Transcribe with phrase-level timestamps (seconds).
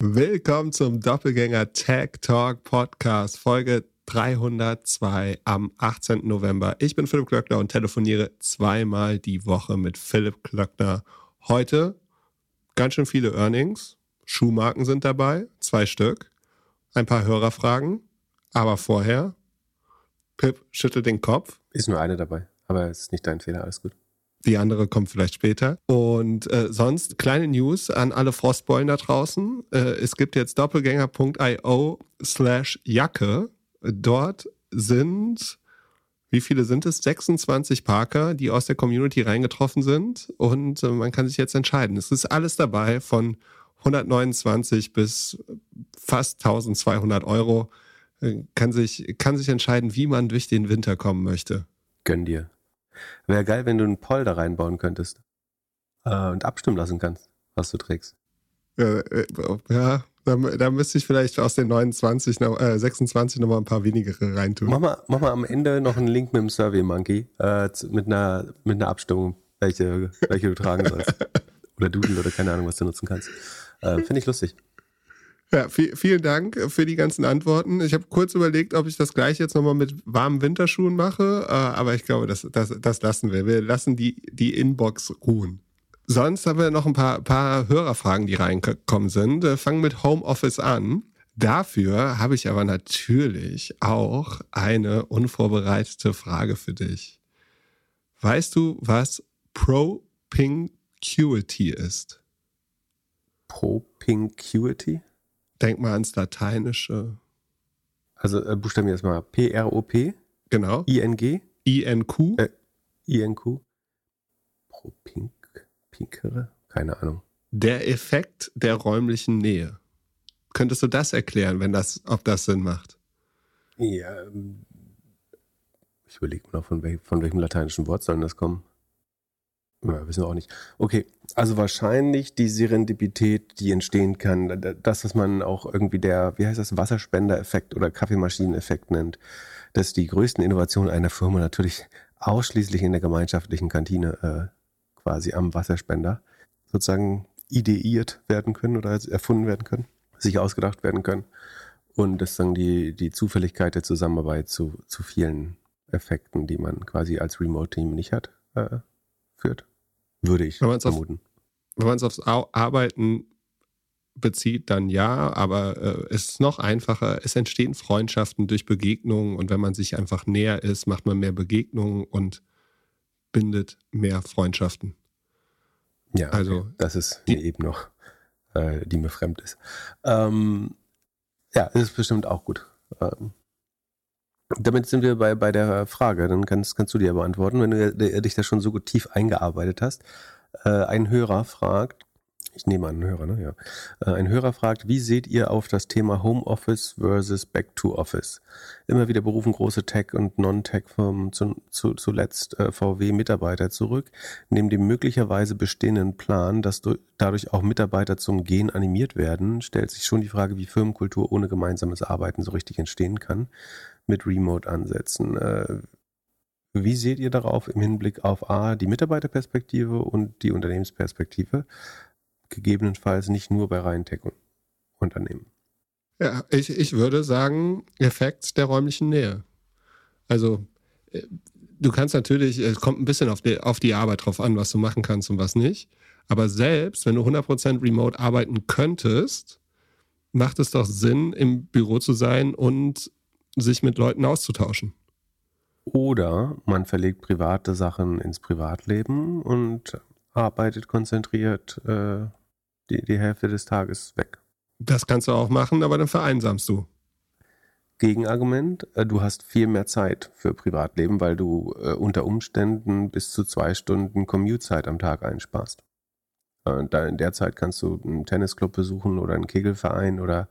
[0.00, 6.24] Willkommen zum Doppelgänger Tech Talk Podcast, Folge 302 am 18.
[6.24, 6.76] November.
[6.78, 11.02] Ich bin Philipp Klöckner und telefoniere zweimal die Woche mit Philipp Klöckner.
[11.48, 11.98] Heute
[12.76, 13.96] ganz schön viele Earnings.
[14.24, 16.30] Schuhmarken sind dabei, zwei Stück.
[16.94, 18.08] Ein paar Hörerfragen.
[18.52, 19.34] Aber vorher,
[20.36, 21.58] Pip schüttelt den Kopf.
[21.72, 23.96] Ist nur eine dabei, aber es ist nicht dein Fehler, alles gut.
[24.46, 25.78] Die andere kommt vielleicht später.
[25.86, 29.64] Und äh, sonst kleine News an alle Frostbeulen da draußen.
[29.72, 33.50] Äh, es gibt jetzt doppelgänger.io slash Jacke.
[33.80, 35.58] Dort sind,
[36.30, 36.98] wie viele sind es?
[36.98, 40.32] 26 Parker, die aus der Community reingetroffen sind.
[40.36, 41.96] Und äh, man kann sich jetzt entscheiden.
[41.96, 43.36] Es ist alles dabei von
[43.78, 45.38] 129 bis
[45.98, 47.70] fast 1200 Euro.
[48.20, 51.66] Äh, kann sich, kann sich entscheiden, wie man durch den Winter kommen möchte.
[52.04, 52.50] Gönn dir.
[53.26, 55.20] Wäre geil, wenn du einen Poll da reinbauen könntest.
[56.04, 58.16] Äh, und abstimmen lassen kannst, was du trägst.
[58.76, 59.26] Ja, äh,
[59.68, 64.36] ja da, da, müsste ich vielleicht aus den 29, äh, 26 nochmal ein paar wenigere
[64.36, 64.68] reintun.
[64.68, 68.06] Mach mal, mach mal am Ende noch einen Link mit dem Survey Monkey, äh, mit,
[68.06, 71.14] einer, mit einer Abstimmung, welche, welche du tragen sollst.
[71.76, 73.30] oder Doodle oder keine Ahnung, was du nutzen kannst.
[73.80, 74.54] Äh, Finde ich lustig.
[75.50, 77.80] Ja, viel, vielen Dank für die ganzen Antworten.
[77.80, 81.52] Ich habe kurz überlegt, ob ich das gleich jetzt nochmal mit warmen Winterschuhen mache, äh,
[81.52, 83.46] aber ich glaube, das, das, das lassen wir.
[83.46, 85.62] Wir lassen die, die Inbox ruhen.
[86.06, 89.42] Sonst haben wir noch ein paar, paar Hörerfragen, die reingekommen sind.
[89.44, 91.04] Äh, fangen mit Homeoffice an.
[91.34, 97.20] Dafür habe ich aber natürlich auch eine unvorbereitete Frage für dich.
[98.20, 99.22] Weißt du, was
[99.54, 102.20] Propinquity ist?
[103.46, 105.00] Propinquity?
[105.60, 107.18] Denk mal ans Lateinische.
[108.14, 110.14] Also äh, buchstabieren erstmal P-R-O-P.
[110.50, 110.84] Genau.
[110.86, 111.40] I-N-G.
[111.66, 112.36] I-N-Q.
[112.38, 112.48] Äh,
[113.06, 113.60] I-N-Q.
[114.68, 115.32] Pro Pink,
[115.90, 116.52] Pinkere?
[116.68, 117.22] Keine Ahnung.
[117.50, 119.78] Der Effekt der räumlichen Nähe.
[120.52, 122.98] Könntest du das erklären, wenn das, ob das Sinn macht?
[123.76, 124.66] Ja, ähm,
[126.06, 128.64] ich überlege mal noch, von, wel von welchem lateinischen Wort soll das kommen?
[129.84, 130.52] Ja, wissen wir auch nicht.
[130.78, 131.06] Okay,
[131.36, 136.58] also wahrscheinlich die Serendipität, die entstehen kann, das, was man auch irgendwie der, wie heißt
[136.58, 139.20] das, Wasserspendereffekt oder Kaffeemaschineneffekt nennt,
[139.74, 141.86] dass die größten Innovationen einer Firma natürlich
[142.18, 146.22] ausschließlich in der gemeinschaftlichen Kantine äh, quasi am Wasserspender
[146.66, 149.86] sozusagen ideiert werden können oder erfunden werden können,
[150.18, 151.24] sich ausgedacht werden können.
[151.94, 155.56] Und das dann die, die Zufälligkeit der Zusammenarbeit zu, zu vielen
[155.90, 158.78] Effekten, die man quasi als Remote-Team nicht hat, äh,
[159.36, 159.67] führt.
[160.22, 161.14] Würde ich wenn vermuten.
[161.14, 163.26] Auf, wenn man es aufs Arbeiten
[164.14, 167.20] bezieht, dann ja, aber äh, es ist noch einfacher.
[167.24, 171.32] Es entstehen Freundschaften durch Begegnungen und wenn man sich einfach näher ist, macht man mehr
[171.32, 172.42] Begegnungen und
[173.32, 174.96] bindet mehr Freundschaften.
[176.14, 176.74] Ja, also okay.
[176.78, 177.88] das ist die, eben noch,
[178.54, 179.58] äh, die mir fremd ist.
[180.04, 180.74] Ähm,
[181.54, 182.66] ja, ist bestimmt auch gut.
[183.00, 183.32] Ähm,
[184.56, 186.28] damit sind wir bei, bei der Frage.
[186.28, 189.82] Dann kannst, kannst du dir beantworten, wenn du dich da schon so gut tief eingearbeitet
[189.82, 190.02] hast.
[190.64, 192.06] Äh, ein Hörer fragt,
[192.54, 193.42] ich nehme an, ein Hörer, ne?
[193.42, 193.52] Ja.
[194.04, 198.40] Äh, ein Hörer fragt, wie seht ihr auf das Thema Homeoffice versus Back to Office?
[198.88, 204.10] Immer wieder berufen große Tech- und Non-Tech-Firmen zu, zu, zuletzt äh, VW-Mitarbeiter zurück,
[204.48, 209.90] neben dem möglicherweise bestehenden Plan, dass du, dadurch auch Mitarbeiter zum Gehen animiert werden, stellt
[209.90, 213.48] sich schon die Frage, wie Firmenkultur ohne gemeinsames Arbeiten so richtig entstehen kann
[214.08, 215.36] mit Remote-Ansätzen.
[215.36, 215.82] Äh,
[216.74, 221.66] wie seht ihr darauf im Hinblick auf A, die Mitarbeiterperspektive und die Unternehmensperspektive?
[222.48, 225.46] Gegebenenfalls nicht nur bei reinen Tech-Unternehmen.
[226.20, 229.44] Ja, ich, ich würde sagen, Effekt der räumlichen Nähe.
[230.26, 230.66] Also,
[231.12, 231.22] äh,
[231.78, 234.70] du kannst natürlich, es kommt ein bisschen auf die, auf die Arbeit drauf an, was
[234.70, 235.88] du machen kannst und was nicht.
[236.28, 239.60] Aber selbst wenn du 100% remote arbeiten könntest,
[240.32, 243.10] macht es doch Sinn, im Büro zu sein und
[243.60, 244.94] sich mit Leuten auszutauschen.
[245.84, 250.00] Oder man verlegt private Sachen ins Privatleben und
[250.32, 252.26] arbeitet konzentriert äh,
[252.90, 254.38] die, die Hälfte des Tages weg.
[254.78, 256.86] Das kannst du auch machen, aber dann vereinsamst du.
[257.98, 263.32] Gegenargument, äh, du hast viel mehr Zeit für Privatleben, weil du äh, unter Umständen bis
[263.32, 265.82] zu zwei Stunden Commute-Zeit am Tag einsparst.
[266.64, 270.48] Und in der Zeit kannst du einen Tennisclub besuchen oder einen Kegelverein oder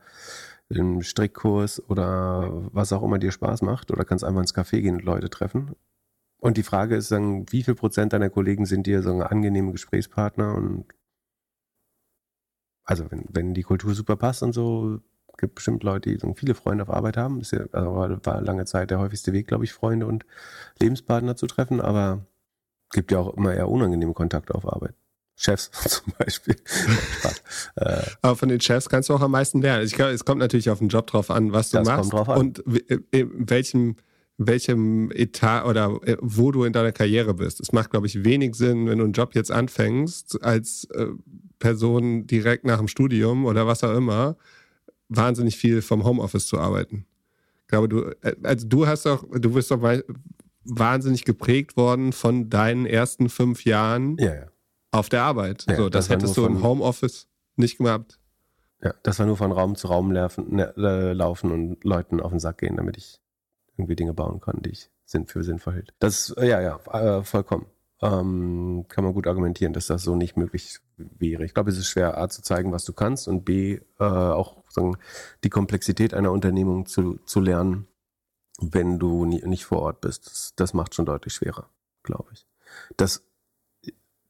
[0.68, 4.96] im Strickkurs oder was auch immer dir Spaß macht oder kannst einfach ins Café gehen
[4.96, 5.74] und Leute treffen.
[6.40, 10.54] Und die Frage ist dann, wie viel Prozent deiner Kollegen sind dir so angenehme Gesprächspartner
[10.54, 10.86] und
[12.84, 15.00] also wenn, wenn die Kultur super passt und so,
[15.36, 17.40] gibt bestimmt Leute, die so viele Freunde auf Arbeit haben.
[17.40, 20.26] Ist ja, also war lange Zeit der häufigste Weg, glaube ich, Freunde und
[20.80, 22.26] Lebenspartner zu treffen, aber
[22.90, 24.94] gibt ja auch immer eher unangenehme Kontakte auf Arbeit.
[25.38, 26.56] Chefs zum Beispiel.
[27.76, 29.86] äh, Aber von den Chefs kannst du auch am meisten lernen.
[29.86, 32.58] Ich glaube, es kommt natürlich auf den Job drauf an, was du machst und
[33.12, 33.96] in welchem
[34.38, 37.60] welchem Etat oder äh, wo du in deiner Karriere bist.
[37.60, 41.06] Es macht, glaube ich, wenig Sinn, wenn du einen Job jetzt anfängst, als äh,
[41.58, 44.36] Person direkt nach dem Studium oder was auch immer,
[45.08, 47.04] wahnsinnig viel vom Homeoffice zu arbeiten.
[47.62, 49.82] Ich glaube, du, äh, also du hast doch, du bist doch
[50.64, 54.46] wahnsinnig geprägt worden von deinen ersten fünf Jahren ja, ja.
[54.90, 55.66] Auf der Arbeit.
[55.68, 58.18] Ja, so, das, das hättest du im Homeoffice nicht gemacht.
[58.82, 62.30] Ja, das war nur von Raum zu Raum laufen, ne, äh, laufen und Leuten auf
[62.30, 63.20] den Sack gehen, damit ich
[63.76, 64.90] irgendwie Dinge bauen kann, die ich
[65.26, 65.94] für sinnvoll hielt.
[65.98, 67.66] Das, ja, ja, äh, vollkommen.
[68.00, 71.44] Ähm, kann man gut argumentieren, dass das so nicht möglich wäre.
[71.44, 74.62] Ich glaube, es ist schwer, A, zu zeigen, was du kannst und B, äh, auch
[74.68, 74.96] sagen,
[75.42, 77.88] die Komplexität einer Unternehmung zu, zu lernen,
[78.60, 80.26] wenn du nie, nicht vor Ort bist.
[80.26, 81.68] Das, das macht schon deutlich schwerer,
[82.04, 82.46] glaube ich.
[82.96, 83.24] Das,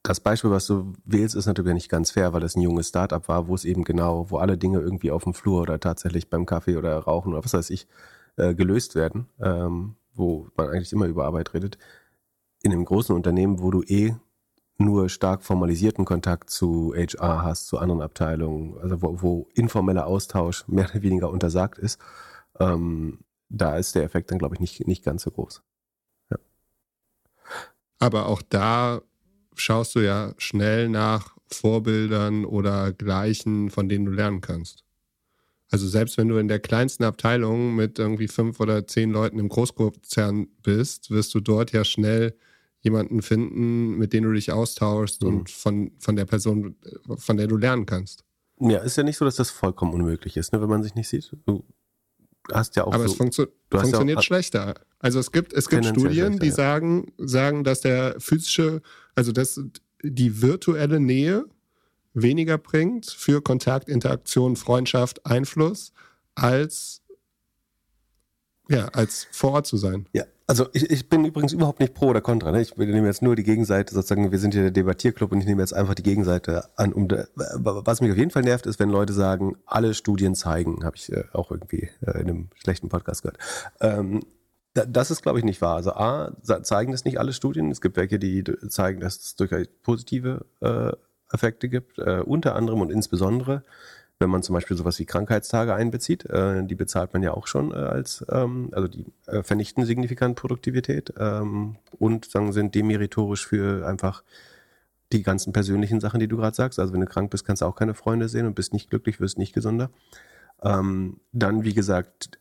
[0.09, 3.29] das Beispiel, was du wählst, ist natürlich nicht ganz fair, weil es ein junges Startup
[3.29, 6.47] war, wo es eben genau, wo alle Dinge irgendwie auf dem Flur oder tatsächlich beim
[6.47, 7.87] Kaffee oder Rauchen oder was weiß ich,
[8.37, 11.77] äh, gelöst werden, ähm, wo man eigentlich immer über Arbeit redet.
[12.63, 14.17] In einem großen Unternehmen, wo du eh
[14.79, 20.67] nur stark formalisierten Kontakt zu HR hast, zu anderen Abteilungen, also wo, wo informeller Austausch
[20.69, 22.01] mehr oder weniger untersagt ist,
[22.59, 23.19] ähm,
[23.51, 25.63] da ist der Effekt dann, glaube ich, nicht, nicht ganz so groß.
[26.31, 26.39] Ja.
[27.99, 29.03] Aber auch da
[29.61, 34.85] schaust du ja schnell nach Vorbildern oder Gleichen, von denen du lernen kannst.
[35.71, 39.49] Also selbst wenn du in der kleinsten Abteilung mit irgendwie fünf oder zehn Leuten im
[39.49, 42.35] Großkonzern bist, wirst du dort ja schnell
[42.81, 45.29] jemanden finden, mit dem du dich austauschst mhm.
[45.29, 46.77] und von, von der Person,
[47.17, 48.25] von der du lernen kannst.
[48.61, 51.09] Ja, ist ja nicht so, dass das vollkommen unmöglich ist, ne, wenn man sich nicht
[51.09, 51.37] sieht.
[51.47, 51.65] Du
[52.53, 54.75] hast ja auch Aber so, es funktio funktioniert ja auch, schlechter.
[55.01, 58.83] Also es gibt, es gibt Studien, die sagen, sagen, dass der physische,
[59.15, 59.61] also dass
[60.03, 61.45] die virtuelle Nähe
[62.15, 65.93] weniger bringt für Kontakt, Interaktion, Freundschaft, Einfluss,
[66.35, 67.03] als,
[68.69, 70.09] ja, als vor Ort zu sein.
[70.13, 72.51] Ja, also ich, ich bin übrigens überhaupt nicht pro oder contra.
[72.51, 72.63] Ne?
[72.63, 75.61] Ich nehme jetzt nur die Gegenseite, sozusagen, wir sind hier der Debattierclub und ich nehme
[75.61, 76.93] jetzt einfach die Gegenseite an.
[76.93, 80.85] Um de, was mich auf jeden Fall nervt, ist, wenn Leute sagen, alle Studien zeigen,
[80.85, 83.39] habe ich äh, auch irgendwie äh, in einem schlechten Podcast gehört.
[83.81, 84.23] Ähm,
[84.85, 85.77] das ist, glaube ich, nicht wahr.
[85.77, 86.33] Also A,
[86.63, 87.71] zeigen das nicht alle Studien.
[87.71, 90.93] Es gibt welche, die zeigen, dass es durchaus positive äh,
[91.33, 93.63] Effekte gibt, äh, unter anderem und insbesondere,
[94.19, 97.71] wenn man zum Beispiel sowas wie Krankheitstage einbezieht, äh, die bezahlt man ja auch schon
[97.71, 103.87] äh, als, ähm, also die äh, vernichten signifikant Produktivität ähm, und sagen, sind demeritorisch für
[103.87, 104.25] einfach
[105.13, 106.79] die ganzen persönlichen Sachen, die du gerade sagst.
[106.79, 109.21] Also wenn du krank bist, kannst du auch keine Freunde sehen und bist nicht glücklich,
[109.21, 109.91] wirst nicht gesunder.
[110.63, 112.39] Ähm, dann, wie gesagt,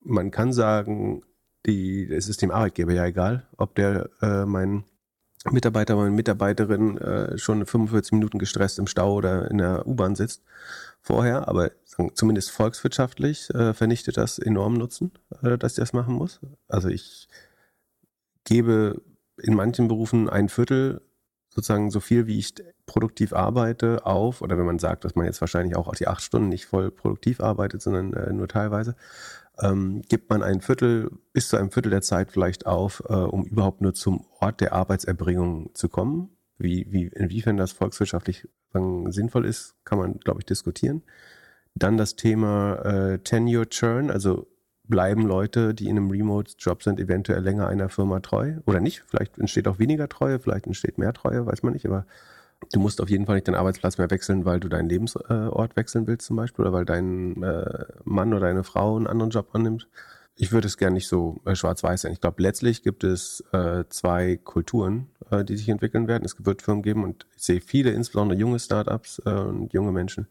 [0.00, 1.22] man kann sagen,
[1.66, 4.84] die, es ist dem Arbeitgeber ja egal, ob der äh, mein
[5.50, 10.42] Mitarbeiter oder Mitarbeiterin äh, schon 45 Minuten gestresst im Stau oder in der U-Bahn sitzt
[11.00, 11.70] vorher, aber
[12.14, 15.12] zumindest volkswirtschaftlich äh, vernichtet das enorm Nutzen,
[15.42, 16.40] äh, dass ich das machen muss.
[16.68, 17.28] Also ich
[18.44, 19.00] gebe
[19.40, 21.00] in manchen Berufen ein Viertel
[21.50, 22.54] sozusagen so viel, wie ich
[22.86, 26.48] produktiv arbeite, auf, oder wenn man sagt, dass man jetzt wahrscheinlich auch die acht Stunden
[26.48, 28.96] nicht voll produktiv arbeitet, sondern äh, nur teilweise,
[29.60, 33.44] ähm, gibt man ein Viertel bis zu einem Viertel der Zeit vielleicht auf, äh, um
[33.44, 36.30] überhaupt nur zum Ort der Arbeitserbringung zu kommen.
[36.58, 41.02] Wie, wie, inwiefern das volkswirtschaftlich sinnvoll ist, kann man, glaube ich, diskutieren.
[41.74, 44.48] Dann das Thema äh, Tenure Churn, also
[44.84, 49.04] bleiben Leute, die in einem Remote-Job sind, eventuell länger einer Firma treu oder nicht.
[49.06, 52.06] Vielleicht entsteht auch weniger Treue, vielleicht entsteht mehr Treue, weiß man nicht, aber
[52.72, 56.06] Du musst auf jeden Fall nicht deinen Arbeitsplatz mehr wechseln, weil du deinen Lebensort wechseln
[56.06, 59.88] willst zum Beispiel oder weil dein äh, Mann oder deine Frau einen anderen Job annimmt.
[60.34, 62.12] Ich würde es gerne nicht so äh, schwarz-weiß sein.
[62.12, 66.24] Ich glaube, letztlich gibt es äh, zwei Kulturen, äh, die sich entwickeln werden.
[66.24, 70.28] Es wird Firmen geben und ich sehe viele, insbesondere junge Startups äh, und junge Menschen,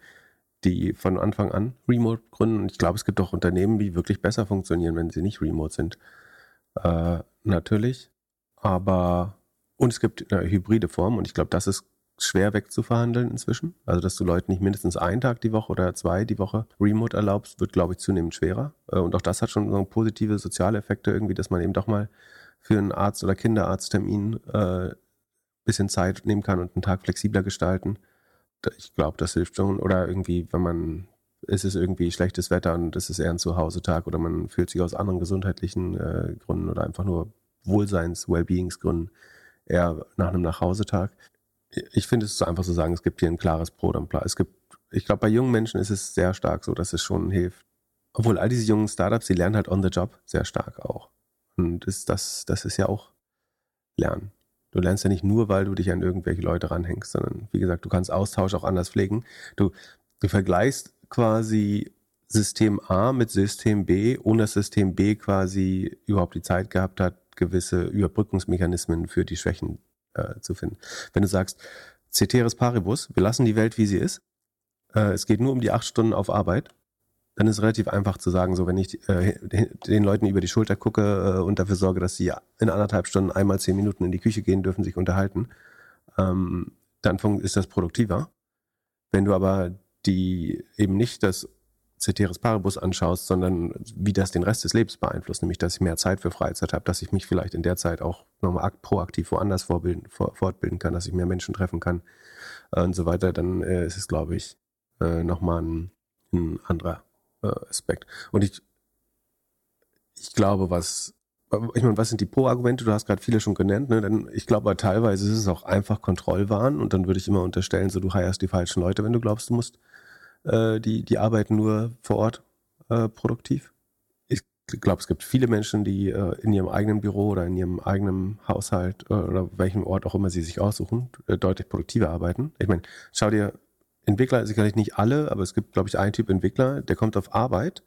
[0.63, 2.61] die von Anfang an Remote gründen.
[2.61, 5.73] Und ich glaube, es gibt auch Unternehmen, die wirklich besser funktionieren, wenn sie nicht Remote
[5.73, 5.97] sind.
[6.83, 8.11] Äh, natürlich.
[8.55, 9.37] Aber
[9.77, 11.85] und es gibt eine hybride Form und ich glaube, das ist
[12.19, 13.75] schwer wegzuverhandeln inzwischen.
[13.85, 17.15] Also, dass du Leuten nicht mindestens einen Tag die Woche oder zwei die Woche remote
[17.15, 18.73] erlaubst, wird, glaube ich, zunehmend schwerer.
[18.91, 21.87] Äh, und auch das hat schon so positive soziale Effekte irgendwie, dass man eben doch
[21.87, 22.09] mal
[22.59, 24.95] für einen Arzt- oder Kinderarzttermin äh,
[25.65, 27.99] bisschen Zeit nehmen kann und einen Tag flexibler gestalten.
[28.77, 29.79] Ich glaube, das hilft schon.
[29.79, 31.07] Oder irgendwie, wenn man,
[31.41, 34.81] ist es irgendwie schlechtes Wetter und es ist eher ein Zuhause-Tag oder man fühlt sich
[34.81, 37.31] aus anderen gesundheitlichen äh, Gründen oder einfach nur
[37.63, 39.11] Wohlseins-, Wellbeings-Gründen
[39.65, 41.11] eher nach einem Nachhausetag
[41.69, 44.23] ich finde es ist einfach zu sagen, es gibt hier ein klares Brot am Plan.
[44.25, 44.53] Es gibt,
[44.91, 47.65] ich glaube, bei jungen Menschen ist es sehr stark so, dass es schon hilft.
[48.13, 51.11] Obwohl all diese jungen Startups, die lernen halt on the job sehr stark auch.
[51.57, 53.11] Und ist das, das ist ja auch
[53.99, 54.31] Lernen.
[54.71, 57.85] Du lernst ja nicht nur, weil du dich an irgendwelche Leute ranhängst, sondern wie gesagt,
[57.85, 59.25] du kannst Austausch auch anders pflegen.
[59.55, 59.71] Du,
[60.19, 61.93] du vergleichst quasi
[62.27, 67.35] System A mit System B, ohne dass System B quasi überhaupt die Zeit gehabt hat,
[67.35, 69.79] gewisse Überbrückungsmechanismen für die Schwächen
[70.17, 70.77] äh, zu finden.
[71.13, 71.59] Wenn du sagst,
[72.11, 74.21] Ceteris Paribus, wir lassen die Welt, wie sie ist,
[74.93, 76.69] äh, es geht nur um die acht Stunden auf Arbeit,
[77.35, 79.37] dann ist es relativ einfach zu sagen, so wenn ich äh,
[79.87, 83.31] den Leuten über die Schulter gucke äh, und dafür sorge, dass sie in anderthalb Stunden
[83.31, 85.49] einmal zehn Minuten in die Küche gehen dürfen, sich unterhalten,
[86.17, 86.71] ähm,
[87.03, 88.31] dann ist das produktiver.
[89.11, 89.71] Wenn du aber
[90.07, 91.47] die eben nicht das
[91.99, 95.97] Ceteris Paribus anschaust, sondern wie das den Rest des Lebens beeinflusst, nämlich dass ich mehr
[95.97, 99.63] Zeit für Freizeit habe, dass ich mich vielleicht in der Zeit auch nochmal proaktiv woanders
[99.63, 102.03] fortbilden kann, dass ich mehr Menschen treffen kann
[102.71, 104.57] äh, und so weiter, dann äh, ist es, glaube ich,
[105.01, 105.91] äh, nochmal ein,
[106.33, 107.03] ein anderer
[107.41, 108.07] Aspekt.
[108.31, 108.61] Und ich,
[110.19, 111.13] ich glaube, was,
[111.75, 112.83] ich meine, was sind die Pro-Argumente?
[112.83, 114.01] Du hast gerade viele schon genannt, ne?
[114.01, 117.89] Denn ich glaube, teilweise ist es auch einfach Kontrollwahn und dann würde ich immer unterstellen,
[117.89, 119.79] so du heierst die falschen Leute, wenn du glaubst, du musst
[120.47, 122.43] äh, die, die arbeiten nur vor Ort
[122.89, 123.73] äh, produktiv.
[124.27, 124.41] Ich
[124.81, 128.39] glaube, es gibt viele Menschen, die äh, in ihrem eigenen Büro oder in ihrem eigenen
[128.47, 132.51] Haushalt äh, oder welchem Ort auch immer sie sich aussuchen, äh, deutlich produktiver arbeiten.
[132.59, 132.81] Ich meine,
[133.13, 133.53] schau dir
[134.05, 137.33] Entwickler, sicherlich nicht alle, aber es gibt, glaube ich, einen Typ Entwickler, der kommt auf
[137.33, 137.83] Arbeit,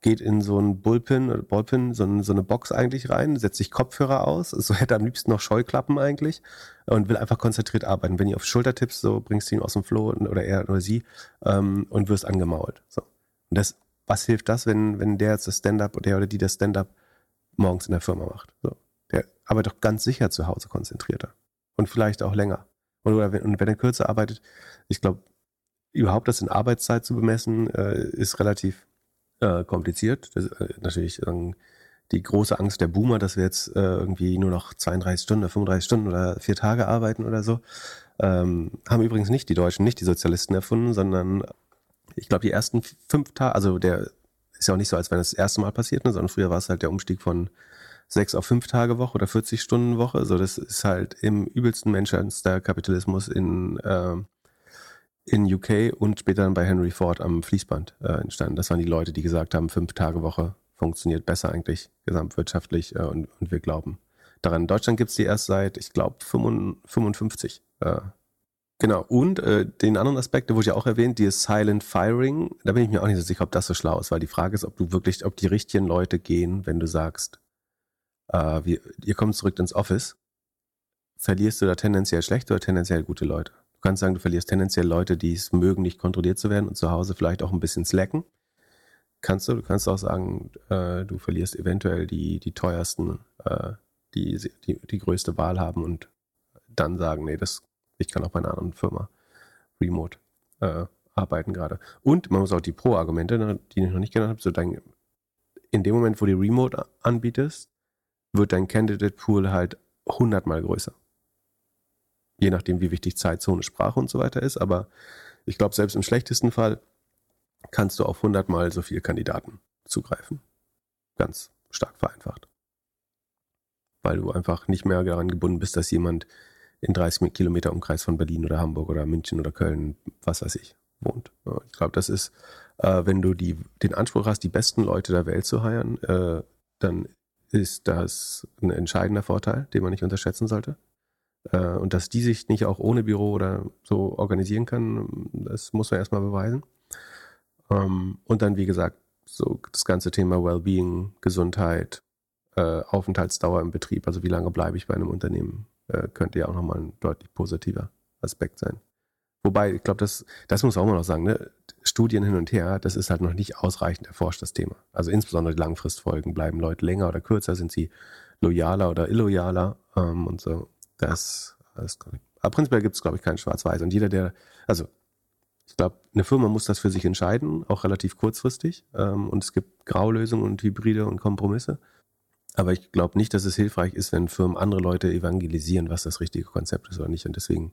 [0.00, 3.58] geht in so ein Bullpin oder Ballpin, so, ein, so, eine Box eigentlich rein, setzt
[3.58, 6.42] sich Kopfhörer aus, so hätte am liebsten noch Scheuklappen eigentlich
[6.86, 8.18] und will einfach konzentriert arbeiten.
[8.18, 10.80] Wenn ihr auf Schulter tippst, so bringst du ihn aus dem Floh oder er oder
[10.80, 11.02] sie
[11.44, 12.82] ähm, und wirst angemault.
[12.88, 13.02] So.
[13.02, 13.76] Und das,
[14.06, 16.94] was hilft das, wenn, wenn der jetzt das Stand-up, der oder die das Stand-up
[17.56, 18.52] morgens in der Firma macht?
[18.62, 18.76] So.
[19.10, 21.34] Der arbeitet doch ganz sicher zu Hause konzentrierter.
[21.76, 22.66] Und vielleicht auch länger.
[23.04, 24.42] Oder wenn, und wenn er kürzer arbeitet,
[24.88, 25.22] ich glaube,
[25.92, 28.87] überhaupt das in Arbeitszeit zu bemessen, äh, ist relativ
[29.40, 30.30] äh, kompliziert.
[30.34, 31.54] Das äh, natürlich ähm,
[32.12, 35.84] die große Angst der Boomer, dass wir jetzt äh, irgendwie nur noch 32 Stunden, 35
[35.84, 37.60] Stunden oder vier Tage arbeiten oder so.
[38.18, 41.44] Ähm, haben übrigens nicht die Deutschen, nicht die Sozialisten erfunden, sondern
[42.16, 44.10] ich glaube, die ersten fünf Tage, also der
[44.58, 46.50] ist ja auch nicht so, als wenn es das erste Mal passiert, ne, sondern früher
[46.50, 47.50] war es halt der Umstieg von
[48.08, 50.24] sechs auf fünf Tage Woche oder 40 Stunden Woche.
[50.24, 54.16] So, das ist halt im übelsten Kapitalismus in, äh,
[55.28, 58.56] in UK und später dann bei Henry Ford am Fließband äh, entstanden.
[58.56, 63.02] Das waren die Leute, die gesagt haben, fünf Tage Woche funktioniert besser eigentlich gesamtwirtschaftlich äh,
[63.02, 63.98] und, und wir glauben
[64.42, 64.62] daran.
[64.62, 67.62] In Deutschland gibt's die erst seit, ich glaube, 55.
[67.80, 68.00] Äh,
[68.80, 72.72] Genau, und äh, den anderen Aspekt, der wurde ja auch erwähnt, die Silent Firing, da
[72.72, 74.54] bin ich mir auch nicht so sicher, ob das so schlau ist, weil die Frage
[74.54, 77.40] ist, ob du wirklich, ob die richtigen Leute gehen, wenn du sagst,
[78.28, 80.16] äh, wir, ihr kommt zurück ins Office,
[81.16, 83.52] verlierst du da tendenziell schlechte oder tendenziell gute Leute?
[83.78, 86.76] Du kannst sagen, du verlierst tendenziell Leute, die es mögen, nicht kontrolliert zu werden und
[86.76, 88.24] zu Hause vielleicht auch ein bisschen slacken.
[89.20, 93.74] Kannst du, du kannst auch sagen, äh, du verlierst eventuell die, die teuersten, äh,
[94.14, 96.08] die, die die größte Wahl haben und
[96.66, 97.62] dann sagen, nee, das,
[97.98, 99.10] ich kann auch bei einer anderen Firma
[99.80, 100.18] remote
[100.60, 101.78] äh, arbeiten gerade.
[102.02, 104.80] Und man muss auch die Pro-Argumente, ne, die ich noch nicht genannt habe, so dein,
[105.70, 107.70] in dem Moment, wo du Remote anbietest,
[108.32, 110.94] wird dein Candidate Pool halt hundertmal größer.
[112.40, 114.56] Je nachdem, wie wichtig Zeitzone, Sprache und so weiter ist.
[114.56, 114.88] Aber
[115.44, 116.80] ich glaube, selbst im schlechtesten Fall
[117.70, 120.40] kannst du auf hundertmal so viele Kandidaten zugreifen.
[121.16, 122.48] Ganz stark vereinfacht.
[124.02, 126.26] Weil du einfach nicht mehr daran gebunden bist, dass jemand
[126.80, 130.76] in 30 Kilometer Umkreis von Berlin oder Hamburg oder München oder Köln, was weiß ich,
[131.00, 131.32] wohnt.
[131.66, 132.32] Ich glaube, das ist,
[132.78, 136.42] äh, wenn du die, den Anspruch hast, die besten Leute der Welt zu heiren, äh,
[136.78, 137.08] dann
[137.50, 140.76] ist das ein entscheidender Vorteil, den man nicht unterschätzen sollte.
[141.50, 145.90] Äh, und dass die sich nicht auch ohne Büro oder so organisieren kann, das muss
[145.90, 146.62] man erstmal beweisen.
[147.70, 152.02] Ähm, und dann, wie gesagt, so das ganze Thema Wellbeing, Gesundheit,
[152.56, 156.48] äh, Aufenthaltsdauer im Betrieb, also wie lange bleibe ich bei einem Unternehmen, äh, könnte ja
[156.48, 157.90] auch nochmal ein deutlich positiver
[158.20, 158.80] Aspekt sein.
[159.44, 161.50] Wobei, ich glaube, das, das muss man auch mal noch sagen, ne?
[161.82, 164.76] Studien hin und her, das ist halt noch nicht ausreichend erforscht, das Thema.
[164.92, 166.34] Also insbesondere die Langfristfolgen.
[166.34, 167.54] Bleiben Leute länger oder kürzer?
[167.54, 167.90] Sind sie
[168.40, 169.78] loyaler oder illoyaler?
[169.96, 170.68] Ähm, und so.
[170.98, 171.98] Das, das
[172.40, 173.82] aber prinzipiell gibt es, glaube ich, kein Schwarz-Weiß.
[173.82, 174.34] Und jeder, der,
[174.66, 174.88] also
[175.66, 178.86] ich glaube, eine Firma muss das für sich entscheiden, auch relativ kurzfristig.
[178.94, 181.78] Ähm, und es gibt Graulösungen und Hybride und Kompromisse.
[182.54, 186.20] Aber ich glaube nicht, dass es hilfreich ist, wenn Firmen andere Leute evangelisieren, was das
[186.20, 187.26] richtige Konzept ist oder nicht.
[187.26, 187.72] Und deswegen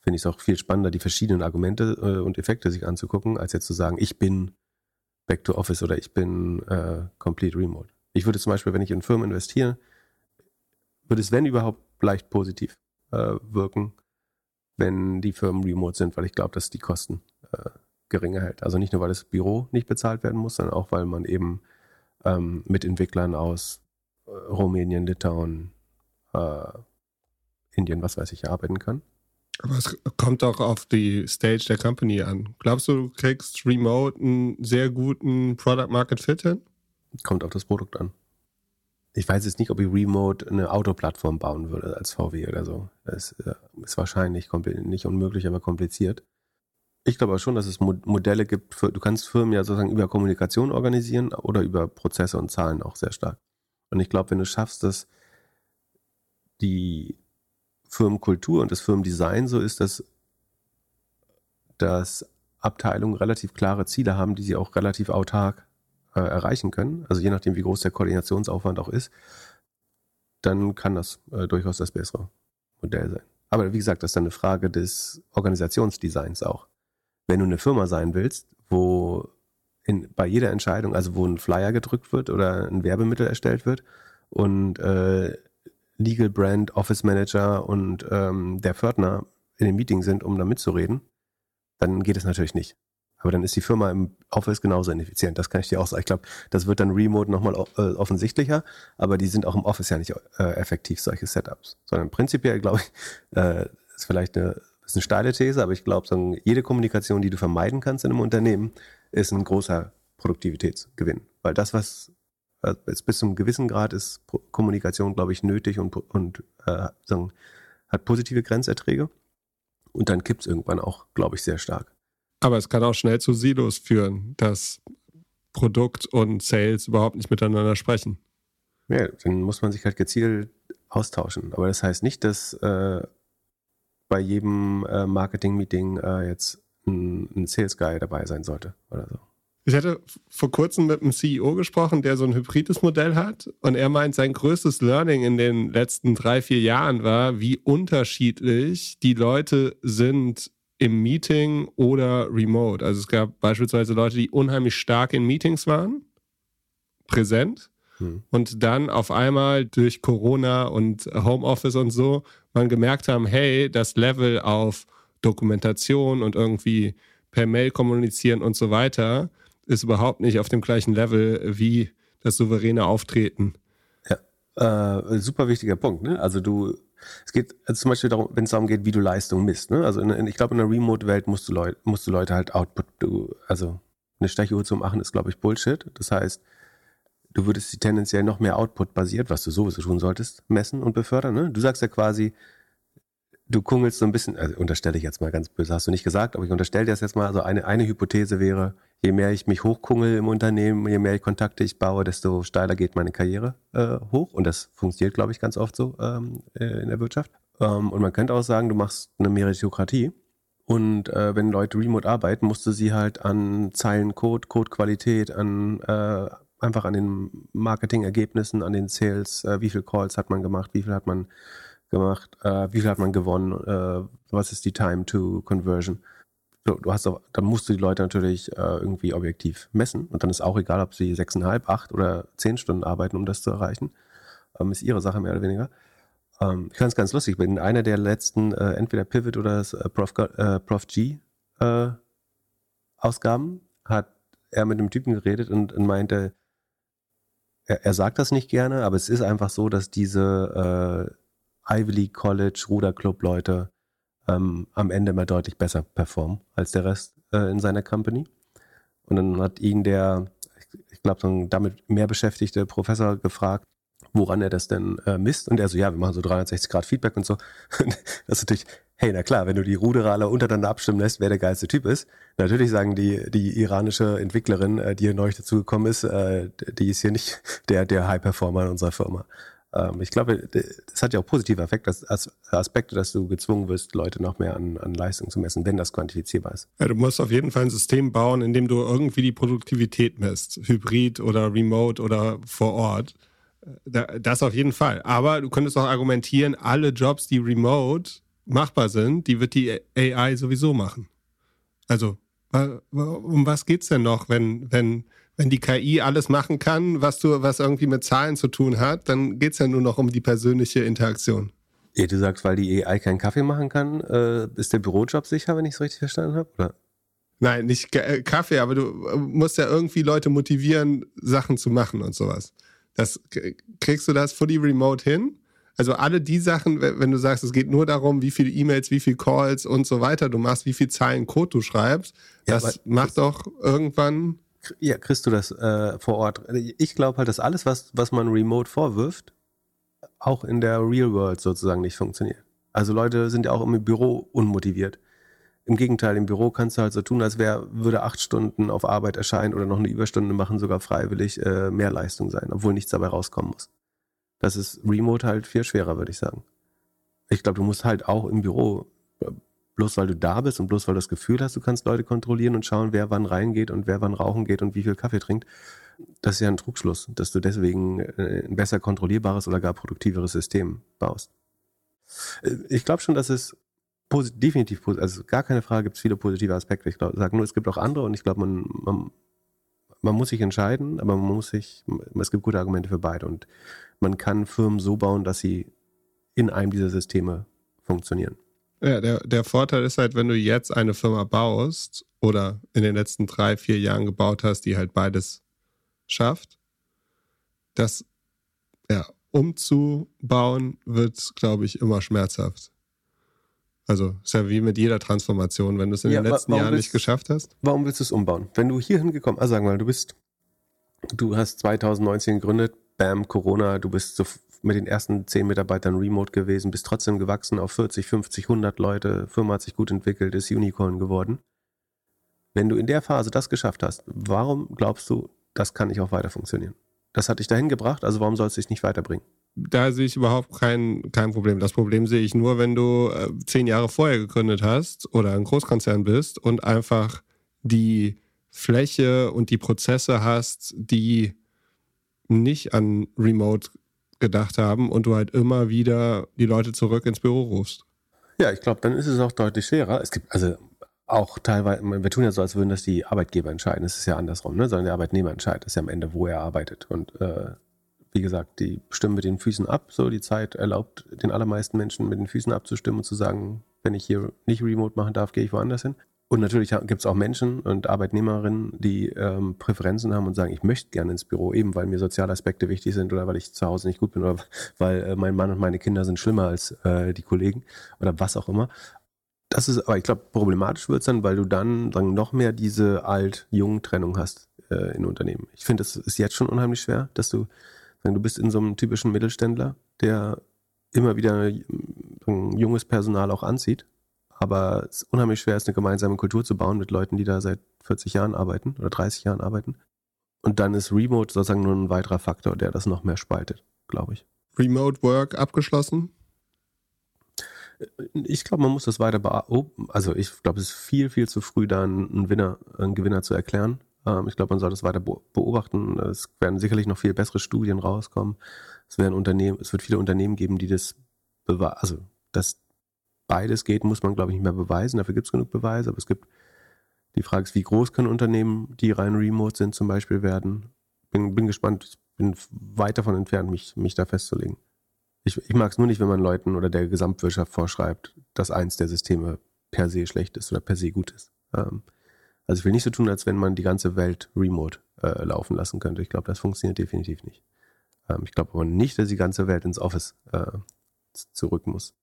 [0.00, 3.52] finde ich es auch viel spannender, die verschiedenen Argumente äh, und Effekte sich anzugucken, als
[3.52, 4.52] jetzt zu sagen, ich bin
[5.26, 7.92] Back to Office oder ich bin äh, Complete Remote.
[8.12, 9.78] Ich würde zum Beispiel, wenn ich in Firmen investiere,
[11.04, 12.78] würde es, wenn überhaupt, leicht positiv
[13.12, 13.92] äh, wirken,
[14.76, 17.70] wenn die Firmen remote sind, weil ich glaube, dass die Kosten äh,
[18.08, 18.62] geringer hält.
[18.62, 21.62] Also nicht nur, weil das Büro nicht bezahlt werden muss, sondern auch, weil man eben
[22.24, 23.80] ähm, mit Entwicklern aus
[24.26, 25.72] äh, Rumänien, Litauen,
[26.34, 26.72] äh,
[27.72, 29.02] Indien, was weiß ich, arbeiten kann.
[29.62, 32.54] Aber es kommt auch auf die Stage der Company an.
[32.58, 36.62] Glaubst du, du kriegst remote einen sehr guten Product Market Fit hin?
[37.24, 38.12] Kommt auf das Produkt an.
[39.12, 42.88] Ich weiß jetzt nicht, ob ich remote eine Autoplattform bauen würde als VW oder so.
[43.04, 46.22] Das äh, ist wahrscheinlich nicht unmöglich, aber kompliziert.
[47.04, 50.06] Ich glaube aber schon, dass es Modelle gibt, für, du kannst Firmen ja sozusagen über
[50.06, 53.38] Kommunikation organisieren oder über Prozesse und Zahlen auch sehr stark.
[53.90, 55.08] Und ich glaube, wenn du schaffst, dass
[56.60, 57.18] die
[57.88, 60.04] Firmenkultur und das Firmendesign so ist, dass,
[61.78, 62.28] dass
[62.60, 65.66] Abteilungen relativ klare Ziele haben, die sie auch relativ autark
[66.26, 69.10] äh, erreichen können, also je nachdem, wie groß der Koordinationsaufwand auch ist,
[70.42, 72.28] dann kann das äh, durchaus das bessere
[72.80, 73.22] Modell sein.
[73.50, 76.68] Aber wie gesagt, das ist dann eine Frage des Organisationsdesigns auch.
[77.26, 79.28] Wenn du eine Firma sein willst, wo
[79.84, 83.82] in, bei jeder Entscheidung, also wo ein Flyer gedrückt wird oder ein Werbemittel erstellt wird
[84.30, 85.36] und äh,
[85.98, 91.02] Legal Brand, Office Manager und ähm, der Pförtner in dem Meeting sind, um da mitzureden,
[91.78, 92.76] dann geht es natürlich nicht.
[93.20, 95.38] Aber dann ist die Firma im Office genauso ineffizient.
[95.38, 96.00] Das kann ich dir auch sagen.
[96.00, 98.64] Ich glaube, das wird dann remote nochmal äh, offensichtlicher,
[98.96, 101.76] aber die sind auch im Office ja nicht äh, effektiv, solche Setups.
[101.84, 102.92] Sondern prinzipiell, glaube ich,
[103.38, 107.36] äh, ist vielleicht eine, ist eine steile These, aber ich glaube, jede Kommunikation, die du
[107.36, 108.72] vermeiden kannst in einem Unternehmen,
[109.12, 111.20] ist ein großer Produktivitätsgewinn.
[111.42, 112.12] Weil das, was
[112.62, 117.32] äh, bis zu einem gewissen Grad ist Kommunikation, glaube ich, nötig und, und äh, sagen,
[117.88, 119.10] hat positive Grenzerträge.
[119.92, 121.92] Und dann kippt es irgendwann auch, glaube ich, sehr stark.
[122.40, 124.80] Aber es kann auch schnell zu Silos führen, dass
[125.52, 128.18] Produkt und Sales überhaupt nicht miteinander sprechen.
[128.88, 130.50] Ja, dann muss man sich halt gezielt
[130.88, 131.52] austauschen.
[131.52, 133.02] Aber das heißt nicht, dass äh,
[134.08, 139.18] bei jedem äh, Marketing-Meeting äh, jetzt ein, ein Sales Guy dabei sein sollte oder so.
[139.66, 143.48] Ich hatte vor kurzem mit einem CEO gesprochen, der so ein hybrides Modell hat.
[143.60, 148.98] Und er meint, sein größtes Learning in den letzten drei, vier Jahren war, wie unterschiedlich
[149.00, 152.84] die Leute sind im Meeting oder remote.
[152.84, 156.06] Also es gab beispielsweise Leute, die unheimlich stark in Meetings waren,
[157.06, 157.70] präsent.
[157.98, 158.22] Hm.
[158.30, 163.94] Und dann auf einmal durch Corona und Homeoffice und so man gemerkt haben, hey, das
[163.96, 164.86] Level auf
[165.20, 166.94] Dokumentation und irgendwie
[167.30, 169.28] per Mail kommunizieren und so weiter
[169.66, 173.52] ist überhaupt nicht auf dem gleichen Level wie das souveräne Auftreten.
[174.08, 176.02] Ja, äh, super wichtiger Punkt.
[176.02, 176.18] Ne?
[176.18, 176.74] Also du,
[177.24, 179.70] es geht also zum Beispiel darum, wenn es darum geht, wie du Leistung misst.
[179.70, 179.84] Ne?
[179.84, 182.54] Also in, in, ich glaube, in einer Remote-Welt musst du, Leut, musst du Leute halt
[182.54, 183.80] Output, du, also
[184.18, 185.86] eine Stechuhr zu machen, ist, glaube ich, Bullshit.
[185.94, 186.42] Das heißt,
[187.32, 191.34] du würdest sie tendenziell noch mehr Output-basiert, was du sowieso tun solltest, messen und befördern.
[191.34, 191.50] Ne?
[191.50, 192.34] Du sagst ja quasi,
[193.50, 196.04] du kungelst so ein bisschen, also unterstelle ich jetzt mal ganz böse, hast du nicht
[196.04, 197.26] gesagt, aber ich unterstelle dir das jetzt mal.
[197.26, 201.64] Also eine, eine Hypothese wäre, je mehr ich mich hochkungel im Unternehmen, je mehr Kontakte
[201.64, 204.32] ich baue, desto steiler geht meine Karriere äh, hoch.
[204.32, 207.32] Und das funktioniert, glaube ich, ganz oft so ähm, äh, in der Wirtschaft.
[207.60, 210.12] Ähm, und man könnte auch sagen, du machst eine Meritokratie.
[210.64, 215.80] Und äh, wenn Leute remote arbeiten, musst du sie halt an Zeilen Code, Codequalität, an
[215.80, 216.28] äh,
[216.60, 220.82] einfach an den Marketingergebnissen, an den Sales, äh, wie viel Calls hat man gemacht, wie
[220.82, 221.26] viel hat man
[221.90, 226.02] gemacht, äh, wie viel hat man gewonnen, äh, was ist die Time to Conversion.
[226.66, 230.22] So, du hast auch, dann musst du die Leute natürlich äh, irgendwie objektiv messen und
[230.22, 233.50] dann ist auch egal, ob sie sechseinhalb, acht oder zehn Stunden arbeiten, um das zu
[233.50, 233.92] erreichen.
[234.58, 235.70] Ähm, ist ihre Sache mehr oder weniger.
[236.40, 239.72] Ähm, ich fand es ganz lustig, in einer der letzten, äh, entweder Pivot oder das,
[239.72, 241.18] äh, Prof, äh, Prof G
[242.96, 244.14] Ausgaben hat
[244.50, 246.34] er mit einem Typen geredet und, und meinte,
[247.66, 251.18] er, er, sagt das nicht gerne, aber es ist einfach so, dass diese
[251.70, 253.70] Ivy League College, Ruderclub-Leute
[254.28, 258.26] ähm, am Ende immer deutlich besser performen als der Rest äh, in seiner Company.
[259.04, 260.26] Und dann hat ihn der,
[260.90, 263.64] ich glaube, so ein damit mehr beschäftigte Professor gefragt,
[264.12, 265.48] woran er das denn äh, misst.
[265.48, 267.36] Und er so, ja, wir machen so 360 Grad Feedback und so.
[267.78, 271.28] das ist natürlich, hey, na klar, wenn du die Ruderer alle untereinander abstimmen lässt, wer
[271.28, 272.06] der geilste Typ ist.
[272.38, 277.00] Natürlich sagen die, die iranische Entwicklerin, äh, die hier neu dazugekommen ist, äh, die ist
[277.00, 279.26] hier nicht der, der High Performer in unserer Firma.
[279.72, 281.94] Ähm, ich glaube, das hat ja auch positive Effekte,
[282.50, 285.92] Aspekte, dass du gezwungen wirst, Leute noch mehr an, an Leistung zu messen, wenn das
[285.92, 286.68] quantifizierbar ist.
[286.78, 290.18] Ja, du musst auf jeden Fall ein System bauen, in dem du irgendwie die Produktivität
[290.18, 290.60] misst.
[290.64, 293.14] Hybrid oder remote oder vor Ort.
[293.84, 295.02] Das auf jeden Fall.
[295.02, 298.10] Aber du könntest auch argumentieren, alle Jobs, die remote
[298.46, 301.08] machbar sind, die wird die AI sowieso machen.
[301.86, 302.16] Also,
[302.52, 305.04] um was geht's denn noch, wenn, wenn
[305.40, 309.08] wenn die KI alles machen kann, was du, was irgendwie mit Zahlen zu tun hat,
[309.08, 311.50] dann geht es ja nur noch um die persönliche Interaktion.
[311.94, 315.56] Ja, du sagst, weil die AI keinen Kaffee machen kann, äh, ist der Bürojob sicher,
[315.56, 316.74] wenn ich es richtig verstanden habe?
[317.38, 322.02] Nein, nicht äh, Kaffee, aber du äh, musst ja irgendwie Leute motivieren, Sachen zu machen
[322.02, 322.52] und sowas.
[322.92, 323.18] Das
[323.80, 325.38] kriegst du das fully remote hin?
[325.78, 329.00] Also alle die Sachen, wenn du sagst, es geht nur darum, wie viele E-Mails, wie
[329.00, 332.14] viele Calls und so weiter du machst, wie viele Zeilen Code du schreibst,
[332.46, 334.38] ja, das macht doch irgendwann.
[334.78, 336.42] Ja, kriegst du das äh, vor Ort.
[336.78, 339.32] Ich glaube halt, dass alles, was, was man remote vorwirft,
[340.18, 342.44] auch in der Real World sozusagen nicht funktioniert.
[342.72, 344.98] Also Leute sind ja auch im Büro unmotiviert.
[345.64, 348.84] Im Gegenteil, im Büro kannst du halt so tun, als wäre, würde acht Stunden auf
[348.84, 352.90] Arbeit erscheinen oder noch eine Überstunde machen, sogar freiwillig äh, mehr Leistung sein, obwohl nichts
[352.90, 353.70] dabei rauskommen muss.
[354.38, 356.44] Das ist Remote halt viel schwerer, würde ich sagen.
[357.28, 358.86] Ich glaube, du musst halt auch im Büro,
[359.76, 362.04] bloß weil du da bist und bloß weil du das Gefühl hast, du kannst Leute
[362.04, 365.20] kontrollieren und schauen, wer wann reingeht und wer wann rauchen geht und wie viel Kaffee
[365.20, 365.46] trinkt.
[366.22, 370.32] Das ist ja ein Trugschluss, dass du deswegen äh, ein besser kontrollierbares oder gar produktiveres
[370.32, 371.30] System baust.
[372.42, 373.56] Äh, ich glaube schon, dass es
[374.08, 376.88] posit definitiv, also gar keine Frage, gibt es viele positive Aspekte.
[376.88, 379.10] Ich sage nur, es gibt auch andere und ich glaube, man, man,
[380.02, 381.84] man muss sich entscheiden, aber man muss sich,
[382.18, 383.46] es gibt gute Argumente für beide und
[384.00, 385.72] man kann Firmen so bauen, dass sie
[386.34, 387.46] in einem dieser Systeme
[387.82, 388.36] funktionieren.
[388.82, 392.94] Ja, der, der Vorteil ist halt, wenn du jetzt eine Firma baust oder in den
[392.94, 395.42] letzten drei, vier Jahren gebaut hast, die halt beides
[396.06, 396.58] schafft,
[397.74, 398.04] das
[398.90, 402.72] ja, umzubauen wird, glaube ich, immer schmerzhaft.
[403.86, 406.74] Also ist ja wie mit jeder Transformation, wenn du es in ja, den letzten Jahren
[406.74, 407.56] nicht geschafft hast.
[407.60, 408.48] Warum willst du es umbauen?
[408.54, 410.14] Wenn du hier hingekommen, also sagen wir mal, du bist,
[411.12, 414.24] du hast 2019 gegründet, bam, Corona, du bist so
[414.62, 419.26] mit den ersten zehn Mitarbeitern remote gewesen, bist trotzdem gewachsen auf 40, 50, 100 Leute,
[419.28, 421.38] Firma hat sich gut entwickelt, ist Unicorn geworden.
[422.54, 426.12] Wenn du in der Phase das geschafft hast, warum glaubst du, das kann nicht auch
[426.12, 426.74] weiter funktionieren?
[427.12, 429.24] Das hat dich dahin gebracht, also warum soll es dich nicht weiterbringen?
[429.56, 431.58] Da sehe ich überhaupt kein, kein Problem.
[431.58, 435.44] Das Problem sehe ich nur, wenn du äh, zehn Jahre vorher gegründet hast oder ein
[435.44, 437.22] Großkonzern bist und einfach
[437.62, 438.18] die
[438.50, 441.34] Fläche und die Prozesse hast, die
[442.28, 443.70] nicht an Remote
[444.20, 447.84] gedacht haben und du halt immer wieder die Leute zurück ins Büro rufst.
[448.40, 450.00] Ja, ich glaube, dann ist es auch deutlich schwerer.
[450.00, 450.56] Es gibt also
[451.06, 453.82] auch teilweise, wir tun ja so, als würden das die Arbeitgeber entscheiden.
[453.82, 454.68] Das ist ja andersrum, ne?
[454.68, 455.64] sondern der Arbeitnehmer entscheidet.
[455.64, 456.86] Das ist ja am Ende, wo er arbeitet.
[456.88, 457.50] Und äh,
[458.12, 459.92] wie gesagt, die stimmen mit den Füßen ab.
[459.92, 463.94] So die Zeit erlaubt den allermeisten Menschen mit den Füßen abzustimmen und zu sagen, wenn
[463.94, 465.96] ich hier nicht remote machen darf, gehe ich woanders hin.
[466.32, 470.62] Und natürlich gibt es auch Menschen und Arbeitnehmerinnen, die ähm, Präferenzen haben und sagen, ich
[470.62, 473.66] möchte gerne ins Büro, eben weil mir soziale Aspekte wichtig sind oder weil ich zu
[473.66, 474.36] Hause nicht gut bin oder
[474.78, 477.64] weil äh, mein Mann und meine Kinder sind schlimmer als äh, die Kollegen
[477.98, 478.68] oder was auch immer.
[479.48, 482.52] Das ist, aber ich glaube, problematisch wird es dann, weil du dann sagen, noch mehr
[482.52, 485.48] diese Alt-Jung-Trennung hast äh, in Unternehmen.
[485.54, 487.48] Ich finde, es ist jetzt schon unheimlich schwer, dass du,
[488.04, 490.40] sagen, du bist in so einem typischen Mittelständler, der
[490.92, 491.64] immer wieder äh,
[492.26, 493.84] junges Personal auch anzieht
[494.40, 497.40] aber es ist unheimlich schwer, ist eine gemeinsame Kultur zu bauen mit Leuten, die da
[497.40, 499.76] seit 40 Jahren arbeiten oder 30 Jahren arbeiten.
[500.42, 504.14] Und dann ist Remote sozusagen nur ein weiterer Faktor, der das noch mehr spaltet, glaube
[504.14, 504.26] ich.
[504.58, 506.10] Remote Work abgeschlossen?
[508.14, 509.86] Ich glaube, man muss das weiter beobachten.
[509.90, 513.34] Also ich glaube, es ist viel, viel zu früh, da einen, Winner, einen Gewinner zu
[513.34, 513.80] erklären.
[514.06, 515.98] Ähm, ich glaube, man soll das weiter beobachten.
[515.98, 518.36] Es werden sicherlich noch viel bessere Studien rauskommen.
[518.88, 520.94] Es werden Unternehmen, es wird viele Unternehmen geben, die das
[521.46, 521.98] also
[522.32, 522.60] das
[523.30, 524.98] beides geht, muss man, glaube ich, nicht mehr beweisen.
[524.98, 525.90] Dafür gibt es genug Beweise.
[525.90, 526.26] Aber es gibt
[527.16, 530.70] die Frage ist, wie groß können Unternehmen, die rein remote sind, zum Beispiel werden.
[531.10, 534.56] Bin, bin gespannt, ich bin weit davon entfernt, mich, mich da festzulegen.
[535.24, 538.76] Ich, ich mag es nur nicht, wenn man Leuten oder der Gesamtwirtschaft vorschreibt, dass eins
[538.76, 539.38] der Systeme
[539.70, 541.32] per se schlecht ist oder per se gut ist.
[541.54, 541.82] Ähm,
[542.46, 545.56] also ich will nicht so tun, als wenn man die ganze Welt remote äh, laufen
[545.56, 546.02] lassen könnte.
[546.02, 547.42] Ich glaube, das funktioniert definitiv nicht.
[548.08, 550.58] Ähm, ich glaube aber nicht, dass die ganze Welt ins Office äh,
[551.32, 551.94] zurück muss.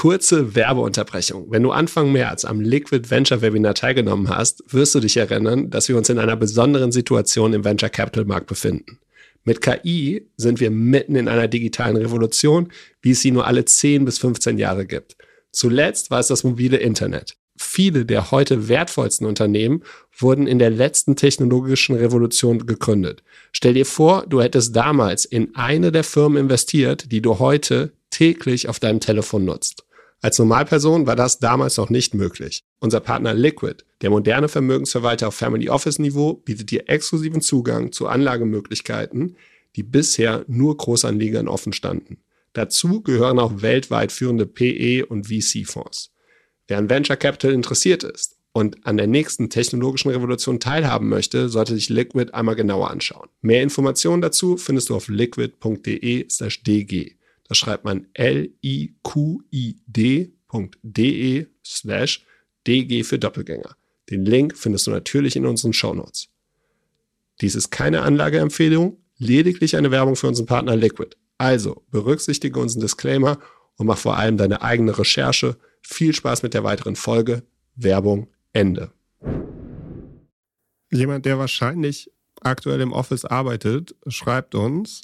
[0.00, 1.50] Kurze Werbeunterbrechung.
[1.50, 5.90] Wenn du Anfang März am Liquid Venture Webinar teilgenommen hast, wirst du dich erinnern, dass
[5.90, 8.98] wir uns in einer besonderen Situation im Venture Capital Markt befinden.
[9.44, 14.06] Mit KI sind wir mitten in einer digitalen Revolution, wie es sie nur alle 10
[14.06, 15.18] bis 15 Jahre gibt.
[15.52, 17.36] Zuletzt war es das mobile Internet.
[17.58, 19.82] Viele der heute wertvollsten Unternehmen
[20.16, 23.22] wurden in der letzten technologischen Revolution gegründet.
[23.52, 28.66] Stell dir vor, du hättest damals in eine der Firmen investiert, die du heute täglich
[28.66, 29.84] auf deinem Telefon nutzt.
[30.22, 32.62] Als Normalperson war das damals noch nicht möglich.
[32.78, 38.06] Unser Partner Liquid, der moderne Vermögensverwalter auf Family Office Niveau, bietet dir exklusiven Zugang zu
[38.06, 39.36] Anlagemöglichkeiten,
[39.76, 42.18] die bisher nur Großanlegern offen standen.
[42.52, 46.10] Dazu gehören auch weltweit führende PE und VC-Fonds.
[46.68, 51.74] Wer an Venture Capital interessiert ist und an der nächsten technologischen Revolution teilhaben möchte, sollte
[51.74, 53.28] sich Liquid einmal genauer anschauen.
[53.40, 55.60] Mehr Informationen dazu findest du auf liquid.de/dg.
[57.50, 58.62] Da schreibt man liqid.de
[61.64, 62.24] slash
[62.64, 63.74] dg für Doppelgänger.
[64.08, 66.28] Den Link findest du natürlich in unseren Shownotes.
[67.40, 71.16] Dies ist keine Anlageempfehlung, lediglich eine Werbung für unseren Partner Liquid.
[71.38, 73.40] Also berücksichtige unseren Disclaimer
[73.74, 75.56] und mach vor allem deine eigene Recherche.
[75.82, 77.42] Viel Spaß mit der weiteren Folge.
[77.74, 78.92] Werbung Ende.
[80.92, 85.02] Jemand, der wahrscheinlich aktuell im Office arbeitet, schreibt uns,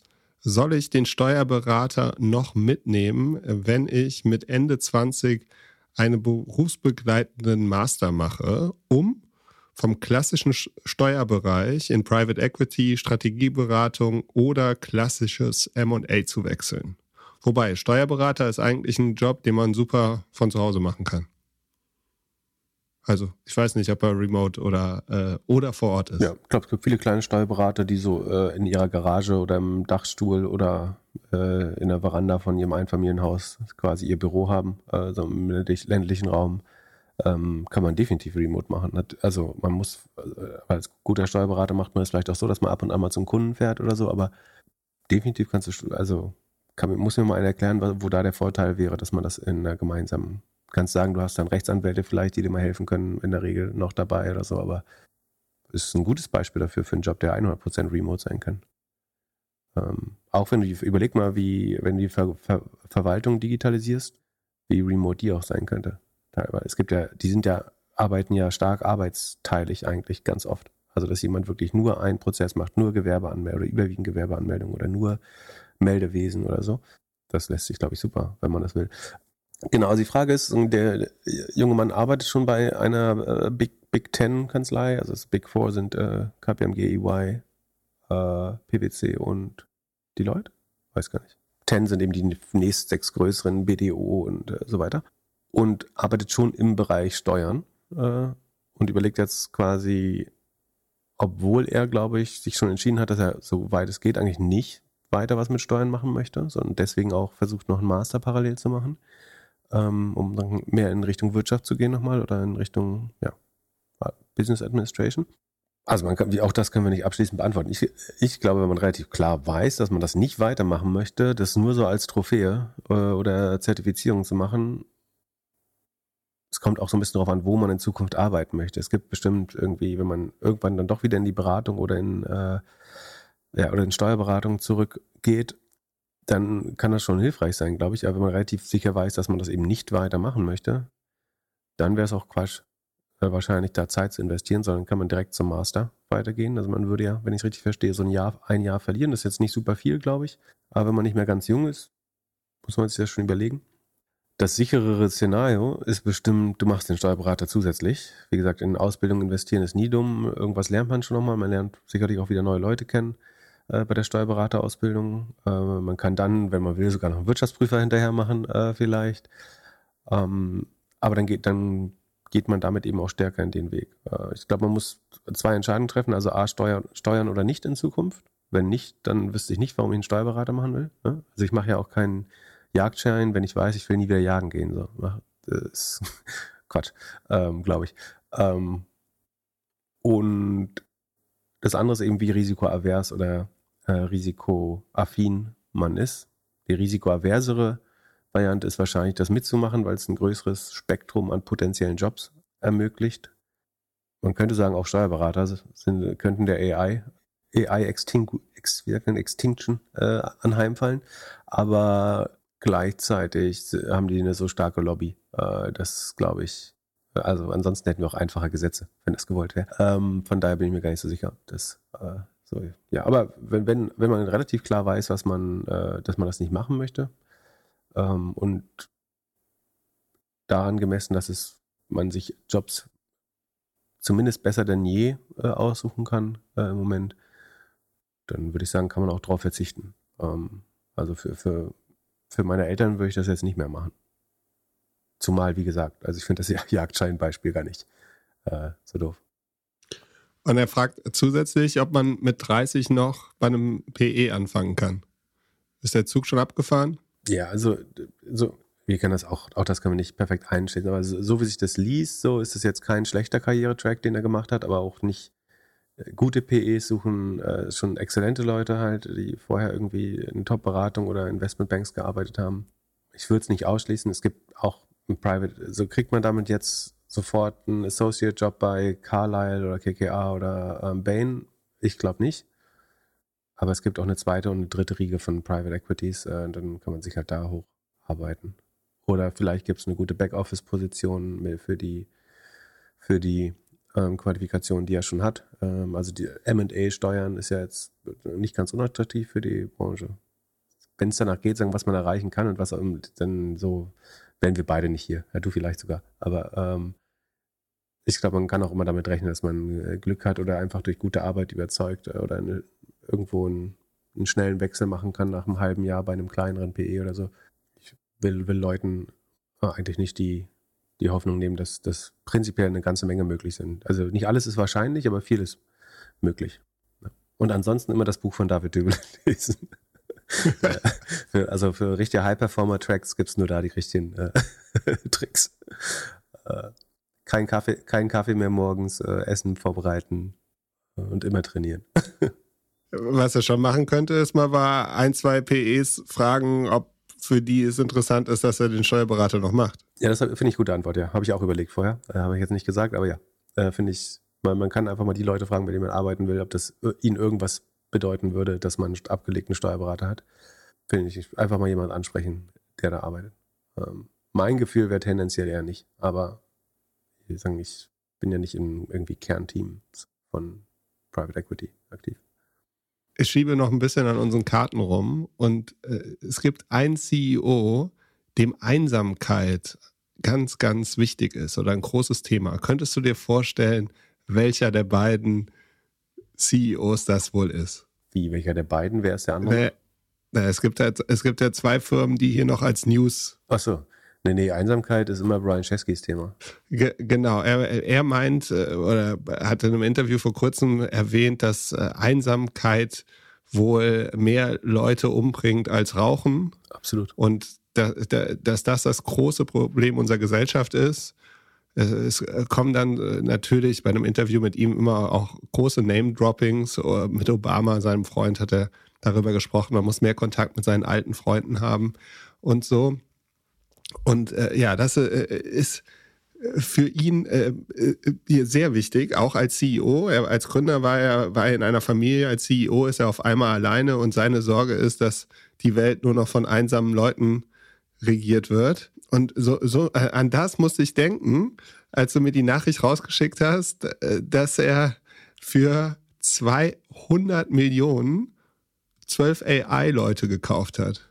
[0.48, 5.44] soll ich den Steuerberater noch mitnehmen, wenn ich mit Ende 20
[5.96, 9.22] einen berufsbegleitenden Master mache, um
[9.74, 16.96] vom klassischen Steuerbereich in Private Equity, Strategieberatung oder klassisches MA zu wechseln.
[17.42, 21.26] Wobei, Steuerberater ist eigentlich ein Job, den man super von zu Hause machen kann.
[23.06, 26.22] Also ich weiß nicht, ob er remote oder, äh, oder vor Ort ist.
[26.22, 29.56] Ja, ich glaube, es gibt viele kleine Steuerberater, die so äh, in ihrer Garage oder
[29.56, 30.96] im Dachstuhl oder
[31.32, 36.28] äh, in der Veranda von ihrem Einfamilienhaus quasi ihr Büro haben, äh, so im ländlichen
[36.28, 36.60] Raum.
[37.24, 38.92] Ähm, kann man definitiv remote machen.
[39.22, 42.70] Also man muss, äh, als guter Steuerberater macht man es vielleicht auch so, dass man
[42.70, 44.32] ab und an mal zum Kunden fährt oder so, aber
[45.10, 46.34] definitiv kannst du, also
[46.74, 49.60] kann, muss mir mal einer erklären, wo da der Vorteil wäre, dass man das in
[49.60, 50.42] einer gemeinsamen
[50.76, 53.72] kannst sagen, du hast dann Rechtsanwälte vielleicht, die dir mal helfen können, in der Regel
[53.72, 54.84] noch dabei oder so, aber
[55.72, 58.60] es ist ein gutes Beispiel dafür für einen Job, der 100% remote sein kann.
[59.74, 62.60] Ähm, auch wenn du, überleg mal, wie, wenn du die Ver Ver
[62.90, 64.14] Verwaltung digitalisierst,
[64.68, 65.98] wie remote die auch sein könnte.
[66.32, 66.66] Teilweise.
[66.66, 70.70] Es gibt ja, die sind ja, arbeiten ja stark arbeitsteilig eigentlich ganz oft.
[70.94, 75.20] Also, dass jemand wirklich nur einen Prozess macht, nur Gewerbeanmeldung oder überwiegend Gewerbeanmeldung oder nur
[75.78, 76.80] Meldewesen oder so.
[77.28, 78.90] Das lässt sich, glaube ich, super, wenn man das will.
[79.62, 81.10] Genau, also die Frage ist, der
[81.54, 85.72] junge Mann arbeitet schon bei einer äh, Big, Big Ten Kanzlei, also das Big Four
[85.72, 87.42] sind äh, KPMG, EY,
[88.10, 89.66] äh, PwC und
[90.18, 90.52] Deloitte?
[90.92, 91.38] Weiß gar nicht.
[91.64, 95.02] Ten sind eben die nächst sechs größeren, BDO und äh, so weiter.
[95.50, 97.64] Und arbeitet schon im Bereich Steuern
[97.96, 98.28] äh,
[98.74, 100.30] und überlegt jetzt quasi,
[101.16, 104.38] obwohl er, glaube ich, sich schon entschieden hat, dass er, so weit es geht, eigentlich
[104.38, 108.58] nicht weiter was mit Steuern machen möchte, sondern deswegen auch versucht, noch einen Master parallel
[108.58, 108.98] zu machen
[109.70, 113.32] um dann mehr in Richtung Wirtschaft zu gehen nochmal oder in Richtung ja,
[114.34, 115.26] Business Administration.
[115.88, 117.70] Also man kann, auch das können wir nicht abschließend beantworten.
[117.70, 117.88] Ich,
[118.20, 121.74] ich glaube, wenn man relativ klar weiß, dass man das nicht weitermachen möchte, das nur
[121.74, 124.84] so als Trophäe äh, oder Zertifizierung zu machen,
[126.50, 128.80] es kommt auch so ein bisschen darauf an, wo man in Zukunft arbeiten möchte.
[128.80, 132.24] Es gibt bestimmt irgendwie, wenn man irgendwann dann doch wieder in die Beratung oder in
[132.24, 132.60] äh,
[133.52, 135.56] ja, oder in Steuerberatung zurückgeht,
[136.26, 138.06] dann kann das schon hilfreich sein, glaube ich.
[138.06, 140.90] Aber wenn man relativ sicher weiß, dass man das eben nicht weitermachen möchte,
[141.76, 142.62] dann wäre es auch Quatsch,
[143.20, 146.58] äh, wahrscheinlich da Zeit zu investieren, sondern kann man direkt zum Master weitergehen.
[146.58, 149.12] Also man würde ja, wenn ich es richtig verstehe, so ein Jahr, ein Jahr verlieren.
[149.12, 150.38] Das ist jetzt nicht super viel, glaube ich.
[150.70, 151.92] Aber wenn man nicht mehr ganz jung ist,
[152.66, 153.62] muss man sich das schon überlegen.
[154.38, 158.10] Das sicherere Szenario ist bestimmt, du machst den Steuerberater zusätzlich.
[158.30, 160.30] Wie gesagt, in Ausbildung investieren ist nie dumm.
[160.36, 161.38] Irgendwas lernt man schon nochmal.
[161.38, 163.16] Man lernt sicherlich auch wieder neue Leute kennen
[163.68, 165.34] äh, bei der Steuerberaterausbildung.
[165.44, 169.28] Äh, man kann dann, wenn man will, sogar noch einen Wirtschaftsprüfer hinterher machen, äh, vielleicht.
[170.10, 170.66] Ähm,
[171.00, 171.92] aber dann geht, dann
[172.30, 173.96] geht man damit eben auch stärker in den Weg.
[174.10, 175.00] Äh, ich glaube, man muss
[175.34, 178.24] zwei Entscheidungen treffen, also A, Steuer, steuern oder nicht in Zukunft.
[178.50, 180.90] Wenn nicht, dann wüsste ich nicht, warum ich einen Steuerberater machen will.
[181.02, 181.24] Ne?
[181.32, 182.26] Also ich mache ja auch keinen
[182.72, 184.74] Jagdschein, wenn ich weiß, ich will nie wieder jagen gehen.
[184.74, 184.88] So.
[185.46, 186.00] Das ist
[186.68, 186.92] Quatsch,
[187.30, 187.94] ähm, glaube ich.
[188.32, 188.84] Ähm,
[190.02, 190.70] und
[191.60, 193.48] das andere ist eben, wie risikoavers oder
[193.86, 196.28] äh, risikoaffin man ist.
[196.68, 197.80] Die risikoaversere
[198.32, 203.32] Variante ist wahrscheinlich das mitzumachen, weil es ein größeres Spektrum an potenziellen Jobs ermöglicht.
[204.20, 207.04] Man könnte sagen, auch Steuerberater sind, könnten der AI,
[207.54, 211.02] AI Extingu, Ex, Extinction äh, anheimfallen,
[211.46, 216.74] aber gleichzeitig haben die eine so starke Lobby, äh, dass, glaube ich,
[217.14, 219.68] also ansonsten hätten wir auch einfache Gesetze, wenn das gewollt wäre.
[219.78, 222.18] Ähm, von daher bin ich mir gar nicht so sicher, dass äh,
[222.48, 226.26] so, ja, aber wenn, wenn, wenn man relativ klar weiß, was man, äh, dass man
[226.26, 227.10] das nicht machen möchte
[227.96, 228.64] ähm, und
[230.46, 232.88] daran gemessen, dass es man sich Jobs
[233.98, 237.16] zumindest besser denn je äh, aussuchen kann äh, im Moment,
[238.28, 239.94] dann würde ich sagen, kann man auch darauf verzichten.
[240.20, 240.62] Ähm,
[240.94, 241.74] also für, für,
[242.28, 243.90] für meine Eltern würde ich das jetzt nicht mehr machen.
[245.18, 247.88] Zumal, wie gesagt, also ich finde das Jagdscheinbeispiel gar nicht
[248.44, 249.20] äh, so doof.
[250.46, 255.02] Und er fragt zusätzlich, ob man mit 30 noch bei einem PE anfangen kann.
[255.82, 256.98] Ist der Zug schon abgefahren?
[257.26, 257.78] Ja, also
[258.30, 258.56] so,
[258.86, 261.46] wir können das auch, auch das können wir nicht perfekt einschätzen, aber so, so wie
[261.46, 264.78] sich das liest, so ist es jetzt kein schlechter Karrieretrack, den er gemacht hat, aber
[264.78, 265.32] auch nicht
[265.96, 271.26] äh, gute PEs suchen äh, schon exzellente Leute halt, die vorher irgendwie in Top-Beratung oder
[271.26, 272.68] Investmentbanks gearbeitet haben.
[273.12, 274.12] Ich würde es nicht ausschließen.
[274.12, 279.66] Es gibt auch ein Private, so kriegt man damit jetzt sofort einen Associate-Job bei Carlyle
[279.66, 281.46] oder KKA oder ähm, Bain?
[281.80, 282.46] Ich glaube nicht.
[283.56, 286.26] Aber es gibt auch eine zweite und eine dritte Riege von Private Equities.
[286.26, 288.54] Äh, dann kann man sich halt da hocharbeiten.
[289.06, 292.08] Oder vielleicht gibt es eine gute Backoffice-Position für die,
[292.98, 293.54] für die
[293.94, 295.46] ähm, Qualifikation, die er schon hat.
[295.62, 297.92] Ähm, also die M&A-Steuern ist ja jetzt
[298.24, 300.16] nicht ganz unattraktiv für die Branche.
[300.98, 302.74] Wenn es danach geht, sagen, was man erreichen kann und was
[303.16, 303.92] dann so,
[304.40, 305.24] wären wir beide nicht hier.
[305.32, 306.02] Ja, du vielleicht sogar.
[306.20, 306.94] Aber ähm,
[308.04, 310.82] ich glaube, man kann auch immer damit rechnen, dass man äh, Glück hat oder einfach
[310.82, 312.62] durch gute Arbeit überzeugt äh, oder eine,
[313.02, 313.76] irgendwo einen,
[314.14, 317.30] einen, schnellen Wechsel machen kann nach einem halben Jahr bei einem kleineren PE oder so.
[317.80, 319.08] Ich will, will Leuten
[319.60, 320.46] äh, eigentlich nicht die,
[321.00, 323.86] die Hoffnung nehmen, dass, dass prinzipiell eine ganze Menge möglich sind.
[323.86, 325.58] Also nicht alles ist wahrscheinlich, aber viel ist
[326.20, 326.60] möglich.
[327.38, 328.94] Und ansonsten immer das Buch von David Dübel
[329.26, 329.68] lesen.
[331.48, 335.56] also für richtige High-Performer-Tracks gibt es nur da die richtigen äh, Tricks.
[336.44, 336.70] Äh,
[337.24, 340.34] kein Kaffee, kein Kaffee mehr morgens, äh, Essen vorbereiten
[340.96, 341.84] äh, und immer trainieren.
[342.90, 347.64] Was er schon machen könnte, ist mal war ein, zwei PEs fragen, ob für die
[347.64, 349.84] es interessant ist, dass er den Steuerberater noch macht.
[349.98, 351.12] Ja, das finde ich gute Antwort, ja.
[351.12, 352.00] Habe ich auch überlegt vorher.
[352.08, 353.18] Äh, Habe ich jetzt nicht gesagt, aber ja.
[353.56, 356.28] Äh, finde ich, man, man, kann einfach mal die Leute fragen, bei denen man arbeiten
[356.28, 357.62] will, ob das ihnen irgendwas
[357.96, 360.22] bedeuten würde, dass man einen abgelegten Steuerberater hat.
[360.86, 362.50] Finde ich, einfach mal jemanden ansprechen,
[362.82, 363.32] der da arbeitet.
[363.78, 366.42] Ähm, mein Gefühl wäre tendenziell eher nicht, aber
[367.26, 367.88] ich sagen, ich
[368.20, 370.66] bin ja nicht in irgendwie Kernteams von
[371.10, 372.18] Private Equity aktiv.
[373.16, 377.90] Ich schiebe noch ein bisschen an unseren Karten rum und äh, es gibt einen CEO,
[378.36, 379.78] dem Einsamkeit
[380.20, 382.58] ganz, ganz wichtig ist oder ein großes Thema.
[382.58, 383.88] Könntest du dir vorstellen,
[384.26, 385.50] welcher der beiden
[386.36, 387.85] CEOs das wohl ist?
[388.16, 389.02] Wie, welcher der beiden?
[389.02, 389.72] Wer ist der andere?
[390.32, 393.38] Nee, es, gibt ja, es gibt ja zwei Firmen, die hier noch als News.
[393.48, 393.84] Ach so.
[394.24, 396.34] Nee, nee, Einsamkeit ist immer Brian Cheskys Thema.
[396.70, 401.72] Ge genau, er, er meint äh, oder hat in einem Interview vor kurzem erwähnt, dass
[401.72, 403.04] äh, Einsamkeit
[403.52, 406.52] wohl mehr Leute umbringt als Rauchen.
[406.70, 407.12] Absolut.
[407.16, 411.14] Und da, da, dass das das große Problem unserer Gesellschaft ist.
[411.76, 416.80] Es kommen dann äh, natürlich bei einem Interview mit ihm immer auch große Name-Droppings.
[417.08, 418.70] Mit Obama, seinem Freund, hat er
[419.02, 421.92] darüber gesprochen, man muss mehr Kontakt mit seinen alten Freunden haben
[422.40, 422.98] und so.
[424.04, 425.82] Und äh, ja, das äh, ist
[426.58, 430.08] für ihn äh, äh, sehr wichtig, auch als CEO.
[430.08, 433.24] Er, als Gründer war er, war er in einer Familie, als CEO ist er auf
[433.24, 435.28] einmal alleine und seine Sorge ist, dass
[435.62, 437.44] die Welt nur noch von einsamen Leuten
[438.02, 438.92] regiert wird.
[439.10, 441.56] Und so, so äh, an das musste ich denken,
[441.92, 444.96] als du mir die Nachricht rausgeschickt hast, äh, dass er
[445.40, 448.34] für 200 Millionen
[449.06, 451.08] zwölf AI-Leute gekauft hat.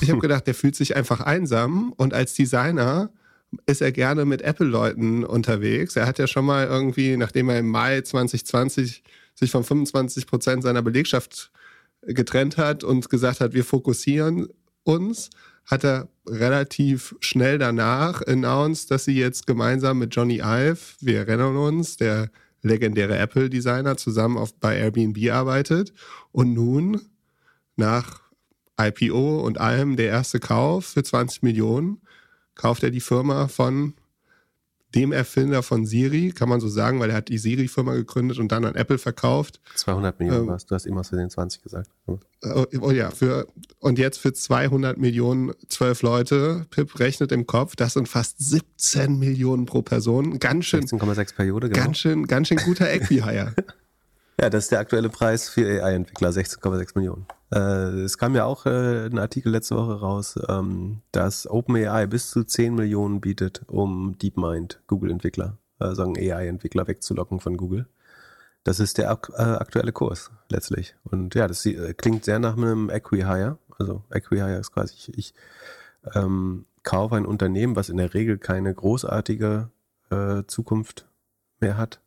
[0.00, 3.10] Ich habe gedacht, der fühlt sich einfach einsam und als Designer
[3.64, 5.96] ist er gerne mit Apple-Leuten unterwegs.
[5.96, 9.02] Er hat ja schon mal irgendwie, nachdem er im Mai 2020
[9.34, 11.50] sich von 25 Prozent seiner Belegschaft
[12.02, 14.48] getrennt hat und gesagt hat, wir fokussieren
[14.84, 15.30] uns,
[15.68, 21.56] hat er relativ schnell danach announced, dass sie jetzt gemeinsam mit Johnny Ive, wir erinnern
[21.56, 22.30] uns, der
[22.62, 25.92] legendäre Apple-Designer, zusammen auf, bei Airbnb arbeitet.
[26.32, 27.02] Und nun,
[27.76, 28.22] nach
[28.80, 32.00] IPO und allem der erste Kauf für 20 Millionen,
[32.54, 33.92] kauft er die Firma von
[34.94, 38.50] dem Erfinder von Siri, kann man so sagen, weil er hat die Siri-Firma gegründet und
[38.50, 39.60] dann an Apple verkauft.
[39.74, 41.90] 200 Millionen ähm, was, du hast immer für den 20 gesagt.
[42.06, 42.18] Oh,
[42.80, 43.46] oh, ja, für,
[43.80, 49.18] und jetzt für 200 Millionen zwölf Leute, Pip rechnet im Kopf, das sind fast 17
[49.18, 50.38] Millionen pro Person.
[50.38, 50.84] Ganz schön.
[50.84, 51.84] 16,6 Periode, genau.
[51.84, 53.54] Ganz schön, ganz schön guter Equihire.
[54.40, 57.26] ja, das ist der aktuelle Preis für AI-Entwickler, 16,6 Millionen.
[57.50, 62.30] Äh, es kam ja auch äh, ein Artikel letzte Woche raus, ähm, dass OpenAI bis
[62.30, 67.86] zu 10 Millionen bietet, um DeepMind, Google-Entwickler, äh, sagen AI-Entwickler wegzulocken von Google.
[68.64, 70.96] Das ist der ak äh, aktuelle Kurs letztlich.
[71.04, 73.58] Und ja, das äh, klingt sehr nach einem Equihire.
[73.78, 75.34] Also Equihire ist quasi, ich, ich
[76.14, 79.70] ähm, kaufe ein Unternehmen, was in der Regel keine großartige
[80.10, 81.06] äh, Zukunft
[81.60, 82.00] mehr hat,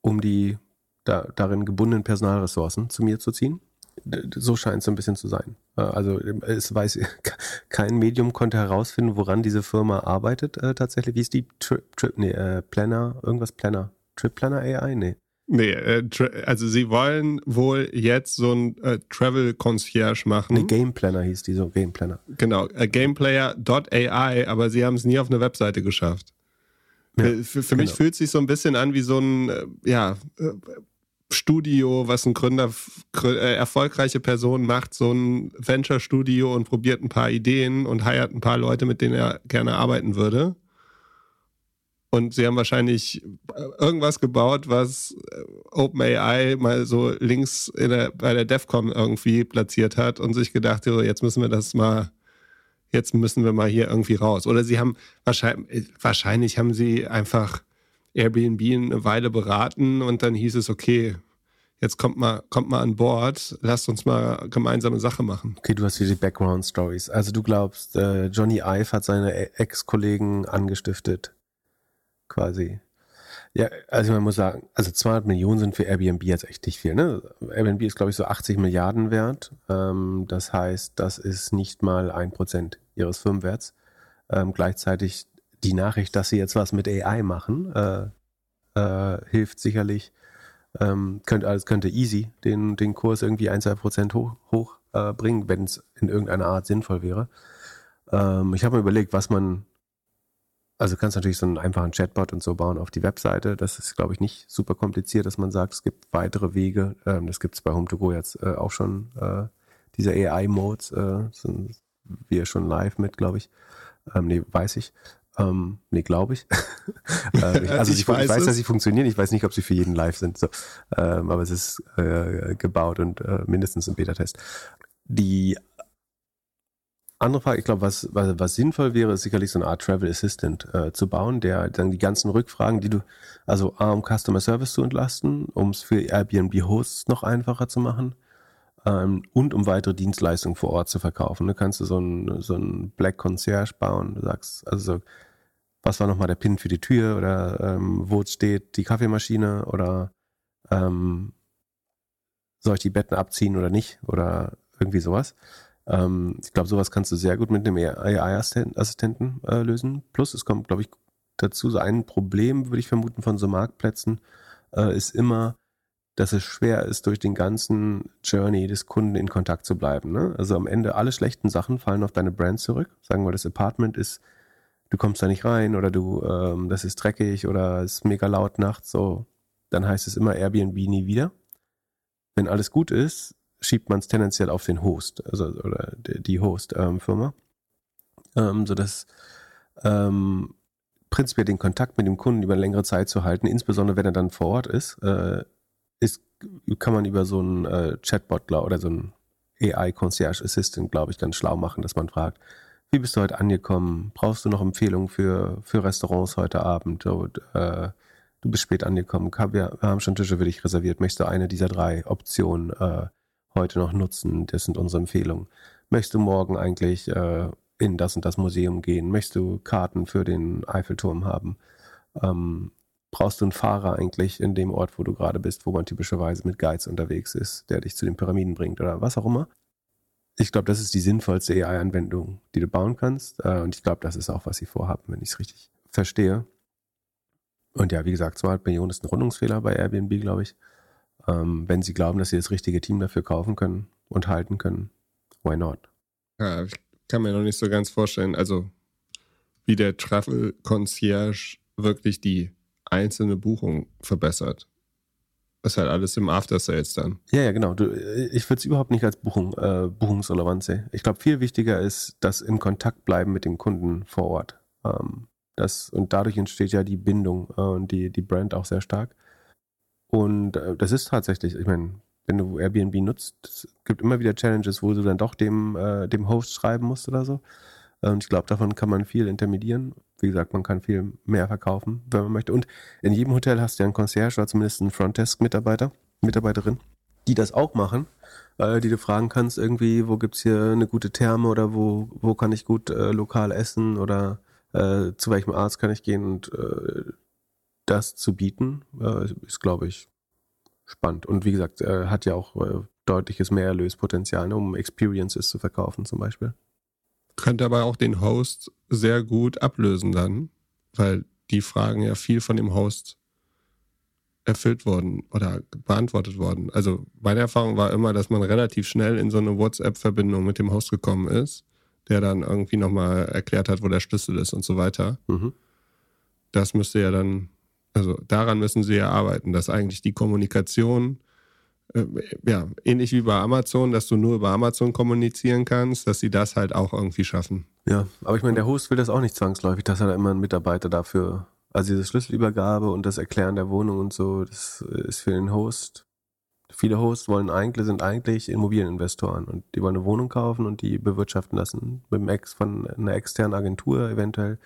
[0.00, 0.58] um die
[1.04, 3.60] da, darin gebundenen Personalressourcen zu mir zu ziehen
[4.36, 5.56] so scheint es ein bisschen zu sein.
[5.76, 6.98] Äh, also es weiß
[7.68, 11.14] kein Medium konnte herausfinden, woran diese Firma arbeitet äh, tatsächlich.
[11.14, 14.94] Wie ist die Trip, Trip nee, äh, Planner, irgendwas Planner, Trip Planner AI?
[14.94, 15.16] Nee.
[15.52, 16.04] Nee, äh,
[16.46, 20.54] also sie wollen wohl jetzt so ein äh, Travel Concierge machen.
[20.54, 22.20] Nee, Game Planner hieß die so, Game Planner.
[22.38, 26.32] Genau, äh, Gameplayer.ai, aber sie haben es nie auf eine Webseite geschafft.
[27.16, 27.82] Ja, für, für genau.
[27.82, 30.50] mich fühlt es sich so ein bisschen an wie so ein, äh, ja, äh,
[31.32, 32.72] Studio, was ein Gründer,
[33.22, 38.40] äh, erfolgreiche Person macht, so ein Venture-Studio und probiert ein paar Ideen und heiert ein
[38.40, 40.56] paar Leute, mit denen er gerne arbeiten würde.
[42.12, 43.22] Und sie haben wahrscheinlich
[43.54, 49.96] äh, irgendwas gebaut, was äh, OpenAI mal so links der, bei der DEFCON irgendwie platziert
[49.96, 52.10] hat und sich gedacht, so, jetzt müssen wir das mal,
[52.92, 54.48] jetzt müssen wir mal hier irgendwie raus.
[54.48, 57.62] Oder sie haben wahrscheinlich, wahrscheinlich haben sie einfach
[58.14, 61.16] Airbnb eine Weile beraten und dann hieß es, okay,
[61.80, 65.54] jetzt kommt mal, kommt mal an Bord, lasst uns mal gemeinsame Sache machen.
[65.58, 67.08] Okay, du hast hier die Background Stories.
[67.08, 71.34] Also du glaubst, äh, Johnny Ive hat seine Ex-Kollegen angestiftet,
[72.28, 72.80] quasi.
[73.52, 76.94] Ja, also man muss sagen, also 200 Millionen sind für Airbnb jetzt echt nicht viel.
[76.94, 77.20] Ne?
[77.40, 79.52] Airbnb ist, glaube ich, so 80 Milliarden wert.
[79.68, 83.74] Ähm, das heißt, das ist nicht mal ein Prozent ihres Firmenwerts.
[84.30, 85.26] Ähm, gleichzeitig
[85.64, 88.08] die Nachricht, dass sie jetzt was mit AI machen, äh,
[88.74, 90.12] äh, hilft sicherlich
[90.78, 95.12] ähm, könnte, also könnte easy den, den Kurs irgendwie ein, zwei Prozent hoch, hoch äh,
[95.18, 97.28] wenn es in irgendeiner Art sinnvoll wäre.
[98.12, 99.66] Ähm, ich habe mir überlegt, was man,
[100.78, 103.56] also kannst natürlich so einen einfachen Chatbot und so bauen auf die Webseite.
[103.56, 106.96] Das ist, glaube ich, nicht super kompliziert, dass man sagt, es gibt weitere Wege.
[107.06, 109.48] Ähm, das gibt es bei Home2Go jetzt äh, auch schon, äh,
[109.96, 111.76] diese AI-Modes, äh, sind
[112.28, 113.50] wir schon live mit, glaube ich.
[114.14, 114.92] Ähm, nee, weiß ich.
[115.40, 116.46] Ähm, nee, glaube ich.
[117.34, 119.06] äh, also ich, ich, weiß, ich weiß dass sie funktionieren.
[119.06, 120.38] Ich weiß nicht, ob sie für jeden live sind.
[120.38, 120.48] So.
[120.96, 124.38] Ähm, aber es ist äh, gebaut und äh, mindestens im Beta-Test.
[125.04, 125.56] Die
[127.20, 130.08] andere Frage, ich glaube, was, was, was sinnvoll wäre, ist sicherlich so eine Art Travel
[130.08, 133.02] Assistant äh, zu bauen, der dann die ganzen Rückfragen, die du,
[133.46, 138.14] also A, um Customer Service zu entlasten, um es für Airbnb-Hosts noch einfacher zu machen,
[138.86, 141.46] ähm, und um weitere Dienstleistungen vor Ort zu verkaufen.
[141.46, 144.14] Da kannst du so ein, so ein Black Concierge bauen.
[144.14, 145.00] Du sagst, also so,
[145.82, 150.12] was war nochmal der Pin für die Tür oder ähm, wo steht die Kaffeemaschine oder
[150.70, 151.32] ähm,
[152.58, 155.34] soll ich die Betten abziehen oder nicht oder irgendwie sowas.
[155.86, 160.02] Ähm, ich glaube, sowas kannst du sehr gut mit einem AI-Assistenten äh, lösen.
[160.12, 160.90] Plus, es kommt, glaube ich,
[161.36, 164.20] dazu so ein Problem, würde ich vermuten, von so Marktplätzen,
[164.72, 165.56] äh, ist immer,
[166.16, 170.12] dass es schwer ist, durch den ganzen Journey des Kunden in Kontakt zu bleiben.
[170.12, 170.34] Ne?
[170.36, 172.94] Also am Ende alle schlechten Sachen fallen auf deine Brand zurück.
[173.00, 174.20] Sagen wir, das Apartment ist,
[174.90, 178.26] du kommst da nicht rein oder du, ähm, das ist dreckig oder es ist mega
[178.26, 179.26] laut nachts, so,
[179.70, 181.32] dann heißt es immer Airbnb nie wieder.
[182.34, 187.34] Wenn alles gut ist, schiebt man es tendenziell auf den Host, also oder die Host-Firma,
[188.36, 189.06] ähm, ähm, sodass
[189.82, 190.54] ähm,
[191.10, 194.30] prinzipiell den Kontakt mit dem Kunden über längere Zeit zu halten, insbesondere wenn er dann
[194.30, 195.44] vor Ort ist, äh,
[196.00, 196.22] ist,
[196.78, 199.12] kann man über so einen äh, Chatbot oder so einen
[199.60, 202.38] AI Concierge Assistant, glaube ich, ganz schlau machen, dass man fragt,
[202.92, 204.10] wie bist du heute angekommen?
[204.14, 207.06] Brauchst du noch Empfehlungen für, für Restaurants heute Abend?
[207.06, 207.90] Und, äh,
[208.40, 209.30] du bist spät angekommen.
[209.52, 211.00] Wir, haben schon Tische für dich reserviert.
[211.00, 213.06] Möchtest du eine dieser drei Optionen äh,
[213.54, 214.46] heute noch nutzen?
[214.46, 215.46] Das sind unsere Empfehlungen.
[215.88, 219.10] Möchtest du morgen eigentlich äh, in das und das Museum gehen?
[219.10, 221.58] Möchtest du Karten für den Eiffelturm haben?
[222.20, 222.72] Ähm,
[223.12, 226.46] brauchst du einen Fahrer eigentlich in dem Ort, wo du gerade bist, wo man typischerweise
[226.46, 229.48] mit Guides unterwegs ist, der dich zu den Pyramiden bringt oder was auch immer.
[230.40, 233.44] Ich glaube, das ist die sinnvollste AI-Anwendung, die du bauen kannst.
[233.44, 236.46] Äh, und ich glaube, das ist auch, was sie vorhaben, wenn ich es richtig verstehe.
[237.74, 240.56] Und ja, wie gesagt, 200 Millionen ist ein Rundungsfehler bei Airbnb, glaube ich.
[241.28, 244.88] Ähm, wenn sie glauben, dass sie das richtige Team dafür kaufen können und halten können,
[245.42, 245.90] why not?
[246.38, 246.72] Ja, ich
[247.06, 248.64] kann mir noch nicht so ganz vorstellen, also
[249.66, 252.50] wie der Travel Concierge wirklich die
[252.86, 254.69] einzelne Buchung verbessert.
[255.62, 257.18] Ist halt alles im After Sales dann.
[257.30, 257.74] Ja, ja, genau.
[257.74, 260.88] Du, ich würde es überhaupt nicht als Buchung, äh, buchungsrelevant sehen.
[260.92, 264.58] Ich glaube, viel wichtiger ist das im Kontakt bleiben mit dem Kunden vor Ort.
[264.84, 268.80] Ähm, das, und dadurch entsteht ja die Bindung äh, und die, die Brand auch sehr
[268.80, 269.14] stark.
[270.08, 274.34] Und äh, das ist tatsächlich, ich meine, wenn du Airbnb nutzt, es gibt immer wieder
[274.34, 277.40] Challenges, wo du dann doch dem, äh, dem Host schreiben musst oder so.
[278.00, 279.94] Und ich glaube, davon kann man viel intermedieren.
[280.22, 282.52] Wie gesagt, man kann viel mehr verkaufen, wenn man möchte.
[282.52, 282.66] Und
[283.02, 286.78] in jedem Hotel hast du ja einen Concierge oder zumindest einen Frontdesk-Mitarbeiter, Mitarbeiterin,
[287.28, 288.06] die das auch machen,
[288.58, 292.34] äh, die du fragen kannst, irgendwie, wo gibt's hier eine gute Therme oder wo, wo
[292.34, 294.40] kann ich gut äh, lokal essen oder
[294.72, 297.12] äh, zu welchem Arzt kann ich gehen und äh,
[297.86, 300.08] das zu bieten, äh, ist, glaube ich,
[300.84, 301.26] spannend.
[301.26, 306.04] Und wie gesagt, äh, hat ja auch äh, deutliches Mehrerlöspotenzial, ne, um Experiences zu verkaufen
[306.04, 306.54] zum Beispiel
[307.40, 310.50] könnte aber auch den Host sehr gut ablösen dann,
[310.94, 313.16] weil die Fragen ja viel von dem Host
[314.44, 316.70] erfüllt wurden oder beantwortet worden.
[316.70, 320.72] Also meine Erfahrung war immer, dass man relativ schnell in so eine WhatsApp-Verbindung mit dem
[320.72, 321.64] Host gekommen ist,
[322.08, 325.18] der dann irgendwie nochmal erklärt hat, wo der Schlüssel ist und so weiter.
[325.28, 325.52] Mhm.
[326.52, 327.50] Das müsste ja dann,
[327.92, 331.20] also daran müssen sie ja arbeiten, dass eigentlich die Kommunikation
[331.94, 332.06] äh,
[332.46, 336.56] ja, ähnlich wie bei Amazon, dass du nur über Amazon kommunizieren kannst, dass sie das
[336.56, 337.66] halt auch irgendwie schaffen.
[337.90, 340.30] Ja, aber ich meine, der Host will das auch nicht zwangsläufig, dass er da immer
[340.30, 345.20] einen Mitarbeiter dafür Also diese Schlüsselübergabe und das Erklären der Wohnung und so, das ist
[345.20, 346.06] für den Host.
[346.72, 350.98] Viele Hosts wollen eigentlich, sind eigentlich Immobilieninvestoren und die wollen eine Wohnung kaufen und die
[350.98, 354.60] bewirtschaften lassen mit dem Ex von einer externen Agentur, eventuell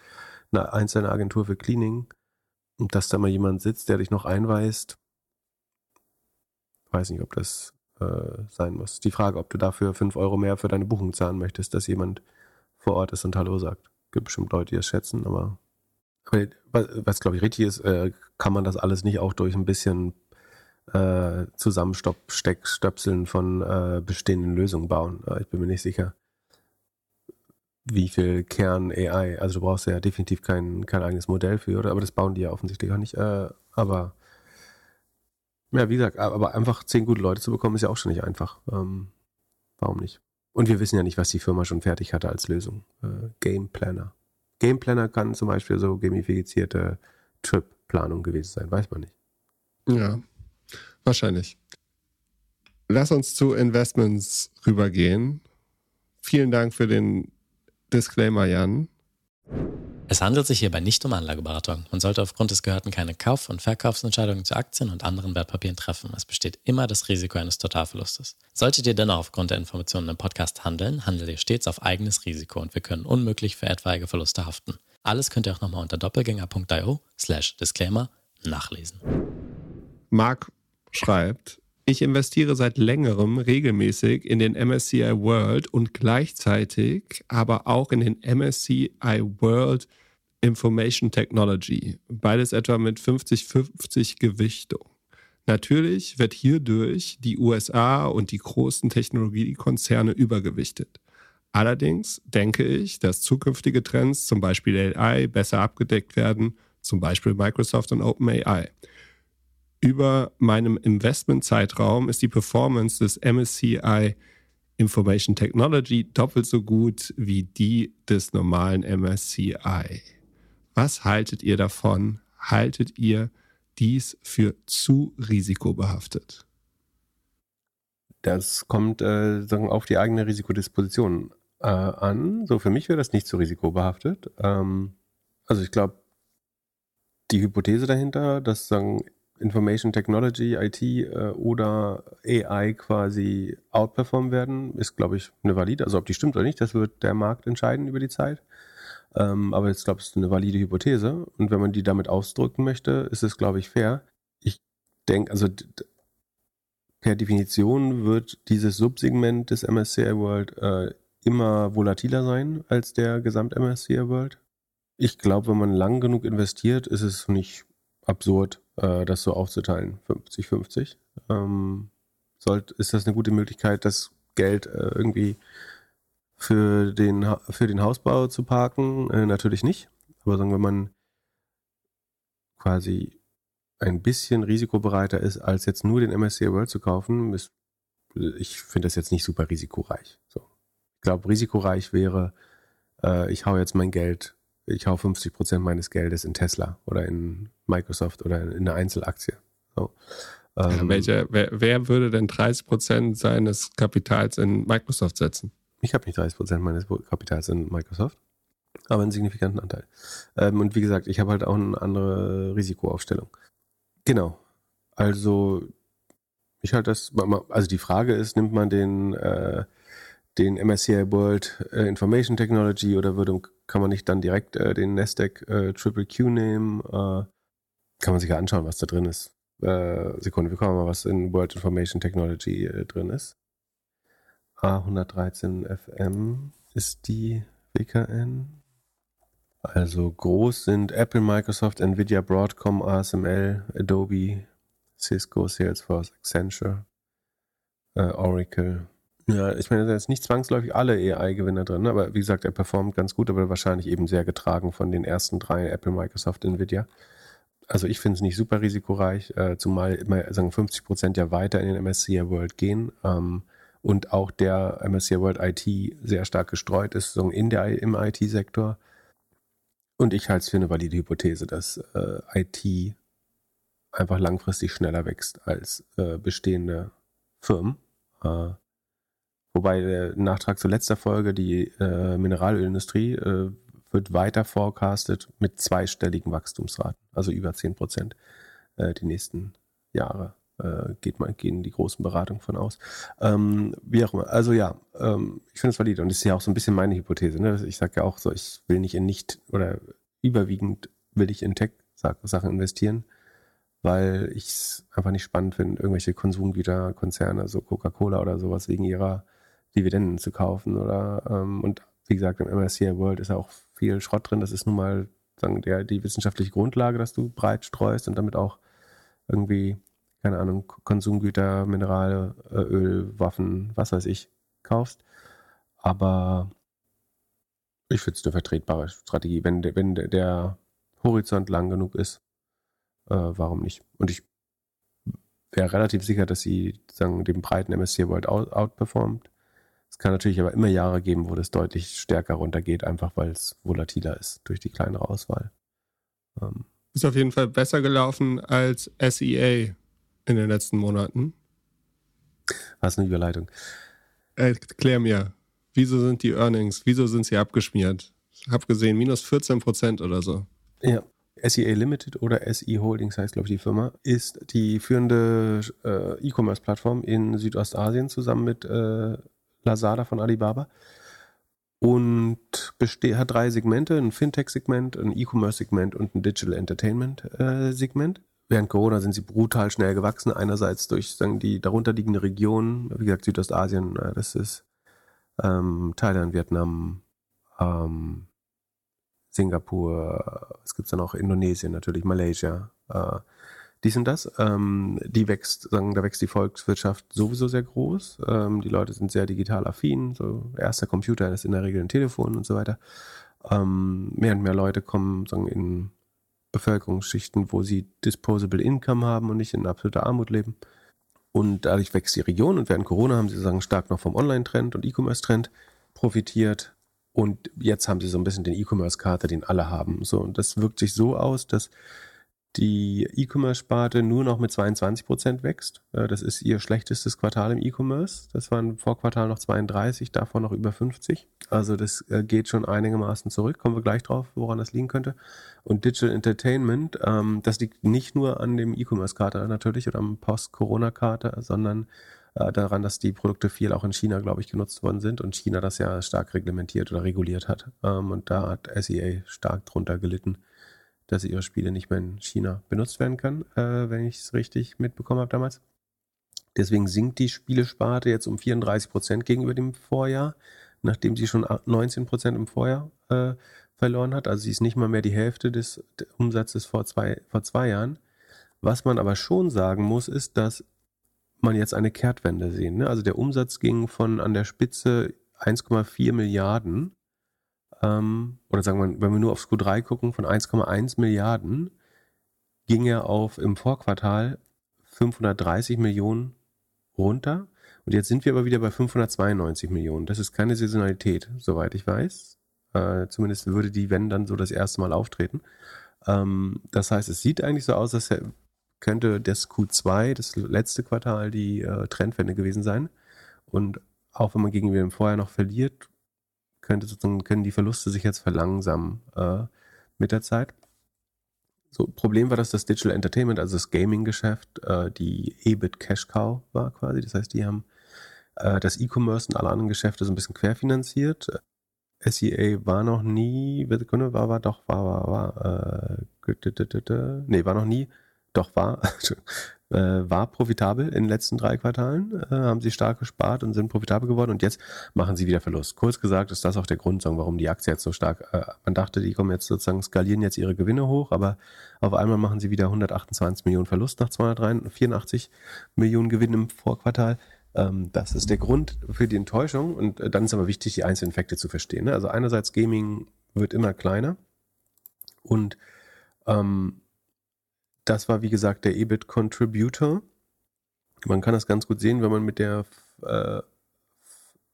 [0.53, 2.07] eine einzelne Agentur für Cleaning.
[2.79, 4.99] Und dass da mal jemand sitzt, der dich noch einweist,
[6.91, 9.01] weiß nicht, ob das äh, sein muss.
[9.01, 12.21] Die Frage, ob du dafür fünf Euro mehr für deine Buchung zahlen möchtest, dass jemand
[12.85, 13.91] vor Ort ist und Hallo sagt.
[14.13, 15.59] Gibt bestimmt Leute, die das schätzen, aber,
[16.71, 19.65] was, was glaube ich richtig ist, äh, kann man das alles nicht auch durch ein
[19.65, 20.15] bisschen
[20.93, 25.25] äh, Zusammensteckstöpseln von äh, bestehenden Lösungen bauen.
[25.27, 26.15] Äh, ich bin mir nicht sicher,
[27.85, 31.91] wie viel Kern AI, also du brauchst ja definitiv kein, kein eigenes Modell für, oder?
[31.91, 33.15] aber das bauen die ja offensichtlich auch nicht.
[33.15, 34.15] Äh, aber
[35.73, 38.23] ja, wie gesagt, aber einfach zehn gute Leute zu bekommen, ist ja auch schon nicht
[38.25, 38.61] einfach.
[38.71, 39.09] Ähm,
[39.79, 40.21] warum nicht?
[40.55, 42.85] Und wir wissen ja nicht, was die Firma schon fertig hatte als Lösung.
[43.03, 44.15] Äh, Game Planner.
[44.61, 46.99] Game Planner kann zum Beispiel so gamifizierte
[47.43, 49.13] Trip-Planung gewesen sein, weiß man nicht.
[49.89, 50.23] Ja,
[51.05, 51.59] wahrscheinlich.
[52.89, 55.41] Lass uns zu Investments rübergehen.
[56.23, 57.33] Vielen Dank für den
[57.93, 58.89] Disclaimer, Jan.
[60.15, 61.87] Es handelt sich hierbei nicht um Anlageberatung.
[61.91, 66.13] Man sollte aufgrund des Gehörten keine Kauf- und Verkaufsentscheidungen zu Aktien und anderen Wertpapieren treffen.
[66.17, 68.37] Es besteht immer das Risiko eines Totalverlustes.
[68.53, 72.61] Solltet ihr dennoch aufgrund der Informationen im Podcast handeln, handelt ihr stets auf eigenes Risiko
[72.61, 74.75] und wir können unmöglich für etwaige Verluste haften.
[75.03, 78.09] Alles könnt ihr auch nochmal unter doppelgänger.io slash Disclaimer
[78.45, 79.01] nachlesen.
[80.11, 80.53] Marc
[80.93, 87.99] schreibt, ich investiere seit längerem regelmäßig in den MSCI World und gleichzeitig aber auch in
[87.99, 88.93] den MSCI
[89.41, 89.89] World
[90.45, 91.99] Information Technology.
[92.09, 94.89] Beides etwa mit 50-50 Gewichtung.
[95.47, 101.01] Natürlich wird hierdurch die USA und die großen Technologiekonzerne übergewichtet.
[101.53, 107.93] Allerdings denke ich, dass zukünftige Trends, zum Beispiel AI, besser abgedeckt werden, zum Beispiel Microsoft
[107.93, 108.71] und OpenAI
[109.85, 114.15] über meinem Investmentzeitraum ist die Performance des MSCI
[114.79, 120.01] Information Technology doppelt so gut wie die des normalen MSCI.
[120.75, 122.21] Was haltet ihr davon?
[122.39, 123.31] Haltet ihr
[123.79, 126.47] dies für zu risikobehaftet?
[128.23, 132.47] Das kommt äh, auf die eigene Risikodisposition äh, an.
[132.47, 134.31] So für mich wäre das nicht zu risikobehaftet.
[134.39, 134.95] Ähm,
[135.47, 136.03] also ich glaube,
[137.31, 139.05] die Hypothese dahinter, dass sagen,
[139.41, 145.85] Information Technology, IT äh, oder AI quasi outperformen werden, ist, glaube ich, eine valide.
[145.85, 148.43] Also ob die stimmt oder nicht, das wird der Markt entscheiden über die Zeit.
[149.17, 151.27] Ähm, aber jetzt, glaube ich, ist eine valide Hypothese.
[151.39, 154.03] Und wenn man die damit ausdrücken möchte, ist es, glaube ich, fair.
[154.41, 154.61] Ich
[155.09, 155.49] denke, also
[157.01, 160.95] per Definition wird dieses Subsegment des MSCI World äh,
[161.25, 164.39] immer volatiler sein als der Gesamt-MSCI World.
[164.97, 167.67] Ich glaube, wenn man lang genug investiert, ist es nicht
[168.07, 170.97] absurd, äh, das so aufzuteilen, 50-50.
[171.29, 171.91] Ähm,
[172.77, 175.37] ist das eine gute Möglichkeit, das Geld äh, irgendwie
[176.37, 179.11] für den, für den Hausbau zu parken?
[179.11, 179.91] Äh, natürlich nicht.
[180.25, 180.91] Aber sagen wir, wenn man
[182.59, 183.21] quasi
[183.79, 187.53] ein bisschen risikobereiter ist, als jetzt nur den MSCI World zu kaufen, ist,
[188.15, 190.19] ich finde das jetzt nicht super risikoreich.
[190.29, 190.41] So.
[190.97, 192.33] Ich glaube, risikoreich wäre,
[193.03, 197.07] äh, ich hau jetzt mein Geld ich hau 50 Prozent meines Geldes in Tesla oder
[197.07, 199.35] in Microsoft oder in eine Einzelaktie.
[199.77, 199.93] So.
[200.57, 205.53] Ähm, ja, welche, wer, wer, würde denn 30 Prozent seines Kapitals in Microsoft setzen?
[205.85, 208.19] Ich habe nicht 30 Prozent meines Kapitals in Microsoft,
[208.89, 209.85] aber einen signifikanten Anteil.
[210.37, 213.29] Ähm, und wie gesagt, ich habe halt auch eine andere Risikoaufstellung.
[214.05, 214.39] Genau.
[214.97, 215.69] Also
[216.63, 217.13] ich halte das,
[217.51, 219.65] also die Frage ist, nimmt man den äh,
[220.39, 224.95] den MSCI World äh, Information Technology oder würde, kann man nicht dann direkt äh, den
[224.95, 226.81] Nasdaq äh, Triple Q nehmen?
[226.81, 227.25] Äh,
[228.01, 229.31] kann man sich ja anschauen, was da drin ist.
[229.61, 233.37] Sekunde, wir kommen mal, was in World Information Technology drin ist.
[234.59, 237.45] A113 FM ist die
[237.75, 238.63] WKN.
[239.63, 244.47] Also groß sind Apple, Microsoft, Nvidia, Broadcom, ASML, Adobe,
[244.99, 246.85] Cisco, Salesforce, Accenture,
[247.95, 248.87] Oracle,
[249.27, 252.95] ja, ich meine, da ist nicht zwangsläufig alle AI-Gewinner drin, aber wie gesagt, er performt
[252.95, 256.87] ganz gut, aber wahrscheinlich eben sehr getragen von den ersten drei, Apple, Microsoft, Nvidia.
[257.67, 261.61] Also ich finde es nicht super risikoreich, äh, zumal immer sagen 50 Prozent ja weiter
[261.63, 263.43] in den MSCI World gehen ähm,
[263.85, 268.79] und auch der MSCI World IT sehr stark gestreut ist, so in der, im IT-Sektor.
[269.99, 272.97] Und ich halte es für eine valide Hypothese, dass äh, IT
[273.93, 276.91] einfach langfristig schneller wächst als äh, bestehende
[277.43, 277.77] Firmen.
[278.23, 278.55] Äh,
[279.57, 283.53] Wobei der Nachtrag zur letzter Folge, die äh, Mineralölindustrie, äh,
[283.91, 288.17] wird weiter forecastet mit zweistelligen Wachstumsraten, also über 10 Prozent
[288.77, 289.53] äh, die nächsten
[289.93, 290.35] Jahre.
[290.63, 292.79] Äh, geht man, gehen die großen Beratungen von aus.
[293.21, 294.29] Ähm, wie auch immer.
[294.29, 296.75] Also ja, ähm, ich finde es valide und das ist ja auch so ein bisschen
[296.75, 297.43] meine Hypothese.
[297.43, 297.61] Ne?
[297.67, 299.81] Ich sage ja auch so, ich will nicht in nicht oder
[300.23, 303.05] überwiegend will ich in Tech-Sachen investieren,
[303.83, 309.25] weil ich es einfach nicht spannend finde, irgendwelche Konsumgüterkonzerne, so Coca-Cola oder sowas wegen ihrer
[309.75, 314.01] Dividenden zu kaufen oder ähm, und wie gesagt, im MSCI World ist ja auch viel
[314.01, 314.41] Schrott drin.
[314.41, 315.09] Das ist nun mal
[315.41, 318.59] sagen, der, die wissenschaftliche Grundlage, dass du breit streust und damit auch
[319.29, 319.77] irgendwie,
[320.25, 324.31] keine Ahnung, Konsumgüter, Minerale, äh, Öl, Waffen, was weiß ich,
[324.63, 325.05] kaufst.
[325.77, 326.51] Aber
[327.91, 329.45] ich finde es eine vertretbare Strategie.
[329.45, 330.57] Wenn, wenn der
[331.03, 332.23] Horizont lang genug ist,
[333.11, 333.83] äh, warum nicht?
[333.99, 334.23] Und ich
[335.53, 339.31] wäre relativ sicher, dass sie sagen, dem breiten MSCI World out, outperformt.
[339.91, 343.59] Es kann natürlich aber immer Jahre geben, wo das deutlich stärker runtergeht, einfach weil es
[343.63, 345.51] volatiler ist durch die kleinere Auswahl.
[346.41, 346.65] Ähm.
[346.95, 349.75] Ist auf jeden Fall besser gelaufen als SEA
[350.27, 351.35] in den letzten Monaten.
[352.81, 353.51] Was eine Überleitung.
[354.37, 355.33] Erklär mir,
[355.73, 358.13] wieso sind die Earnings, wieso sind sie abgeschmiert?
[358.33, 360.47] Ich habe gesehen, minus 14 Prozent oder so.
[360.83, 361.03] Ja,
[361.43, 367.03] SEA Limited oder SE Holdings heißt, glaube ich, die Firma, ist die führende äh, E-Commerce-Plattform
[367.03, 369.17] in Südostasien zusammen mit äh,
[369.63, 370.69] Lazada von Alibaba.
[371.81, 372.39] Und
[372.81, 378.23] hat drei Segmente, ein Fintech-Segment, ein E-Commerce-Segment und ein Digital Entertainment-Segment.
[378.49, 380.33] Während Corona sind sie brutal schnell gewachsen.
[380.33, 384.65] Einerseits durch sagen, die darunterliegende Region, wie gesagt, Südostasien, äh, das ist
[385.43, 387.03] ähm, Thailand, Vietnam,
[387.59, 388.27] ähm,
[389.31, 393.19] Singapur, es gibt dann auch Indonesien natürlich, Malaysia, äh,
[393.83, 394.31] dies und das.
[394.39, 398.19] Ähm, die wächst, sagen, da wächst die Volkswirtschaft sowieso sehr groß.
[398.27, 400.15] Ähm, die Leute sind sehr digital affin.
[400.15, 402.79] So erster Computer ist in der Regel ein Telefon und so weiter.
[403.51, 405.91] Ähm, mehr und mehr Leute kommen sagen, in
[406.55, 410.57] Bevölkerungsschichten, wo sie disposable Income haben und nicht in absoluter Armut leben.
[411.33, 414.77] Und dadurch wächst die Region und während Corona haben sie sagen stark noch vom Online-Trend
[414.77, 415.51] und E-Commerce-Trend
[415.93, 416.77] profitiert.
[417.13, 420.05] Und jetzt haben sie so ein bisschen den E-Commerce-Kater, den alle haben.
[420.05, 421.71] So, und das wirkt sich so aus, dass
[422.57, 425.83] die E-Commerce-Sparte nur noch mit 22 Prozent wächst.
[425.93, 428.29] Äh, das ist ihr schlechtestes Quartal im E-Commerce.
[428.33, 431.27] Das waren vor Quartal noch 32, davor noch über 50.
[431.51, 433.59] Also das äh, geht schon einigermaßen zurück.
[433.59, 435.17] Kommen wir gleich drauf, woran das liegen könnte.
[435.65, 441.43] Und Digital Entertainment, ähm, das liegt nicht nur an dem E-Commerce-Kater natürlich oder am Post-Corona-Kater,
[441.43, 441.89] sondern
[442.35, 445.35] äh, daran, dass die Produkte viel auch in China, glaube ich, genutzt worden sind und
[445.35, 447.71] China das ja stark reglementiert oder reguliert hat.
[447.83, 450.39] Ähm, und da hat SEA stark drunter gelitten
[451.07, 454.79] dass ihre Spiele nicht mehr in China benutzt werden können, äh, wenn ich es richtig
[454.79, 455.61] mitbekommen habe damals.
[456.57, 460.37] Deswegen sinkt die Spielesparte jetzt um 34 Prozent gegenüber dem Vorjahr,
[460.83, 463.35] nachdem sie schon 19 Prozent im Vorjahr äh,
[463.77, 464.29] verloren hat.
[464.29, 465.83] Also sie ist nicht mal mehr die Hälfte des
[466.17, 467.99] Umsatzes vor zwei, vor zwei Jahren.
[468.61, 470.65] Was man aber schon sagen muss, ist, dass
[471.41, 472.77] man jetzt eine Kehrtwende sehen.
[472.77, 472.89] Ne?
[472.89, 476.95] Also der Umsatz ging von an der Spitze 1,4 Milliarden
[477.83, 481.71] ähm, oder sagen wir, wenn wir nur aufs Q3 gucken, von 1,1 Milliarden
[482.67, 484.39] ging er auf im Vorquartal
[484.85, 486.35] 530 Millionen
[486.97, 487.47] runter.
[487.85, 490.07] Und jetzt sind wir aber wieder bei 592 Millionen.
[490.07, 492.39] Das ist keine Saisonalität, soweit ich weiß.
[492.73, 495.43] Äh, zumindest würde die, wenn dann so das erste Mal auftreten.
[496.07, 498.11] Ähm, das heißt, es sieht eigentlich so aus, als
[498.81, 502.91] könnte das Q2, das letzte Quartal, die äh, Trendwende gewesen sein.
[503.47, 503.81] Und
[504.13, 505.89] auch wenn man gegenüber dem Vorjahr noch verliert,
[506.65, 509.45] könnte sozusagen, können die Verluste sich jetzt verlangsamen äh,
[509.99, 510.55] mit der Zeit.
[511.71, 516.43] So, Problem war, dass das Digital Entertainment, also das Gaming-Geschäft, äh, die EBIT Cash Cow
[516.53, 517.01] war quasi.
[517.01, 517.65] Das heißt, die haben
[518.37, 521.29] äh, das E-Commerce und alle anderen Geschäfte so ein bisschen querfinanziert.
[522.01, 527.89] SEA war noch nie, war, war, doch, war, war, war, äh, nee, war noch nie,
[528.33, 528.81] doch, war,
[529.79, 534.09] war profitabel in den letzten drei Quartalen, äh, haben sie stark gespart und sind profitabel
[534.09, 534.61] geworden und jetzt
[534.95, 535.77] machen sie wieder Verlust.
[535.77, 538.75] Kurz gesagt ist das auch der Grund, warum die Aktie jetzt so stark, äh, man
[538.75, 541.39] dachte, die kommen jetzt sozusagen, skalieren jetzt ihre Gewinne hoch, aber
[541.81, 545.31] auf einmal machen sie wieder 128 Millionen Verlust nach 284
[545.77, 547.19] Millionen Gewinn im Vorquartal.
[547.55, 550.85] Ähm, das ist der Grund für die Enttäuschung und äh, dann ist aber wichtig, die
[550.85, 551.87] einzelnen Effekte zu verstehen.
[551.87, 551.93] Ne?
[551.93, 554.17] Also einerseits Gaming wird immer kleiner
[555.23, 555.57] und
[556.27, 556.81] ähm,
[557.85, 560.03] das war, wie gesagt, der EBIT Contributor.
[561.07, 562.65] Man kann das ganz gut sehen, wenn man mit der,
[563.03, 563.43] äh,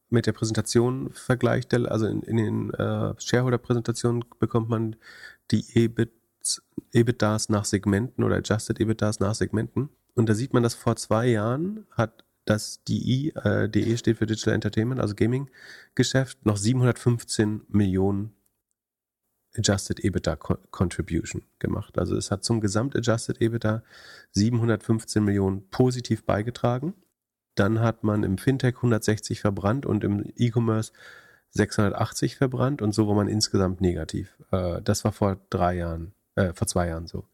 [0.08, 1.72] mit der Präsentation vergleicht.
[1.74, 4.96] Also in, in den äh, Shareholder-Präsentationen bekommt man
[5.50, 6.12] die EBIT,
[6.92, 9.90] EBITDAs nach Segmenten oder Adjusted EBITDAs nach Segmenten.
[10.14, 14.26] Und da sieht man, dass vor zwei Jahren hat das DI, äh, DE steht für
[14.26, 18.34] Digital Entertainment, also Gaming-Geschäft, noch 715 Millionen
[19.56, 21.98] Adjusted EBITDA Contribution gemacht.
[21.98, 23.82] Also es hat zum Gesamt-Adjusted EBITDA
[24.32, 26.94] 715 Millionen positiv beigetragen.
[27.56, 30.92] Dann hat man im Fintech 160 verbrannt und im E-Commerce
[31.50, 34.36] 680 verbrannt und so war man insgesamt negativ.
[34.52, 37.26] Äh, das war vor drei Jahren, äh, vor zwei Jahren so.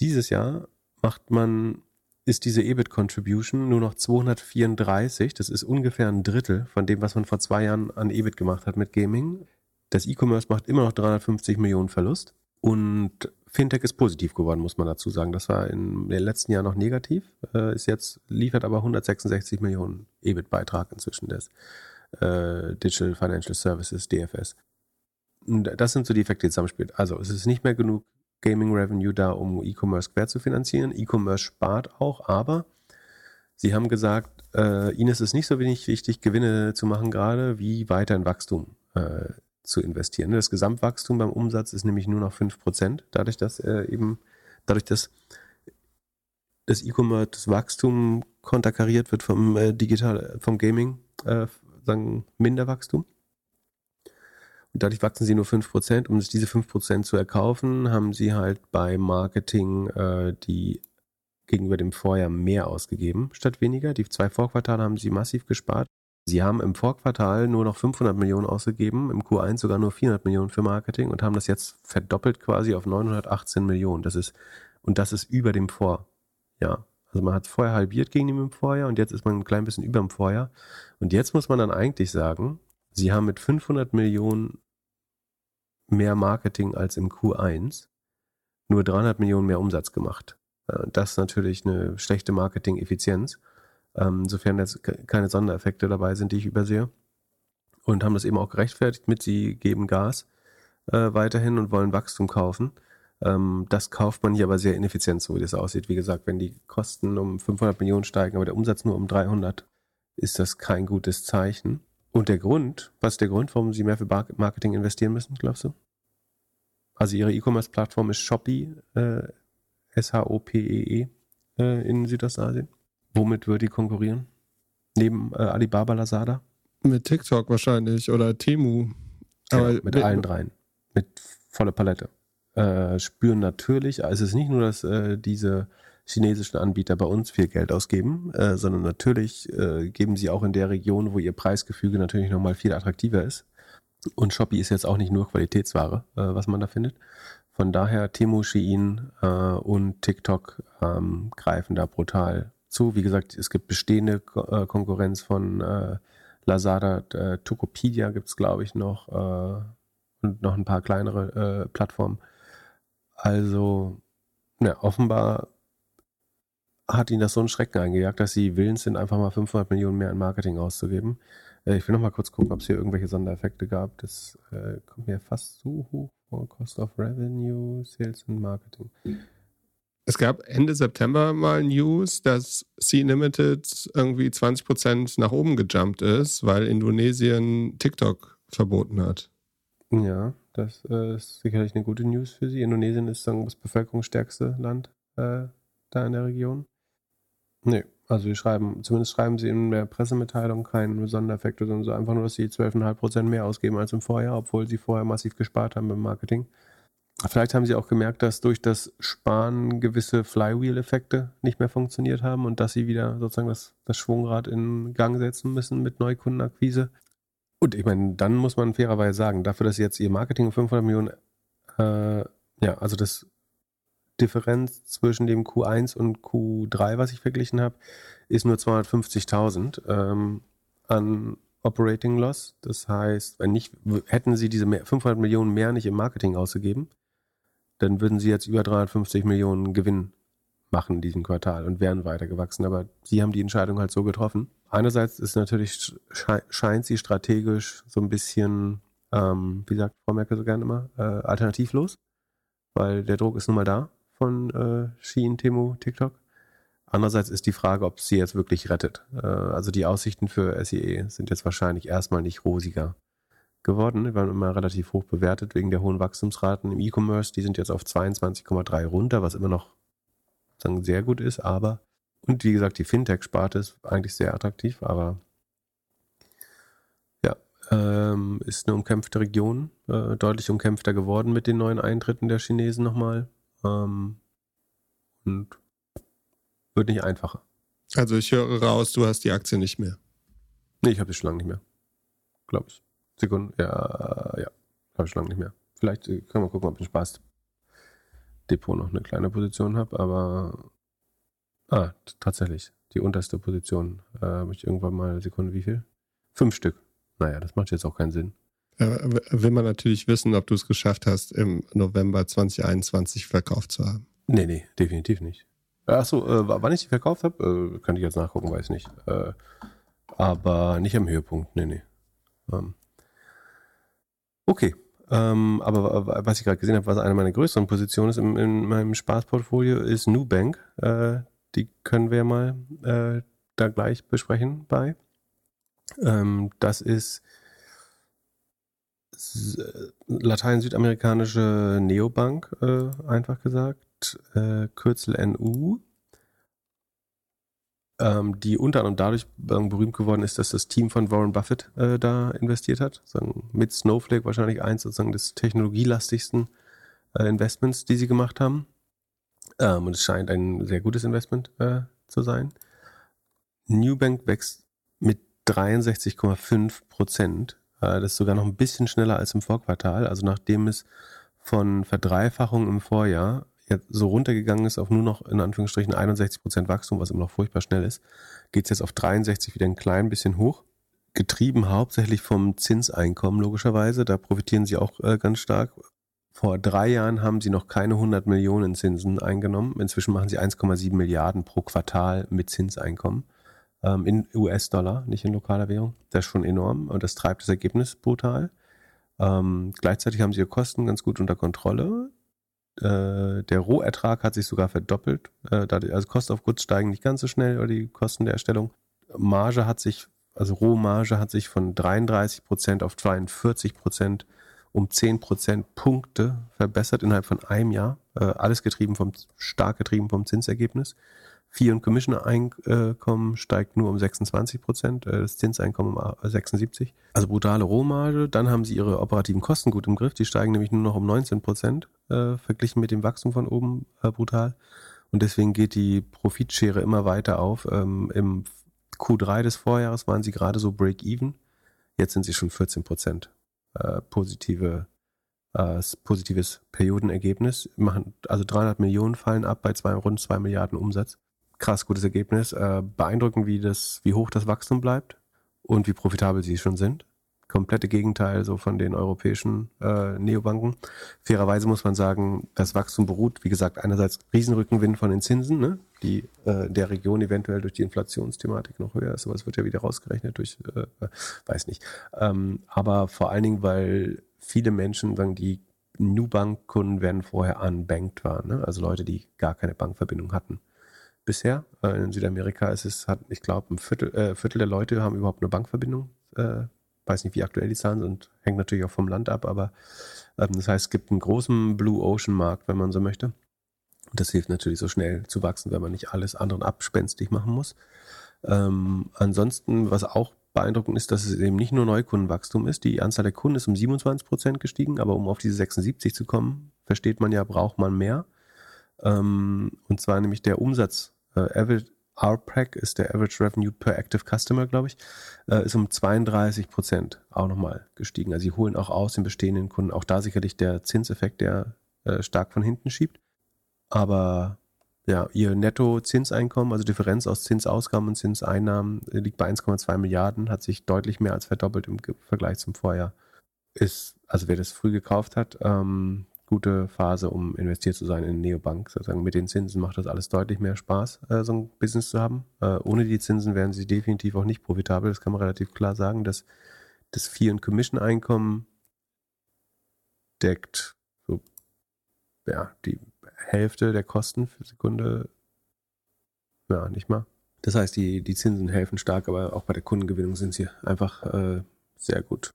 [0.00, 0.68] Dieses Jahr
[1.00, 1.82] macht man,
[2.24, 5.32] ist diese EBIT Contribution nur noch 234.
[5.32, 8.66] Das ist ungefähr ein Drittel von dem, was man vor zwei Jahren an EBIT gemacht
[8.66, 9.46] hat mit Gaming.
[9.92, 14.86] Das E-Commerce macht immer noch 350 Millionen Verlust und Fintech ist positiv geworden, muss man
[14.86, 15.32] dazu sagen.
[15.32, 20.06] Das war in den letzten Jahren noch negativ, äh, ist jetzt, liefert aber 166 Millionen
[20.22, 21.50] EBIT-Beitrag inzwischen des
[22.20, 24.56] äh, Digital Financial Services, DFS.
[25.46, 26.92] Und das sind so die Effekte, die zusammenspielen.
[26.94, 28.06] Also es ist nicht mehr genug
[28.40, 30.90] Gaming Revenue da, um E-Commerce quer zu finanzieren.
[30.90, 32.64] E-Commerce spart auch, aber
[33.56, 37.58] sie haben gesagt, äh, ihnen ist es nicht so wenig wichtig, Gewinne zu machen gerade,
[37.58, 39.28] wie weiter in Wachstum äh,
[39.72, 40.30] zu investieren.
[40.30, 44.18] Das Gesamtwachstum beim Umsatz ist nämlich nur noch 5%, dadurch, dass äh, eben,
[44.66, 45.10] dadurch, dass
[46.66, 51.46] das E-Commerce-Wachstum konterkariert wird vom äh, Digital, vom Gaming, äh,
[51.84, 53.04] sagen Minderwachstum.
[54.72, 56.08] Und dadurch wachsen sie nur 5%.
[56.08, 60.80] Um sich diese 5% zu erkaufen, haben sie halt bei Marketing äh, die
[61.46, 63.92] gegenüber dem Vorjahr mehr ausgegeben statt weniger.
[63.92, 65.88] Die zwei Vorquartale haben sie massiv gespart.
[66.24, 70.50] Sie haben im Vorquartal nur noch 500 Millionen ausgegeben, im Q1 sogar nur 400 Millionen
[70.50, 74.02] für Marketing und haben das jetzt verdoppelt quasi auf 918 Millionen.
[74.02, 74.32] Das ist,
[74.82, 76.86] und das ist über dem Vorjahr.
[77.08, 79.64] Also man hat es vorher halbiert gegen dem Vorjahr und jetzt ist man ein klein
[79.64, 80.50] bisschen über dem Vorjahr.
[81.00, 82.60] Und jetzt muss man dann eigentlich sagen,
[82.92, 84.58] sie haben mit 500 Millionen
[85.88, 87.88] mehr Marketing als im Q1
[88.68, 90.38] nur 300 Millionen mehr Umsatz gemacht.
[90.68, 93.38] Äh, das ist natürlich eine schlechte Marketing-Effizienz,
[93.96, 96.90] ähm, sofern jetzt keine Sondereffekte dabei sind, die ich übersehe.
[97.84, 100.28] Und haben das eben auch gerechtfertigt mit, sie geben Gas
[100.86, 102.72] äh, weiterhin und wollen Wachstum kaufen.
[103.20, 105.88] Ähm, das kauft man hier aber sehr ineffizient, so wie das aussieht.
[105.88, 109.66] Wie gesagt, wenn die Kosten um 500 Millionen steigen, aber der Umsatz nur um 300,
[110.16, 111.80] ist das kein gutes Zeichen.
[112.10, 115.64] Und der Grund, was ist der Grund, warum sie mehr für Marketing investieren müssen, glaubst
[115.64, 115.74] du?
[116.94, 119.22] Also ihre E-Commerce-Plattform ist Shopee, äh,
[119.90, 121.08] S-H-O-P-E-E -E,
[121.58, 122.68] äh, in Südostasien.
[123.14, 124.26] Womit würde die konkurrieren?
[124.96, 126.42] Neben äh, Alibaba, Lazada?
[126.82, 128.90] Mit TikTok wahrscheinlich oder Temu.
[129.50, 130.50] Aber ja, mit, mit allen dreien.
[130.94, 131.06] Mit
[131.48, 132.08] voller Palette.
[132.54, 135.68] Äh, spüren natürlich, also es ist nicht nur, dass äh, diese
[136.04, 140.52] chinesischen Anbieter bei uns viel Geld ausgeben, äh, sondern natürlich äh, geben sie auch in
[140.52, 143.46] der Region, wo ihr Preisgefüge natürlich nochmal viel attraktiver ist.
[144.14, 146.96] Und Shopee ist jetzt auch nicht nur Qualitätsware, äh, was man da findet.
[147.52, 152.94] Von daher Temu, Shein äh, und TikTok ähm, greifen da brutal zu.
[152.94, 155.98] Wie gesagt, es gibt bestehende Ko äh, Konkurrenz von äh,
[156.44, 159.64] Lazada, äh, Tokopedia gibt es, glaube ich, noch äh,
[160.22, 162.18] und noch ein paar kleinere äh, Plattformen.
[163.16, 164.00] Also,
[164.60, 165.48] ja, offenbar
[166.88, 169.98] hat ihnen das so einen Schrecken eingejagt, dass sie willens sind, einfach mal 500 Millionen
[169.98, 171.18] mehr in Marketing auszugeben.
[171.64, 173.98] Äh, ich will noch mal kurz gucken, ob es hier irgendwelche Sondereffekte gab.
[173.98, 176.48] Das äh, kommt mir fast so hoch vor.
[176.48, 178.90] Cost of Revenue, Sales und Marketing.
[180.04, 186.66] Es gab Ende September mal News, dass C-Limited irgendwie 20% nach oben gejumpt ist, weil
[186.66, 189.30] Indonesien TikTok verboten hat.
[189.90, 192.62] Ja, das ist sicherlich eine gute News für Sie.
[192.62, 195.46] Indonesien ist sagen, das bevölkerungsstärkste Land äh,
[195.90, 196.66] da in der Region.
[197.64, 202.14] Nee, also sie schreiben, zumindest schreiben sie in der Pressemitteilung keinen Sondereffekt, sondern so einfach
[202.14, 205.88] nur, dass sie 12,5% mehr ausgeben als im Vorjahr, obwohl sie vorher massiv gespart haben
[205.88, 206.46] beim Marketing.
[207.28, 212.46] Vielleicht haben sie auch gemerkt, dass durch das Sparen gewisse Flywheel-Effekte nicht mehr funktioniert haben
[212.46, 216.90] und dass sie wieder sozusagen das, das Schwungrad in Gang setzen müssen mit Neukundenakquise.
[217.58, 221.10] Und ich meine, dann muss man fairerweise sagen, dafür, dass jetzt ihr Marketing 500 Millionen,
[221.78, 222.24] äh,
[222.60, 223.26] ja, also das
[224.20, 227.74] Differenz zwischen dem Q1 und Q3, was ich verglichen habe,
[228.28, 230.42] ist nur 250.000 ähm,
[230.88, 232.56] an Operating Loss.
[232.62, 233.72] Das heißt, wenn nicht,
[234.06, 236.88] hätten sie diese 500 Millionen mehr nicht im Marketing ausgegeben,
[237.82, 240.12] dann würden sie jetzt über 350 Millionen Gewinn
[240.70, 242.64] machen in diesem Quartal und wären weiter gewachsen.
[242.64, 244.50] Aber sie haben die Entscheidung halt so getroffen.
[244.70, 245.94] Einerseits ist natürlich,
[246.48, 248.80] scheint sie strategisch so ein bisschen,
[249.12, 251.98] ähm, wie sagt Frau Merkel so gerne immer, äh, alternativlos,
[252.74, 256.18] weil der Druck ist nun mal da von äh, Shein, Temu, TikTok.
[256.86, 259.04] Andererseits ist die Frage, ob sie jetzt wirklich rettet.
[259.12, 262.94] Äh, also die Aussichten für SEE sind jetzt wahrscheinlich erstmal nicht rosiger
[263.62, 264.04] geworden.
[264.04, 267.32] Die waren immer relativ hoch bewertet wegen der hohen Wachstumsraten im E-Commerce.
[267.32, 269.70] Die sind jetzt auf 22,3 runter, was immer noch
[270.58, 271.80] sagen, sehr gut ist, aber
[272.26, 275.20] und wie gesagt, die Fintech-Sparte ist eigentlich sehr attraktiv, aber
[277.24, 277.36] ja,
[277.70, 282.84] Ähm, ist eine umkämpfte Region, äh, deutlich umkämpfter geworden mit den neuen Eintritten der Chinesen
[282.84, 283.28] nochmal.
[283.64, 284.20] Ähm,
[285.24, 285.48] und
[286.74, 287.42] wird nicht einfacher.
[287.94, 289.98] Also ich höre raus, du hast die Aktie nicht mehr.
[290.80, 291.60] Nee, ich habe sie schon lange nicht mehr.
[292.46, 292.82] Glaube ich.
[293.22, 294.50] Sekunden, ja, ja,
[294.98, 295.52] habe ich lange nicht mehr.
[295.78, 297.20] Vielleicht äh, können wir gucken, ob ich Spaß
[298.50, 300.70] Depot noch eine kleine Position habe, aber
[301.70, 302.72] ah, tatsächlich.
[302.94, 305.84] Die unterste Position äh, habe ich irgendwann mal, Sekunde, wie viel?
[306.34, 306.82] Fünf Stück.
[307.18, 308.32] Naja, das macht jetzt auch keinen Sinn.
[308.78, 308.98] Äh,
[309.30, 314.06] will man natürlich wissen, ob du es geschafft hast, im November 2021 verkauft zu haben.
[314.26, 315.46] Nee, nee, definitiv nicht.
[315.86, 318.90] Achso, äh, wann ich die verkauft habe, äh, kann ich jetzt nachgucken, weiß nicht.
[319.06, 319.32] Äh,
[320.16, 321.82] aber nicht am Höhepunkt, nee, nee.
[322.52, 322.74] Ähm,
[324.52, 324.74] okay.
[325.10, 328.66] Ähm, aber was ich gerade gesehen habe, was eine meiner größeren Positionen ist in, in
[328.66, 330.58] meinem Spaßportfolio, ist Nubank.
[330.76, 331.20] Äh,
[331.54, 333.22] die können wir mal äh,
[333.56, 334.96] da gleich besprechen bei.
[336.00, 337.22] Ähm, das ist
[340.06, 345.80] latein-südamerikanische Neobank, äh, einfach gesagt, äh, Kürzel NU,
[348.02, 351.70] ähm, die unter anderem dadurch äh, berühmt geworden ist, dass das Team von Warren Buffett
[351.76, 356.48] äh, da investiert hat, sagen, mit Snowflake wahrscheinlich eins sozusagen des technologielastigsten
[357.18, 358.66] äh, Investments, die sie gemacht haben.
[359.58, 362.52] Ähm, und es scheint ein sehr gutes Investment äh, zu sein.
[363.66, 364.64] Newbank wächst
[364.98, 370.06] mit 63,5 Prozent äh, das ist sogar noch ein bisschen schneller als im Vorquartal.
[370.06, 370.86] Also nachdem es
[371.38, 376.68] von Verdreifachung im Vorjahr jetzt so runtergegangen ist auf nur noch in Anführungsstrichen 61 Prozent
[376.68, 378.00] Wachstum, was immer noch furchtbar schnell ist,
[378.52, 380.64] geht es jetzt auf 63 wieder ein klein bisschen hoch.
[381.14, 384.04] Getrieben hauptsächlich vom Zinseinkommen logischerweise.
[384.04, 385.72] Da profitieren sie auch äh, ganz stark.
[386.32, 389.78] Vor drei Jahren haben sie noch keine 100 Millionen Zinsen eingenommen.
[389.78, 393.24] Inzwischen machen sie 1,7 Milliarden pro Quartal mit Zinseinkommen
[393.82, 395.94] ähm, in US-Dollar, nicht in lokaler Währung.
[396.10, 398.50] Das ist schon enorm und das treibt das Ergebnis brutal.
[399.18, 402.10] Ähm, gleichzeitig haben sie ihre Kosten ganz gut unter Kontrolle.
[402.80, 405.30] Äh, der Rohertrag hat sich sogar verdoppelt.
[405.50, 408.70] Äh, also Kosten auf Goods steigen nicht ganz so schnell oder die Kosten der Erstellung.
[409.16, 414.26] Marge hat sich, also Rohmarge hat sich von 33 Prozent auf 42 Prozent
[414.72, 417.98] um 10 Prozentpunkte verbessert innerhalb von einem Jahr.
[418.14, 420.96] Äh, alles getrieben vom, stark getrieben vom Zinsergebnis.
[421.54, 426.94] Fee- und Commission-Einkommen steigt nur um 26 Prozent, äh, das Zinseinkommen um 76.
[427.12, 428.26] Also brutale Rohmarge.
[428.26, 430.14] Dann haben sie ihre operativen Kosten gut im Griff.
[430.14, 433.84] Die steigen nämlich nur noch um 19 Prozent, äh, verglichen mit dem Wachstum von oben
[434.02, 434.56] äh, brutal.
[435.10, 437.68] Und deswegen geht die Profitschere immer weiter auf.
[437.70, 438.44] Ähm, Im
[438.96, 441.34] Q3 des Vorjahres waren sie gerade so Break-Even.
[441.98, 443.30] Jetzt sind sie schon 14 Prozent
[443.74, 444.86] äh, positive
[445.52, 447.68] äh, positives Periodenergebnis.
[447.76, 451.18] Machen, also 300 Millionen fallen ab bei zwei, rund 2 Milliarden Umsatz
[451.62, 452.52] krass gutes Ergebnis.
[452.52, 455.16] Äh, beeindruckend, wie das, wie hoch das Wachstum bleibt
[455.62, 457.06] und wie profitabel sie schon sind.
[457.48, 460.76] Komplette Gegenteil so von den europäischen äh, Neobanken.
[461.22, 465.78] Fairerweise muss man sagen, das Wachstum beruht, wie gesagt, einerseits Riesenrückenwind von den Zinsen, ne,
[466.02, 469.64] die äh, der Region eventuell durch die Inflationsthematik noch höher ist, aber es wird ja
[469.64, 470.86] wieder rausgerechnet durch, äh,
[471.46, 471.84] weiß nicht.
[472.14, 475.60] Ähm, aber vor allen Dingen, weil viele Menschen sagen, die
[475.98, 478.64] New-Bank-Kunden werden vorher unbanked waren, ne?
[478.66, 480.58] also Leute, die gar keine Bankverbindung hatten
[481.24, 481.64] bisher.
[481.82, 485.16] Äh, in Südamerika ist es, hat, ich glaube, ein Viertel, äh, Viertel der Leute haben
[485.16, 486.10] überhaupt eine Bankverbindung.
[486.36, 486.64] Äh,
[487.06, 489.72] weiß nicht, wie aktuell die Zahlen sind, hängt natürlich auch vom Land ab, aber
[490.38, 493.32] ähm, das heißt, es gibt einen großen Blue Ocean Markt, wenn man so möchte.
[494.10, 497.52] Und das hilft natürlich so schnell zu wachsen, wenn man nicht alles anderen abspenstig machen
[497.52, 497.74] muss.
[498.44, 502.84] Ähm, ansonsten, was auch beeindruckend ist, dass es eben nicht nur Neukundenwachstum ist.
[502.84, 506.24] Die Anzahl der Kunden ist um 27 Prozent gestiegen, aber um auf diese 76 zu
[506.24, 508.26] kommen, versteht man ja, braucht man mehr.
[509.02, 511.11] Ähm, und zwar nämlich der Umsatz.
[511.34, 511.82] Äh,
[512.16, 514.96] RPAC ist der Average Revenue per Active Customer, glaube ich,
[515.50, 518.32] äh, ist um 32 Prozent auch nochmal gestiegen.
[518.32, 519.92] Also sie holen auch aus den bestehenden Kunden.
[519.92, 523.20] Auch da sicherlich der Zinseffekt, der äh, stark von hinten schiebt.
[523.88, 524.58] Aber
[525.06, 530.86] ja, ihr Netto-Zinseinkommen, also Differenz aus Zinsausgaben und Zinseinnahmen, liegt bei 1,2 Milliarden, hat sich
[530.86, 533.12] deutlich mehr als verdoppelt im Vergleich zum Vorjahr.
[533.74, 538.42] Ist, also wer das früh gekauft hat, ähm, gute Phase, um investiert zu sein in
[538.42, 538.90] Neobank.
[538.90, 542.20] Sozusagen mit den Zinsen macht das alles deutlich mehr Spaß, äh, so ein Business zu
[542.20, 542.44] haben.
[542.60, 545.10] Äh, ohne die Zinsen wären sie definitiv auch nicht profitabel.
[545.10, 546.24] Das kann man relativ klar sagen.
[546.24, 546.44] dass
[547.10, 548.66] das Fee- und Commission-Einkommen
[550.42, 550.94] deckt
[551.26, 551.40] so,
[552.46, 553.00] ja, die
[553.34, 555.30] Hälfte der Kosten für Sekunde.
[556.68, 557.24] Ja, nicht mal.
[557.62, 561.22] Das heißt, die, die Zinsen helfen stark, aber auch bei der Kundengewinnung sind sie einfach
[561.32, 561.62] äh,
[561.96, 562.50] sehr gut.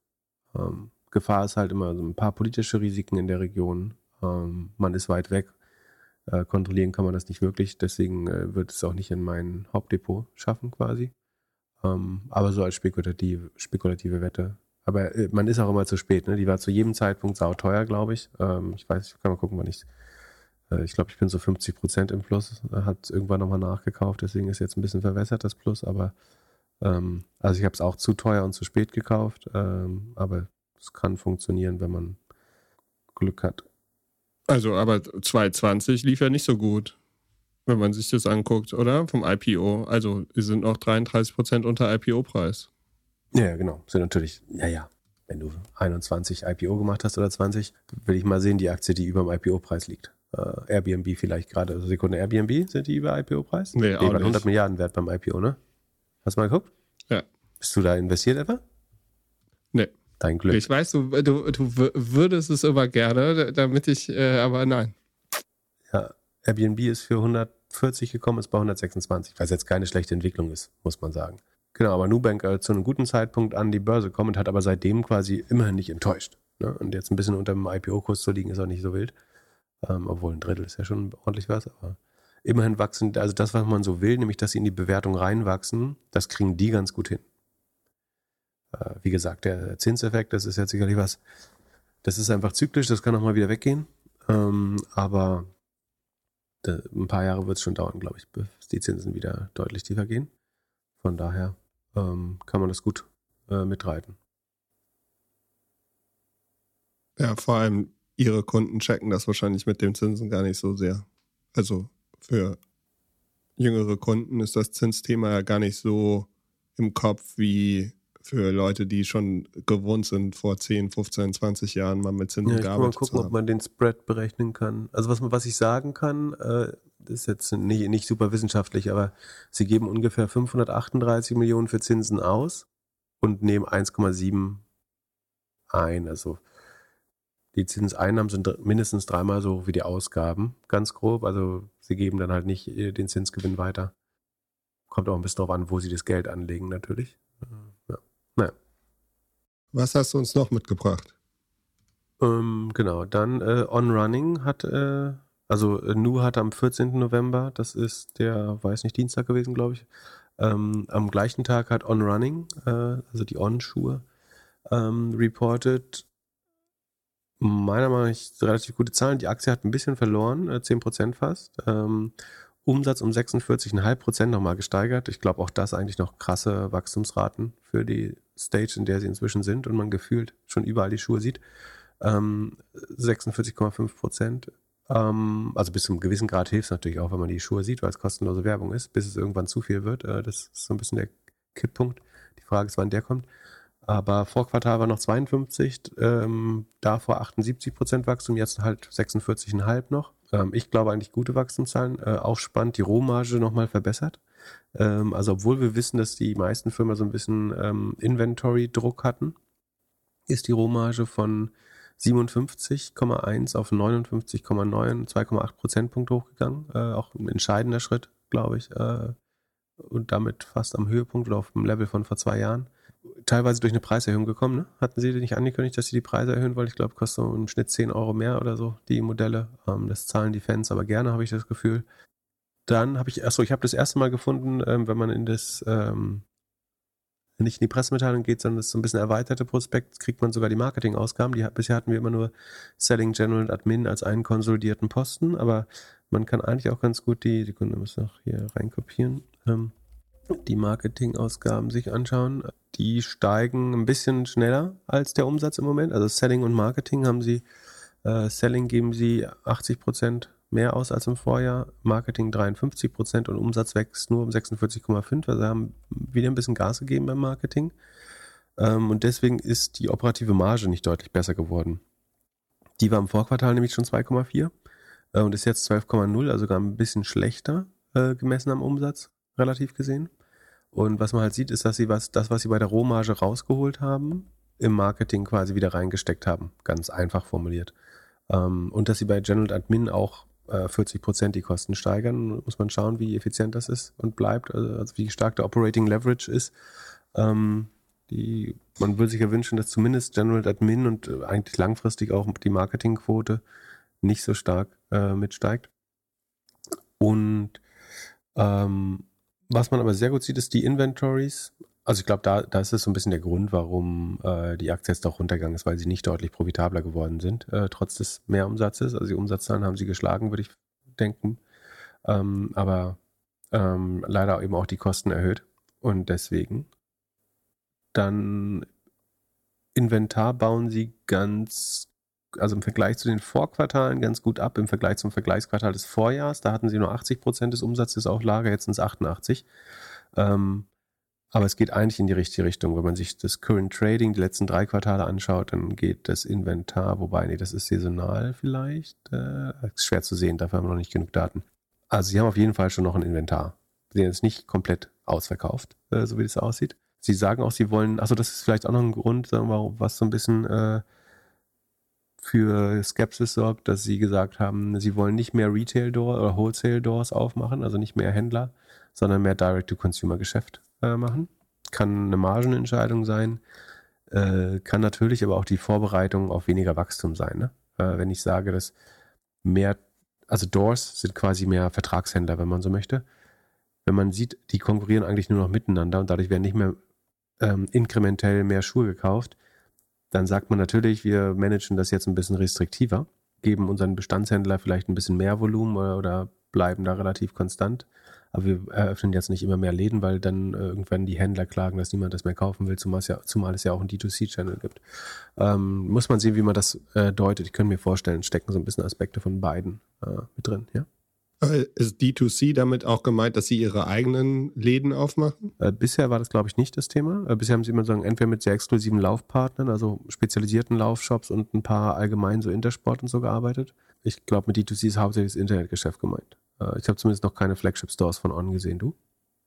[0.54, 3.96] Ähm, Gefahr ist halt immer so ein paar politische Risiken in der Region.
[4.22, 5.52] Ähm, man ist weit weg.
[6.28, 7.80] Äh, kontrollieren kann man das nicht wirklich.
[7.80, 11.12] Deswegen äh, wird es auch nicht in mein Hauptdepot schaffen quasi.
[11.84, 16.28] Ähm, aber so als spekulative, spekulative Wette Aber äh, man ist auch immer zu spät.
[16.28, 16.36] Ne?
[16.36, 18.30] Die war zu jedem Zeitpunkt sauteuer, glaube ich.
[18.40, 19.86] Ähm, ich weiß, ich kann mal gucken, wann ich.
[20.70, 22.62] Äh, ich glaube, ich bin so 50 Prozent im Plus.
[22.72, 25.84] Hat irgendwann nochmal nachgekauft, deswegen ist jetzt ein bisschen verwässert das Plus.
[25.84, 26.14] Aber
[26.82, 29.50] ähm, also ich habe es auch zu teuer und zu spät gekauft.
[29.54, 30.48] Ähm, aber
[30.80, 32.18] es kann funktionieren, wenn man
[33.16, 33.64] Glück hat.
[34.48, 36.98] Also, aber 220 lief ja nicht so gut,
[37.66, 39.08] wenn man sich das anguckt, oder?
[39.08, 39.84] Vom IPO.
[39.84, 42.70] Also, die sind noch 33 Prozent unter IPO-Preis.
[43.34, 43.84] Ja, genau.
[43.88, 44.90] Sind natürlich, ja, ja.
[45.28, 47.74] Wenn du 21 IPO gemacht hast oder 20,
[48.06, 50.14] will ich mal sehen, die Aktie, die über dem IPO-Preis liegt.
[50.36, 51.74] Uh, Airbnb vielleicht gerade.
[51.74, 53.76] Also Sekunde, Airbnb, sind die über IPO-Preis?
[53.76, 54.46] Nee, auch nee, 100 nicht.
[54.46, 55.58] Milliarden wert beim IPO, ne?
[56.26, 56.72] Hast du mal geguckt?
[57.10, 57.24] Ja.
[57.60, 58.60] Bist du da investiert etwa?
[59.72, 59.88] Nee.
[60.20, 60.56] Dein Glück.
[60.56, 64.96] Ich weiß, du, du, du würdest es immer gerne, damit ich, äh, aber nein.
[65.94, 66.14] Ja,
[66.44, 71.00] Airbnb ist für 140 gekommen, ist bei 126, was jetzt keine schlechte Entwicklung ist, muss
[71.02, 71.38] man sagen.
[71.74, 74.64] Genau, aber Nubank äh, zu einem guten Zeitpunkt an die Börse kommt und hat aber
[74.64, 76.38] seitdem quasi immerhin nicht enttäuscht.
[76.60, 76.74] Ne?
[76.74, 79.14] Und jetzt ein bisschen unter dem IPO-Kurs zu liegen, ist auch nicht so wild.
[79.88, 81.98] Ähm, obwohl ein Drittel ist ja schon ordentlich was, aber
[82.44, 85.98] immerhin wachsen, also das, was man so will, nämlich dass sie in die Bewertung reinwachsen,
[86.10, 87.20] das kriegen die ganz gut hin.
[88.74, 91.20] Äh, wie gesagt, der Zinseffekt, das ist jetzt sicherlich was,
[92.04, 93.88] das ist einfach zyklisch, das kann auch mal wieder weggehen.
[94.30, 95.46] Ähm, aber
[96.66, 100.06] ein paar Jahre wird es schon dauern, glaube ich, bis die Zinsen wieder deutlich tiefer
[100.06, 100.30] gehen.
[101.02, 101.56] Von daher
[101.96, 103.06] ähm, kann man das gut
[103.50, 104.18] äh, mitreiten.
[107.18, 111.06] Ja, vor allem ihre Kunden checken das wahrscheinlich mit dem Zinsen gar nicht so sehr.
[111.56, 111.90] Also
[112.20, 112.58] für
[113.56, 116.28] jüngere Kunden ist das Zinsthema ja gar nicht so
[116.78, 117.94] im Kopf wie
[118.28, 122.62] für Leute, die schon gewohnt sind, vor 10, 15, 20 Jahren mal mit Zinsen ja,
[122.62, 124.90] gearbeitet mal gucken, ob man den Spread berechnen kann.
[124.92, 126.74] Also was, was ich sagen kann, äh,
[127.10, 129.14] ist jetzt nicht, nicht super wissenschaftlich, aber
[129.50, 132.68] sie geben ungefähr 538 Millionen für Zinsen aus
[133.22, 134.58] und nehmen 1,7
[135.70, 136.08] ein.
[136.10, 136.38] Also
[137.56, 141.24] die Zinseinnahmen sind mindestens dreimal so hoch wie die Ausgaben, ganz grob.
[141.24, 143.96] Also sie geben dann halt nicht äh, den Zinsgewinn weiter.
[144.90, 147.18] Kommt auch ein bisschen darauf an, wo sie das Geld anlegen, natürlich.
[148.38, 148.44] Ja.
[148.44, 148.54] Naja.
[149.74, 151.14] Was hast du uns noch mitgebracht?
[152.22, 155.14] Ähm, genau, dann äh, On Running hat äh,
[155.48, 156.98] also äh, Nu hat am 14.
[156.98, 159.86] November, das ist der, weiß nicht, Dienstag gewesen, glaube ich,
[160.40, 162.70] ähm, am gleichen Tag hat On Running, äh,
[163.12, 164.02] also die On-Schuhe,
[164.72, 166.06] ähm, reported.
[167.40, 169.20] Meiner Meinung nach relativ gute Zahlen.
[169.20, 171.56] Die Aktie hat ein bisschen verloren, äh, 10% fast.
[171.68, 172.14] Ähm,
[172.66, 175.08] Umsatz um 46,5% nochmal gesteigert.
[175.08, 179.44] Ich glaube auch das eigentlich noch krasse Wachstumsraten für die Stage, in der sie inzwischen
[179.44, 181.40] sind und man gefühlt schon überall die Schuhe sieht.
[182.02, 184.50] Ähm, 46,5%
[184.90, 187.64] ähm, also bis zu einem gewissen Grad hilft es natürlich auch, wenn man die Schuhe
[187.64, 190.06] sieht, weil es kostenlose Werbung ist, bis es irgendwann zu viel wird.
[190.06, 191.10] Äh, das ist so ein bisschen der
[191.56, 192.02] Kipppunkt.
[192.40, 193.26] Die Frage ist, wann der kommt.
[193.82, 200.14] Aber vor Quartal war noch 52, ähm, davor 78 Prozent Wachstum, jetzt halt 46,5 noch.
[200.32, 202.00] Ähm, ich glaube eigentlich gute Wachstumszahlen.
[202.00, 204.20] Äh, auch spannend, die Rohmarge nochmal verbessert.
[204.76, 209.36] Ähm, also obwohl wir wissen, dass die meisten Firmen so ein bisschen ähm, Inventory-Druck hatten,
[210.28, 211.52] ist die Rohmarge von
[212.00, 216.66] 57,1 auf 59,9, 2,8 Prozentpunkte hochgegangen.
[216.74, 218.72] Äh, auch ein entscheidender Schritt, glaube ich.
[218.72, 219.14] Äh,
[219.78, 222.70] und damit fast am Höhepunkt oder auf dem Level von vor zwei Jahren.
[223.26, 224.56] Teilweise durch eine Preiserhöhung gekommen.
[224.58, 224.66] Ne?
[224.80, 226.68] Hatten Sie nicht angekündigt, dass Sie die Preise erhöhen wollen?
[226.68, 229.50] Ich glaube, kostet so im Schnitt 10 Euro mehr oder so, die Modelle.
[229.68, 231.84] Ähm, das zahlen die Fans aber gerne, habe ich das Gefühl.
[232.66, 235.64] Dann habe ich, achso, ich habe das erste Mal gefunden, ähm, wenn man in das
[235.68, 236.24] ähm,
[237.40, 240.50] nicht in die Pressemitteilung geht, sondern das so ein bisschen erweiterte Prospekt, kriegt man sogar
[240.50, 241.36] die Marketingausgaben.
[241.36, 242.32] Die, bisher hatten wir immer nur
[242.78, 245.68] Selling General und Admin als einen konsolidierten Posten, aber
[246.10, 249.72] man kann eigentlich auch ganz gut die, die Kunde muss noch hier reinkopieren, ähm,
[250.48, 252.44] die Marketingausgaben sich anschauen.
[252.76, 255.94] Die steigen ein bisschen schneller als der Umsatz im Moment.
[255.94, 257.44] Also Selling und Marketing haben sie,
[258.04, 263.38] äh, Selling geben sie 80 Prozent mehr aus als im Vorjahr, Marketing 53 Prozent und
[263.38, 265.28] Umsatz wächst nur um 46,5.
[265.28, 267.72] Also haben wieder ein bisschen Gas gegeben beim Marketing.
[268.58, 271.82] Ähm, und deswegen ist die operative Marge nicht deutlich besser geworden.
[272.80, 274.52] Die war im Vorquartal nämlich schon 2,4
[275.14, 279.74] äh, und ist jetzt 12,0, also sogar ein bisschen schlechter äh, gemessen am Umsatz, relativ
[279.74, 280.10] gesehen.
[280.72, 283.14] Und was man halt sieht, ist, dass sie was, das, was sie bei der Rohmarge
[283.14, 286.52] rausgeholt haben, im Marketing quasi wieder reingesteckt haben.
[286.64, 287.74] Ganz einfach formuliert.
[288.30, 292.42] Ähm, und dass sie bei General Admin auch 40 äh, Prozent die Kosten steigern.
[292.44, 295.88] Muss man schauen, wie effizient das ist und bleibt, also, also wie stark der Operating
[295.88, 296.54] Leverage ist.
[297.16, 297.68] Ähm,
[298.10, 302.32] die, man würde sich ja wünschen, dass zumindest General Admin und äh, eigentlich langfristig auch
[302.32, 303.42] die Marketingquote
[304.02, 305.70] nicht so stark äh, mitsteigt.
[307.00, 307.52] Und
[308.36, 309.04] ähm,
[309.50, 311.54] was man aber sehr gut sieht, ist die Inventories
[311.88, 314.74] also ich glaube, da, da ist es so ein bisschen der Grund, warum äh, die
[314.74, 318.22] Aktie jetzt auch runtergegangen ist, weil sie nicht deutlich profitabler geworden sind, äh, trotz des
[318.28, 318.94] Mehrumsatzes.
[318.94, 320.50] Also die Umsatzzahlen haben sie geschlagen, würde ich
[321.00, 321.40] denken.
[322.06, 322.98] Ähm, aber
[323.54, 325.44] ähm, leider eben auch die Kosten erhöht.
[325.80, 326.66] Und deswegen
[327.94, 328.66] dann
[329.74, 331.87] Inventar bauen sie ganz,
[332.40, 336.42] also im Vergleich zu den Vorquartalen ganz gut ab, im Vergleich zum Vergleichsquartal des Vorjahres.
[336.42, 339.46] Da hatten sie nur 80 Prozent des Umsatzes auf Lager, jetzt sind es 88.
[340.16, 340.66] Ähm,
[341.32, 342.76] aber es geht eigentlich in die richtige Richtung.
[342.78, 347.00] Wenn man sich das Current Trading, die letzten drei Quartale anschaut, dann geht das Inventar,
[347.00, 348.98] wobei, nee, das ist saisonal vielleicht.
[349.12, 351.44] Äh, ist schwer zu sehen, dafür haben wir noch nicht genug Daten.
[351.90, 353.58] Also sie haben auf jeden Fall schon noch ein Inventar.
[353.92, 356.78] Sie sind jetzt nicht komplett ausverkauft, äh, so wie das aussieht.
[357.00, 359.76] Sie sagen auch, sie wollen, also das ist vielleicht auch noch ein Grund, sagen wir,
[359.80, 360.82] was so ein bisschen äh,
[362.28, 367.64] für Skepsis sorgt, dass sie gesagt haben, sie wollen nicht mehr Retail-Door oder Wholesale-Doors aufmachen,
[367.64, 368.52] also nicht mehr Händler,
[368.94, 371.30] sondern mehr Direct-to-Consumer-Geschäft äh, machen.
[371.72, 373.40] Kann eine Margenentscheidung sein,
[374.12, 377.38] äh, kann natürlich aber auch die Vorbereitung auf weniger Wachstum sein.
[377.38, 377.52] Ne?
[377.78, 378.74] Äh, wenn ich sage, dass
[379.44, 379.78] mehr,
[380.28, 383.06] also Doors sind quasi mehr Vertragshändler, wenn man so möchte.
[383.86, 386.74] Wenn man sieht, die konkurrieren eigentlich nur noch miteinander und dadurch werden nicht mehr
[387.40, 389.38] ähm, inkrementell mehr Schuhe gekauft,
[390.10, 393.08] dann sagt man natürlich, wir managen das jetzt ein bisschen restriktiver,
[393.42, 397.86] geben unseren Bestandshändler vielleicht ein bisschen mehr Volumen oder, oder bleiben da relativ konstant.
[398.32, 401.78] Aber wir eröffnen jetzt nicht immer mehr Läden, weil dann äh, irgendwann die Händler klagen,
[401.78, 404.58] dass niemand das mehr kaufen will, zumal es ja, zumal es ja auch einen D2C-Channel
[404.62, 404.82] gibt.
[405.38, 407.48] Ähm, muss man sehen, wie man das äh, deutet.
[407.48, 410.86] Ich könnte mir vorstellen, stecken so ein bisschen Aspekte von beiden äh, mit drin, ja.
[411.40, 415.52] Ist D2C damit auch gemeint, dass sie ihre eigenen Läden aufmachen?
[415.60, 417.30] Äh, bisher war das, glaube ich, nicht das Thema.
[417.30, 421.54] Äh, bisher haben sie immer sagen, entweder mit sehr exklusiven Laufpartnern, also spezialisierten Laufshops und
[421.54, 423.76] ein paar allgemein so Intersport und so gearbeitet.
[424.02, 426.38] Ich glaube, mit D2C ist hauptsächlich das Internetgeschäft gemeint.
[426.60, 428.96] Äh, ich habe zumindest noch keine Flagship-Stores von On gesehen, du?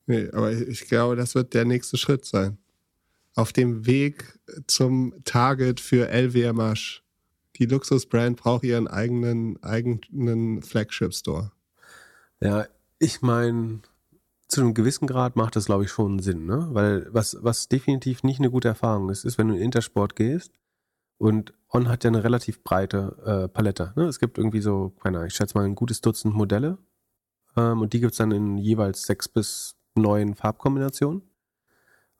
[0.06, 2.58] Nee, aber ich glaube, das wird der nächste Schritt sein.
[3.34, 4.38] Auf dem Weg
[4.68, 7.02] zum Target für LWMH.
[7.56, 11.50] Die Luxusbrand braucht ihren eigenen, eigenen Flagship-Store.
[12.40, 12.66] Ja,
[12.98, 13.80] ich meine,
[14.48, 16.68] zu einem gewissen Grad macht das, glaube ich, schon Sinn, ne?
[16.72, 20.52] Weil was, was definitiv nicht eine gute Erfahrung ist, ist, wenn du in Intersport gehst
[21.18, 23.92] und On hat ja eine relativ breite äh, Palette.
[23.94, 24.04] Ne?
[24.04, 26.78] Es gibt irgendwie so, keine Ahnung, ich schätze mal ein gutes Dutzend Modelle
[27.56, 31.22] ähm, und die gibt es dann in jeweils sechs bis neun Farbkombinationen.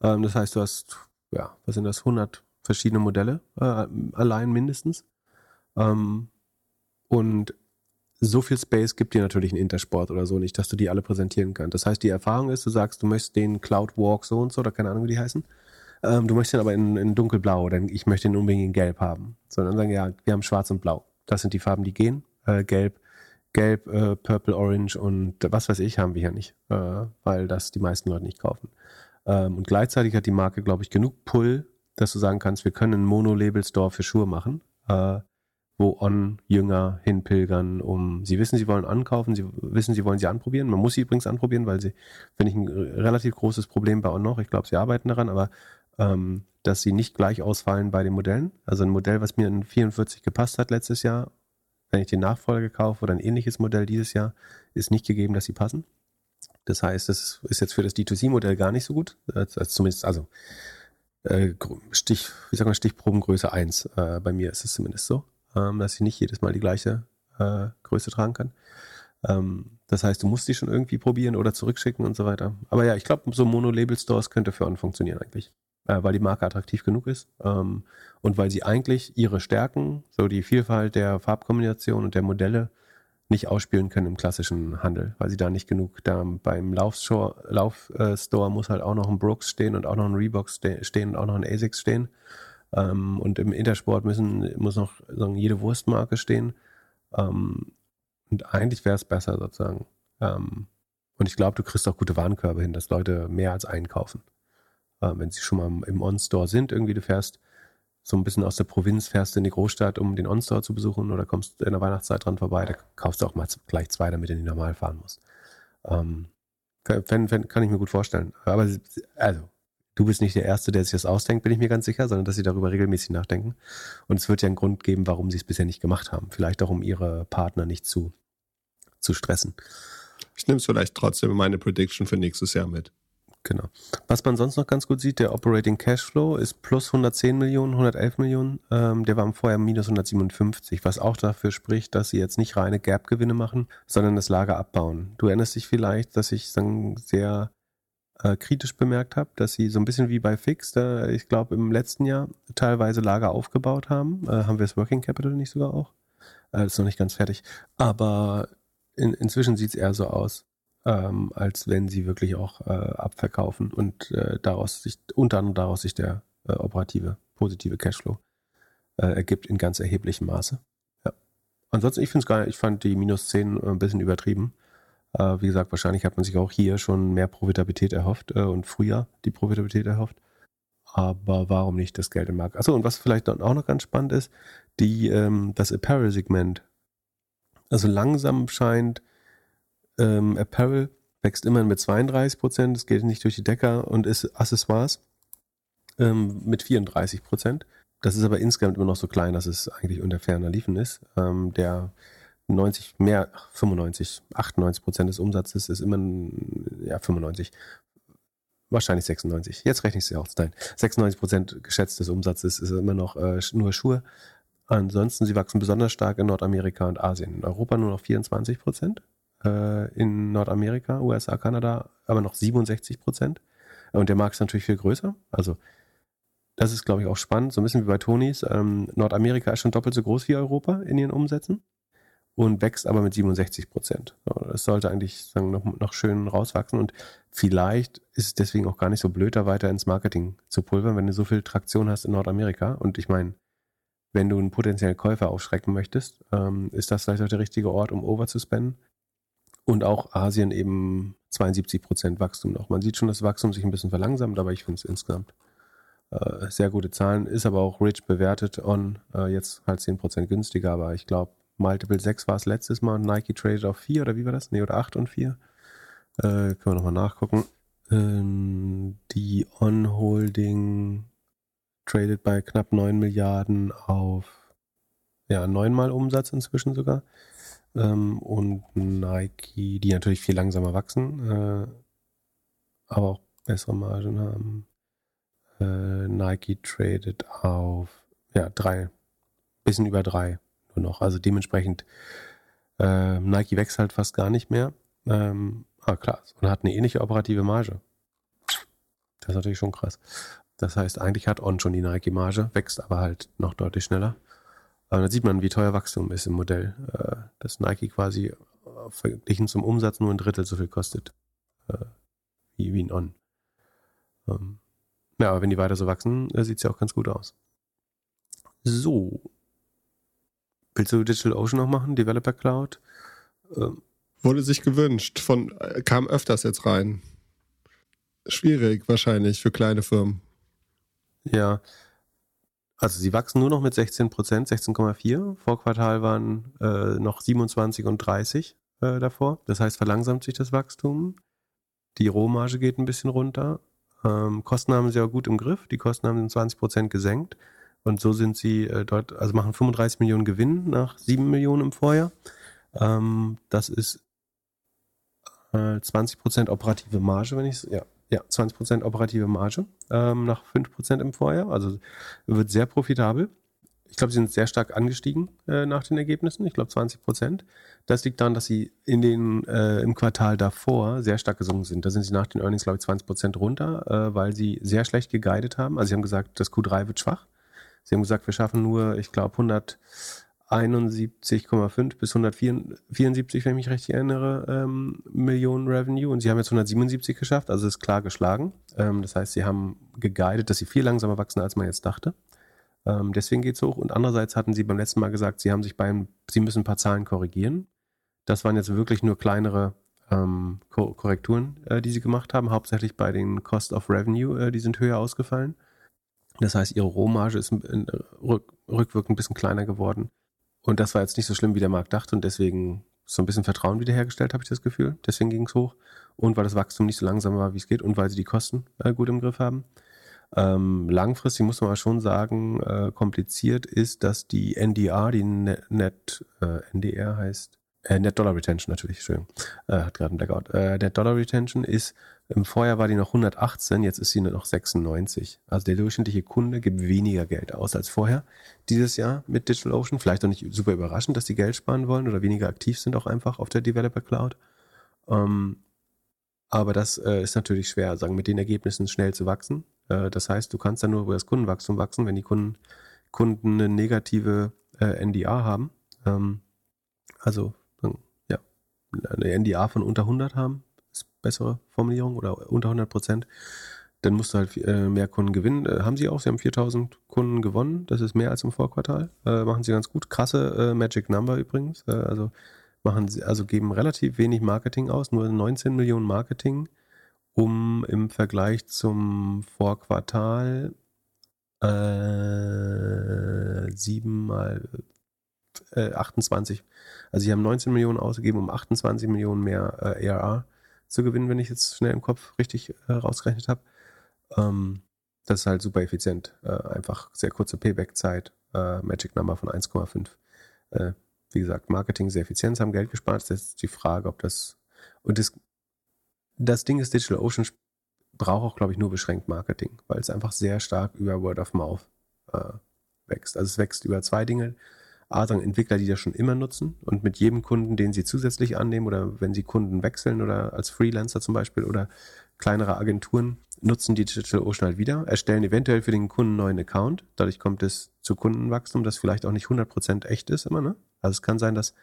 [0.03, 0.99] Ähm, das heißt, du hast,
[1.33, 5.05] ja, was sind das, 100 verschiedene Modelle äh, allein mindestens.
[5.77, 6.29] Ähm,
[7.09, 7.55] und
[8.21, 11.03] so viel Space gibt dir natürlich ein Intersport oder so nicht, dass du die alle
[11.03, 11.75] präsentieren kannst.
[11.75, 14.61] Das heißt, die Erfahrung ist, du sagst, du möchtest den Cloud Walk so und so,
[14.61, 15.43] oder keine Ahnung, wie die heißen.
[16.03, 19.01] Ähm, du möchtest den aber in, in dunkelblau, denn ich möchte den unbedingt in gelb
[19.01, 19.37] haben.
[19.49, 21.07] Sondern sagen, ja, wir haben schwarz und blau.
[21.27, 22.25] Das sind die Farben, die gehen.
[22.47, 23.01] Äh, gelb,
[23.53, 27.71] gelb, äh, purple, orange und was weiß ich haben wir hier nicht, äh, weil das
[27.71, 28.69] die meisten Leute nicht kaufen.
[29.27, 31.67] Ähm, und gleichzeitig hat die Marke, glaube ich, genug Pull,
[31.97, 34.63] dass du sagen kannst, wir können einen Mono-Label-Store für Schuhe machen.
[34.89, 35.21] Äh,
[35.81, 40.69] wo On-Jünger hinpilgern, um, sie wissen, sie wollen ankaufen, sie wissen, sie wollen sie anprobieren.
[40.69, 41.95] Man muss sie übrigens anprobieren, weil sie,
[42.37, 44.39] finde ich, ein relativ großes Problem bei On noch.
[44.39, 45.49] Ich glaube, sie arbeiten daran, aber
[45.99, 48.53] ähm, dass sie nicht gleich ausfallen bei den Modellen.
[48.67, 51.33] Also ein Modell, was mir in 44 gepasst hat letztes Jahr,
[51.91, 54.35] wenn ich den Nachfolger kaufe oder ein ähnliches Modell dieses Jahr,
[54.75, 55.85] ist nicht gegeben, dass sie passen.
[56.67, 59.17] Das heißt, das ist jetzt für das D2C-Modell gar nicht so gut.
[59.47, 60.29] Zumindest, also
[61.23, 61.55] äh,
[61.91, 63.87] Stich, wie sagen wir, Stichprobengröße 1.
[63.97, 65.25] Äh, bei mir ist es zumindest so
[65.57, 67.03] ähm, dass ich nicht jedes Mal die gleiche
[67.39, 68.53] äh, Größe tragen kann.
[69.27, 72.55] Ähm, das heißt, du musst die schon irgendwie probieren oder zurückschicken und so weiter.
[72.69, 75.53] Aber ja, ich glaube, so Mono-Label-Stores könnte für uns funktionieren eigentlich.
[75.87, 77.85] Äh, weil die Marke attraktiv genug ist ähm,
[78.21, 82.71] und weil sie eigentlich ihre Stärken, so die Vielfalt der Farbkombination und der Modelle,
[83.31, 87.91] nicht ausspielen können im klassischen Handel, weil sie da nicht genug da beim Laufstore Lauf,
[87.97, 88.17] äh,
[88.51, 91.17] muss halt auch noch ein Brooks stehen und auch noch ein Reebok ste stehen und
[91.17, 92.09] auch noch ein ASICS stehen.
[92.73, 96.55] Ähm, und im Intersport müssen, muss noch sagen, jede Wurstmarke stehen.
[97.17, 97.73] Ähm,
[98.31, 99.87] und eigentlich wäre es besser sozusagen.
[100.21, 100.67] Ähm,
[101.19, 104.23] und ich glaube, du kriegst auch gute Warenkörbe hin, dass Leute mehr als einkaufen.
[105.01, 107.41] Äh, wenn sie schon mal im On-Store sind, irgendwie du fährst
[108.03, 111.11] so ein bisschen aus der Provinz, fährst in die Großstadt, um den On-Store zu besuchen
[111.11, 114.31] oder kommst in der Weihnachtszeit dran vorbei, da kaufst du auch mal gleich zwei, damit
[114.31, 115.21] du nicht normal fahren musst.
[115.85, 116.29] Ähm,
[116.85, 118.33] kann, kann ich mir gut vorstellen.
[118.45, 118.67] Aber
[119.17, 119.50] also,
[120.01, 122.25] du bist nicht der Erste, der sich das ausdenkt, bin ich mir ganz sicher, sondern
[122.25, 123.55] dass sie darüber regelmäßig nachdenken.
[124.09, 126.29] Und es wird ja einen Grund geben, warum sie es bisher nicht gemacht haben.
[126.31, 128.15] Vielleicht auch, um ihre Partner nicht zu,
[128.99, 129.53] zu stressen.
[130.39, 132.93] Ich nehme es vielleicht trotzdem meine Prediction für nächstes Jahr mit.
[133.43, 133.65] Genau.
[134.09, 138.17] Was man sonst noch ganz gut sieht, der Operating Cashflow ist plus 110 Millionen, 111
[138.17, 138.61] Millionen.
[138.71, 142.81] Ähm, der war vorher minus 157, was auch dafür spricht, dass sie jetzt nicht reine
[142.81, 145.13] Gap-Gewinne machen, sondern das Lager abbauen.
[145.19, 147.51] Du erinnerst dich vielleicht, dass ich sagen, sehr
[148.23, 151.55] äh, kritisch bemerkt habe, dass sie so ein bisschen wie bei Fix, äh, ich glaube
[151.55, 154.25] im letzten Jahr teilweise Lager aufgebaut haben.
[154.25, 155.93] Äh, haben wir das Working Capital nicht sogar auch?
[156.53, 157.43] Äh, ist noch nicht ganz fertig.
[157.77, 158.49] Aber
[158.97, 160.45] in, inzwischen sieht es eher so aus,
[160.85, 165.83] ähm, als wenn sie wirklich auch äh, abverkaufen und äh, daraus sich, unter anderem daraus
[165.83, 168.19] sich der operative, positive Cashflow
[168.97, 170.59] ergibt in ganz erheblichem Maße.
[171.05, 171.13] Ja.
[171.71, 174.55] Ansonsten, ich finde es gar nicht, ich fand die minus 10 ein bisschen übertrieben.
[175.13, 178.67] Äh, wie gesagt, wahrscheinlich hat man sich auch hier schon mehr Profitabilität erhofft äh, und
[178.67, 180.17] früher die Profitabilität erhofft.
[180.93, 182.57] Aber warum nicht das Geld im Markt?
[182.57, 184.31] Achso, und was vielleicht dann auch noch ganz spannend ist,
[184.79, 186.63] die, ähm, das Apparel-Segment.
[187.71, 189.03] Also langsam scheint
[189.99, 190.91] ähm, Apparel
[191.23, 195.01] wächst immerhin mit 32 Prozent, es geht nicht durch die Decker und ist Accessoires
[195.99, 197.67] ähm, mit 34 Prozent.
[198.01, 201.03] Das ist aber insgesamt immer noch so klein, dass es eigentlich unter ferner Liefen ist.
[201.17, 201.93] Der
[202.55, 205.99] 90, mehr, 95, 98 Prozent des Umsatzes ist immer,
[206.85, 207.53] ja, 95,
[208.71, 209.65] wahrscheinlich 96.
[209.65, 210.27] Jetzt rechne ich es ja auch.
[210.39, 214.03] Nein, 96 Prozent geschätztes Umsatzes ist immer noch äh, nur Schuhe.
[214.67, 217.35] Ansonsten, sie wachsen besonders stark in Nordamerika und Asien.
[217.35, 219.03] In Europa nur noch 24 Prozent.
[219.45, 223.41] Äh, in Nordamerika, USA, Kanada aber noch 67 Prozent.
[223.93, 225.17] Und der Markt ist natürlich viel größer.
[225.33, 225.57] Also,
[226.55, 227.53] das ist, glaube ich, auch spannend.
[227.53, 228.45] So ein bisschen wie bei Tonys.
[228.49, 231.63] Ähm, Nordamerika ist schon doppelt so groß wie Europa in ihren Umsätzen
[232.41, 234.17] und wächst aber mit 67 Prozent.
[234.25, 236.95] Das sollte eigentlich sagen, noch, noch schön rauswachsen und
[237.31, 240.97] vielleicht ist es deswegen auch gar nicht so blöd, da weiter ins Marketing zu pulvern,
[240.97, 242.73] wenn du so viel Traktion hast in Nordamerika.
[242.73, 243.35] Und ich meine,
[244.15, 247.93] wenn du einen potenziellen Käufer aufschrecken möchtest, ähm, ist das vielleicht auch der richtige Ort,
[247.93, 248.79] um over zu spenden.
[249.67, 252.71] Und auch Asien eben 72 Prozent Wachstum noch.
[252.71, 255.35] Man sieht schon, dass Wachstum sich ein bisschen verlangsamt, aber ich finde es insgesamt
[256.11, 257.27] äh, sehr gute Zahlen.
[257.27, 261.33] Ist aber auch rich bewertet on, äh, jetzt halt 10 Prozent günstiger, aber ich glaube,
[261.61, 264.51] Multiple 6 war es letztes Mal Nike traded auf 4 oder wie war das?
[264.51, 265.39] Nee, oder 8 und 4.
[266.19, 267.45] Äh, können wir nochmal nachgucken.
[267.91, 271.05] Ähm, die On-Holding
[271.85, 274.55] tradet bei knapp 9 Milliarden auf
[275.29, 277.03] ja, neunmal Umsatz inzwischen sogar.
[277.75, 281.67] Ähm, und Nike, die natürlich viel langsamer wachsen, äh,
[282.89, 284.67] aber auch bessere Margen haben.
[285.61, 288.89] Äh, Nike tradet auf ja, drei,
[289.65, 290.39] bisschen über drei
[290.77, 291.01] nur noch.
[291.01, 291.85] Also dementsprechend,
[292.79, 294.73] äh, Nike wächst halt fast gar nicht mehr.
[295.07, 297.81] Ähm, ah, klar, und hat eine ähnliche operative Marge.
[299.21, 299.99] Das ist natürlich schon krass.
[300.57, 304.17] Das heißt, eigentlich hat On schon die Nike-Marge, wächst aber halt noch deutlich schneller.
[304.91, 306.75] Aber dann sieht man, wie teuer Wachstum ist im Modell.
[306.93, 308.33] Äh, dass Nike quasi
[308.91, 311.13] verglichen zum Umsatz nur ein Drittel so viel kostet
[311.69, 311.85] äh,
[312.57, 313.15] wie, wie ein On.
[314.29, 314.59] Ähm,
[315.19, 317.35] ja, aber wenn die weiter so wachsen, äh, sieht es ja auch ganz gut aus.
[318.63, 319.21] So,
[320.81, 321.95] Willst du DigitalOcean noch machen?
[321.95, 322.81] Developer Cloud?
[323.55, 323.83] Ähm.
[324.23, 325.53] Wurde sich gewünscht, von,
[325.85, 327.03] kam öfters jetzt rein.
[328.27, 330.23] Schwierig wahrscheinlich für kleine Firmen.
[331.25, 331.61] Ja.
[332.79, 335.37] Also sie wachsen nur noch mit 16 Prozent, 16,4.
[335.37, 339.43] Vor Quartal waren äh, noch 27 und 30 äh, davor.
[339.45, 341.17] Das heißt, verlangsamt sich das Wachstum.
[341.99, 343.61] Die Rohmarge geht ein bisschen runter.
[344.03, 345.67] Ähm, Kosten haben sie auch gut im Griff.
[345.67, 347.37] Die Kosten haben 20 Prozent gesenkt.
[347.83, 351.73] Und so sind sie äh, dort, also machen 35 Millionen Gewinn nach 7 Millionen im
[351.73, 352.13] Vorjahr.
[352.75, 354.01] Ähm, das ist
[355.53, 360.45] äh, 20 Prozent operative Marge, wenn ich ja, ja, 20 Prozent operative Marge ähm, nach
[360.45, 361.51] 5 Prozent im Vorjahr.
[361.51, 361.79] Also
[362.27, 363.29] wird sehr profitabel.
[363.89, 366.47] Ich glaube, sie sind sehr stark angestiegen äh, nach den Ergebnissen.
[366.47, 367.45] Ich glaube 20 Prozent.
[367.87, 371.85] Das liegt daran, dass sie in den äh, im Quartal davor sehr stark gesunken sind.
[371.85, 374.85] Da sind sie nach den Earnings glaube ich 20 Prozent runter, äh, weil sie sehr
[374.85, 375.79] schlecht geguidet haben.
[375.79, 377.27] Also sie haben gesagt, das Q3 wird schwach.
[377.91, 383.97] Sie haben gesagt, wir schaffen nur, ich glaube, 171,5 bis 174, wenn ich mich richtig
[383.97, 386.09] erinnere, ähm, Millionen Revenue.
[386.09, 388.53] Und sie haben jetzt 177 geschafft, also ist klar geschlagen.
[388.77, 392.15] Ähm, das heißt, sie haben geguidet, dass sie viel langsamer wachsen, als man jetzt dachte.
[392.87, 393.77] Ähm, deswegen geht's hoch.
[393.77, 396.65] Und andererseits hatten sie beim letzten Mal gesagt, sie haben sich beim, sie müssen ein
[396.65, 397.67] paar Zahlen korrigieren.
[398.25, 399.75] Das waren jetzt wirklich nur kleinere
[400.13, 404.61] ähm, Korrekturen, äh, die sie gemacht haben, hauptsächlich bei den Cost of Revenue, äh, die
[404.61, 405.57] sind höher ausgefallen.
[406.41, 410.11] Das heißt, ihre Rohmarge ist rück, rückwirkend ein bisschen kleiner geworden.
[410.63, 412.17] Und das war jetzt nicht so schlimm, wie der Markt dachte.
[412.17, 414.99] Und deswegen so ein bisschen Vertrauen wiederhergestellt, habe ich das Gefühl.
[415.07, 415.75] Deswegen ging es hoch.
[416.17, 417.83] Und weil das Wachstum nicht so langsam war, wie es geht.
[417.83, 419.65] Und weil sie die Kosten äh, gut im Griff haben.
[420.37, 426.61] Ähm, langfristig muss man schon sagen, äh, kompliziert ist, dass die NDR, die Net, äh,
[426.73, 429.29] NDR heißt, äh, Net Dollar Retention natürlich, Entschuldigung,
[429.69, 430.51] äh, hat gerade einen Blackout.
[430.51, 431.95] Äh, Net Dollar Retention ist,
[432.29, 435.41] im Vorjahr war die noch 118, jetzt ist sie nur noch 96.
[435.49, 438.25] Also der durchschnittliche Kunde gibt weniger Geld aus als vorher
[438.69, 439.99] dieses Jahr mit DigitalOcean.
[439.99, 443.07] Vielleicht auch nicht super überraschend, dass die Geld sparen wollen oder weniger aktiv sind auch
[443.07, 444.37] einfach auf der Developer Cloud.
[445.09, 445.57] Ähm,
[446.51, 449.65] Aber das äh, ist natürlich schwer, sagen, mit den Ergebnissen schnell zu wachsen.
[449.89, 452.59] Äh, das heißt, du kannst dann nur über das Kundenwachstum wachsen, wenn die Kunden,
[453.11, 455.71] Kunden eine negative äh, NDA haben.
[456.07, 456.41] Ähm,
[457.21, 457.55] also,
[458.93, 463.27] eine NDA von unter 100 haben, ist bessere Formulierung, oder unter 100 Prozent.
[464.03, 465.67] Dann musst du halt äh, mehr Kunden gewinnen.
[465.67, 467.85] Äh, haben sie auch, sie haben 4000 Kunden gewonnen.
[467.87, 469.11] Das ist mehr als im Vorquartal.
[469.27, 470.09] Äh, machen sie ganz gut.
[470.09, 471.87] Krasse Magic Number übrigens.
[471.87, 472.31] also,
[472.83, 476.69] machen sie, also geben relativ wenig Marketing aus, nur 19 Millionen Marketing,
[477.35, 480.75] um im Vergleich zum Vorquartal
[481.63, 481.67] äh,
[483.71, 484.69] 7 mal
[485.73, 486.65] äh, 28.
[487.13, 490.47] Also sie haben 19 Millionen ausgegeben, um 28 Millionen mehr äh, ARR
[490.87, 493.61] zu gewinnen, wenn ich jetzt schnell im Kopf richtig äh, rausgerechnet habe.
[494.37, 494.83] Ähm,
[495.27, 496.37] das ist halt super effizient.
[496.43, 500.09] Äh, einfach sehr kurze Payback-Zeit, äh, Magic Number von 1,5.
[500.71, 500.93] Äh,
[501.33, 503.23] wie gesagt, Marketing sehr effizient, haben Geld gespart.
[503.23, 504.59] Das ist die Frage, ob das.
[505.03, 505.33] Und das,
[506.37, 507.47] das Ding ist, Digital Ocean
[508.15, 511.55] braucht auch, glaube ich, nur beschränkt Marketing, weil es einfach sehr stark über Word of
[511.55, 511.89] Mouth
[512.33, 512.53] äh,
[513.07, 513.37] wächst.
[513.37, 514.57] Also es wächst über zwei Dinge.
[515.11, 518.87] A, Entwickler, die das schon immer nutzen und mit jedem Kunden, den sie zusätzlich annehmen
[518.87, 521.89] oder wenn sie Kunden wechseln oder als Freelancer zum Beispiel oder
[522.39, 526.59] kleinere Agenturen nutzen die Digital Ocean halt wieder, erstellen eventuell für den Kunden einen neuen
[526.61, 527.05] Account.
[527.17, 530.77] Dadurch kommt es zu Kundenwachstum, das vielleicht auch nicht 100% echt ist immer, ne?
[531.03, 531.75] Also es kann sein, dass,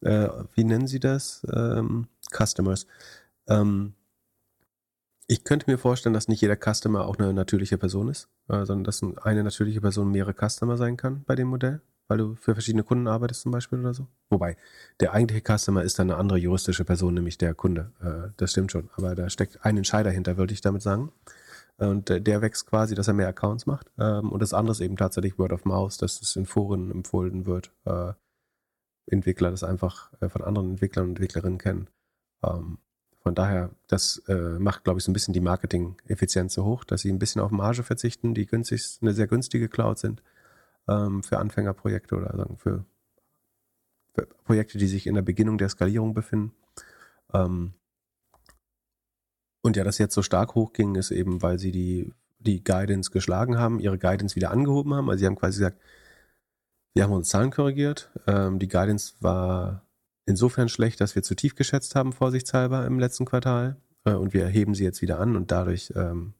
[0.00, 1.46] äh, wie nennen Sie das?
[1.52, 2.86] Ähm, Customers.
[3.48, 3.94] Ähm,
[5.28, 8.84] ich könnte mir vorstellen, dass nicht jeder Customer auch eine natürliche Person ist, äh, sondern
[8.84, 12.84] dass eine natürliche Person mehrere Customer sein kann bei dem Modell, weil du für verschiedene
[12.84, 14.06] Kunden arbeitest zum Beispiel oder so.
[14.30, 14.56] Wobei,
[15.00, 17.92] der eigentliche Customer ist dann eine andere juristische Person, nämlich der Kunde.
[18.00, 18.90] Äh, das stimmt schon.
[18.96, 21.12] Aber da steckt ein Entscheider hinter, würde ich damit sagen.
[21.78, 23.90] Und der wächst quasi, dass er mehr Accounts macht.
[23.98, 27.44] Ähm, und das andere ist eben tatsächlich Word of Mouse, dass es in Foren empfohlen
[27.46, 27.70] wird.
[27.84, 28.12] Äh,
[29.08, 31.88] Entwickler das einfach äh, von anderen Entwicklern und Entwicklerinnen kennen.
[32.42, 32.78] Ähm,
[33.20, 37.10] von daher, das macht, glaube ich, so ein bisschen die Marketing-Effizienz so hoch, dass sie
[37.10, 40.22] ein bisschen auf Marge verzichten, die günstig, eine sehr günstige Cloud sind
[40.88, 42.84] ähm, für Anfängerprojekte oder sagen für,
[44.14, 46.52] für, Projekte, die sich in der Beginnung der Skalierung befinden.
[47.32, 47.74] Ähm,
[49.62, 53.58] und ja, das jetzt so stark hochging, ist eben, weil sie die, die Guidance geschlagen
[53.58, 55.10] haben, ihre Guidance wieder angehoben haben.
[55.10, 55.80] Also sie haben quasi gesagt,
[56.94, 58.10] wir haben uns Zahlen korrigiert.
[58.26, 59.82] Ähm, die Guidance war
[60.24, 63.76] insofern schlecht, dass wir zu tief geschätzt haben, vorsichtshalber im letzten Quartal.
[64.04, 66.34] Äh, und wir heben sie jetzt wieder an und dadurch ähm,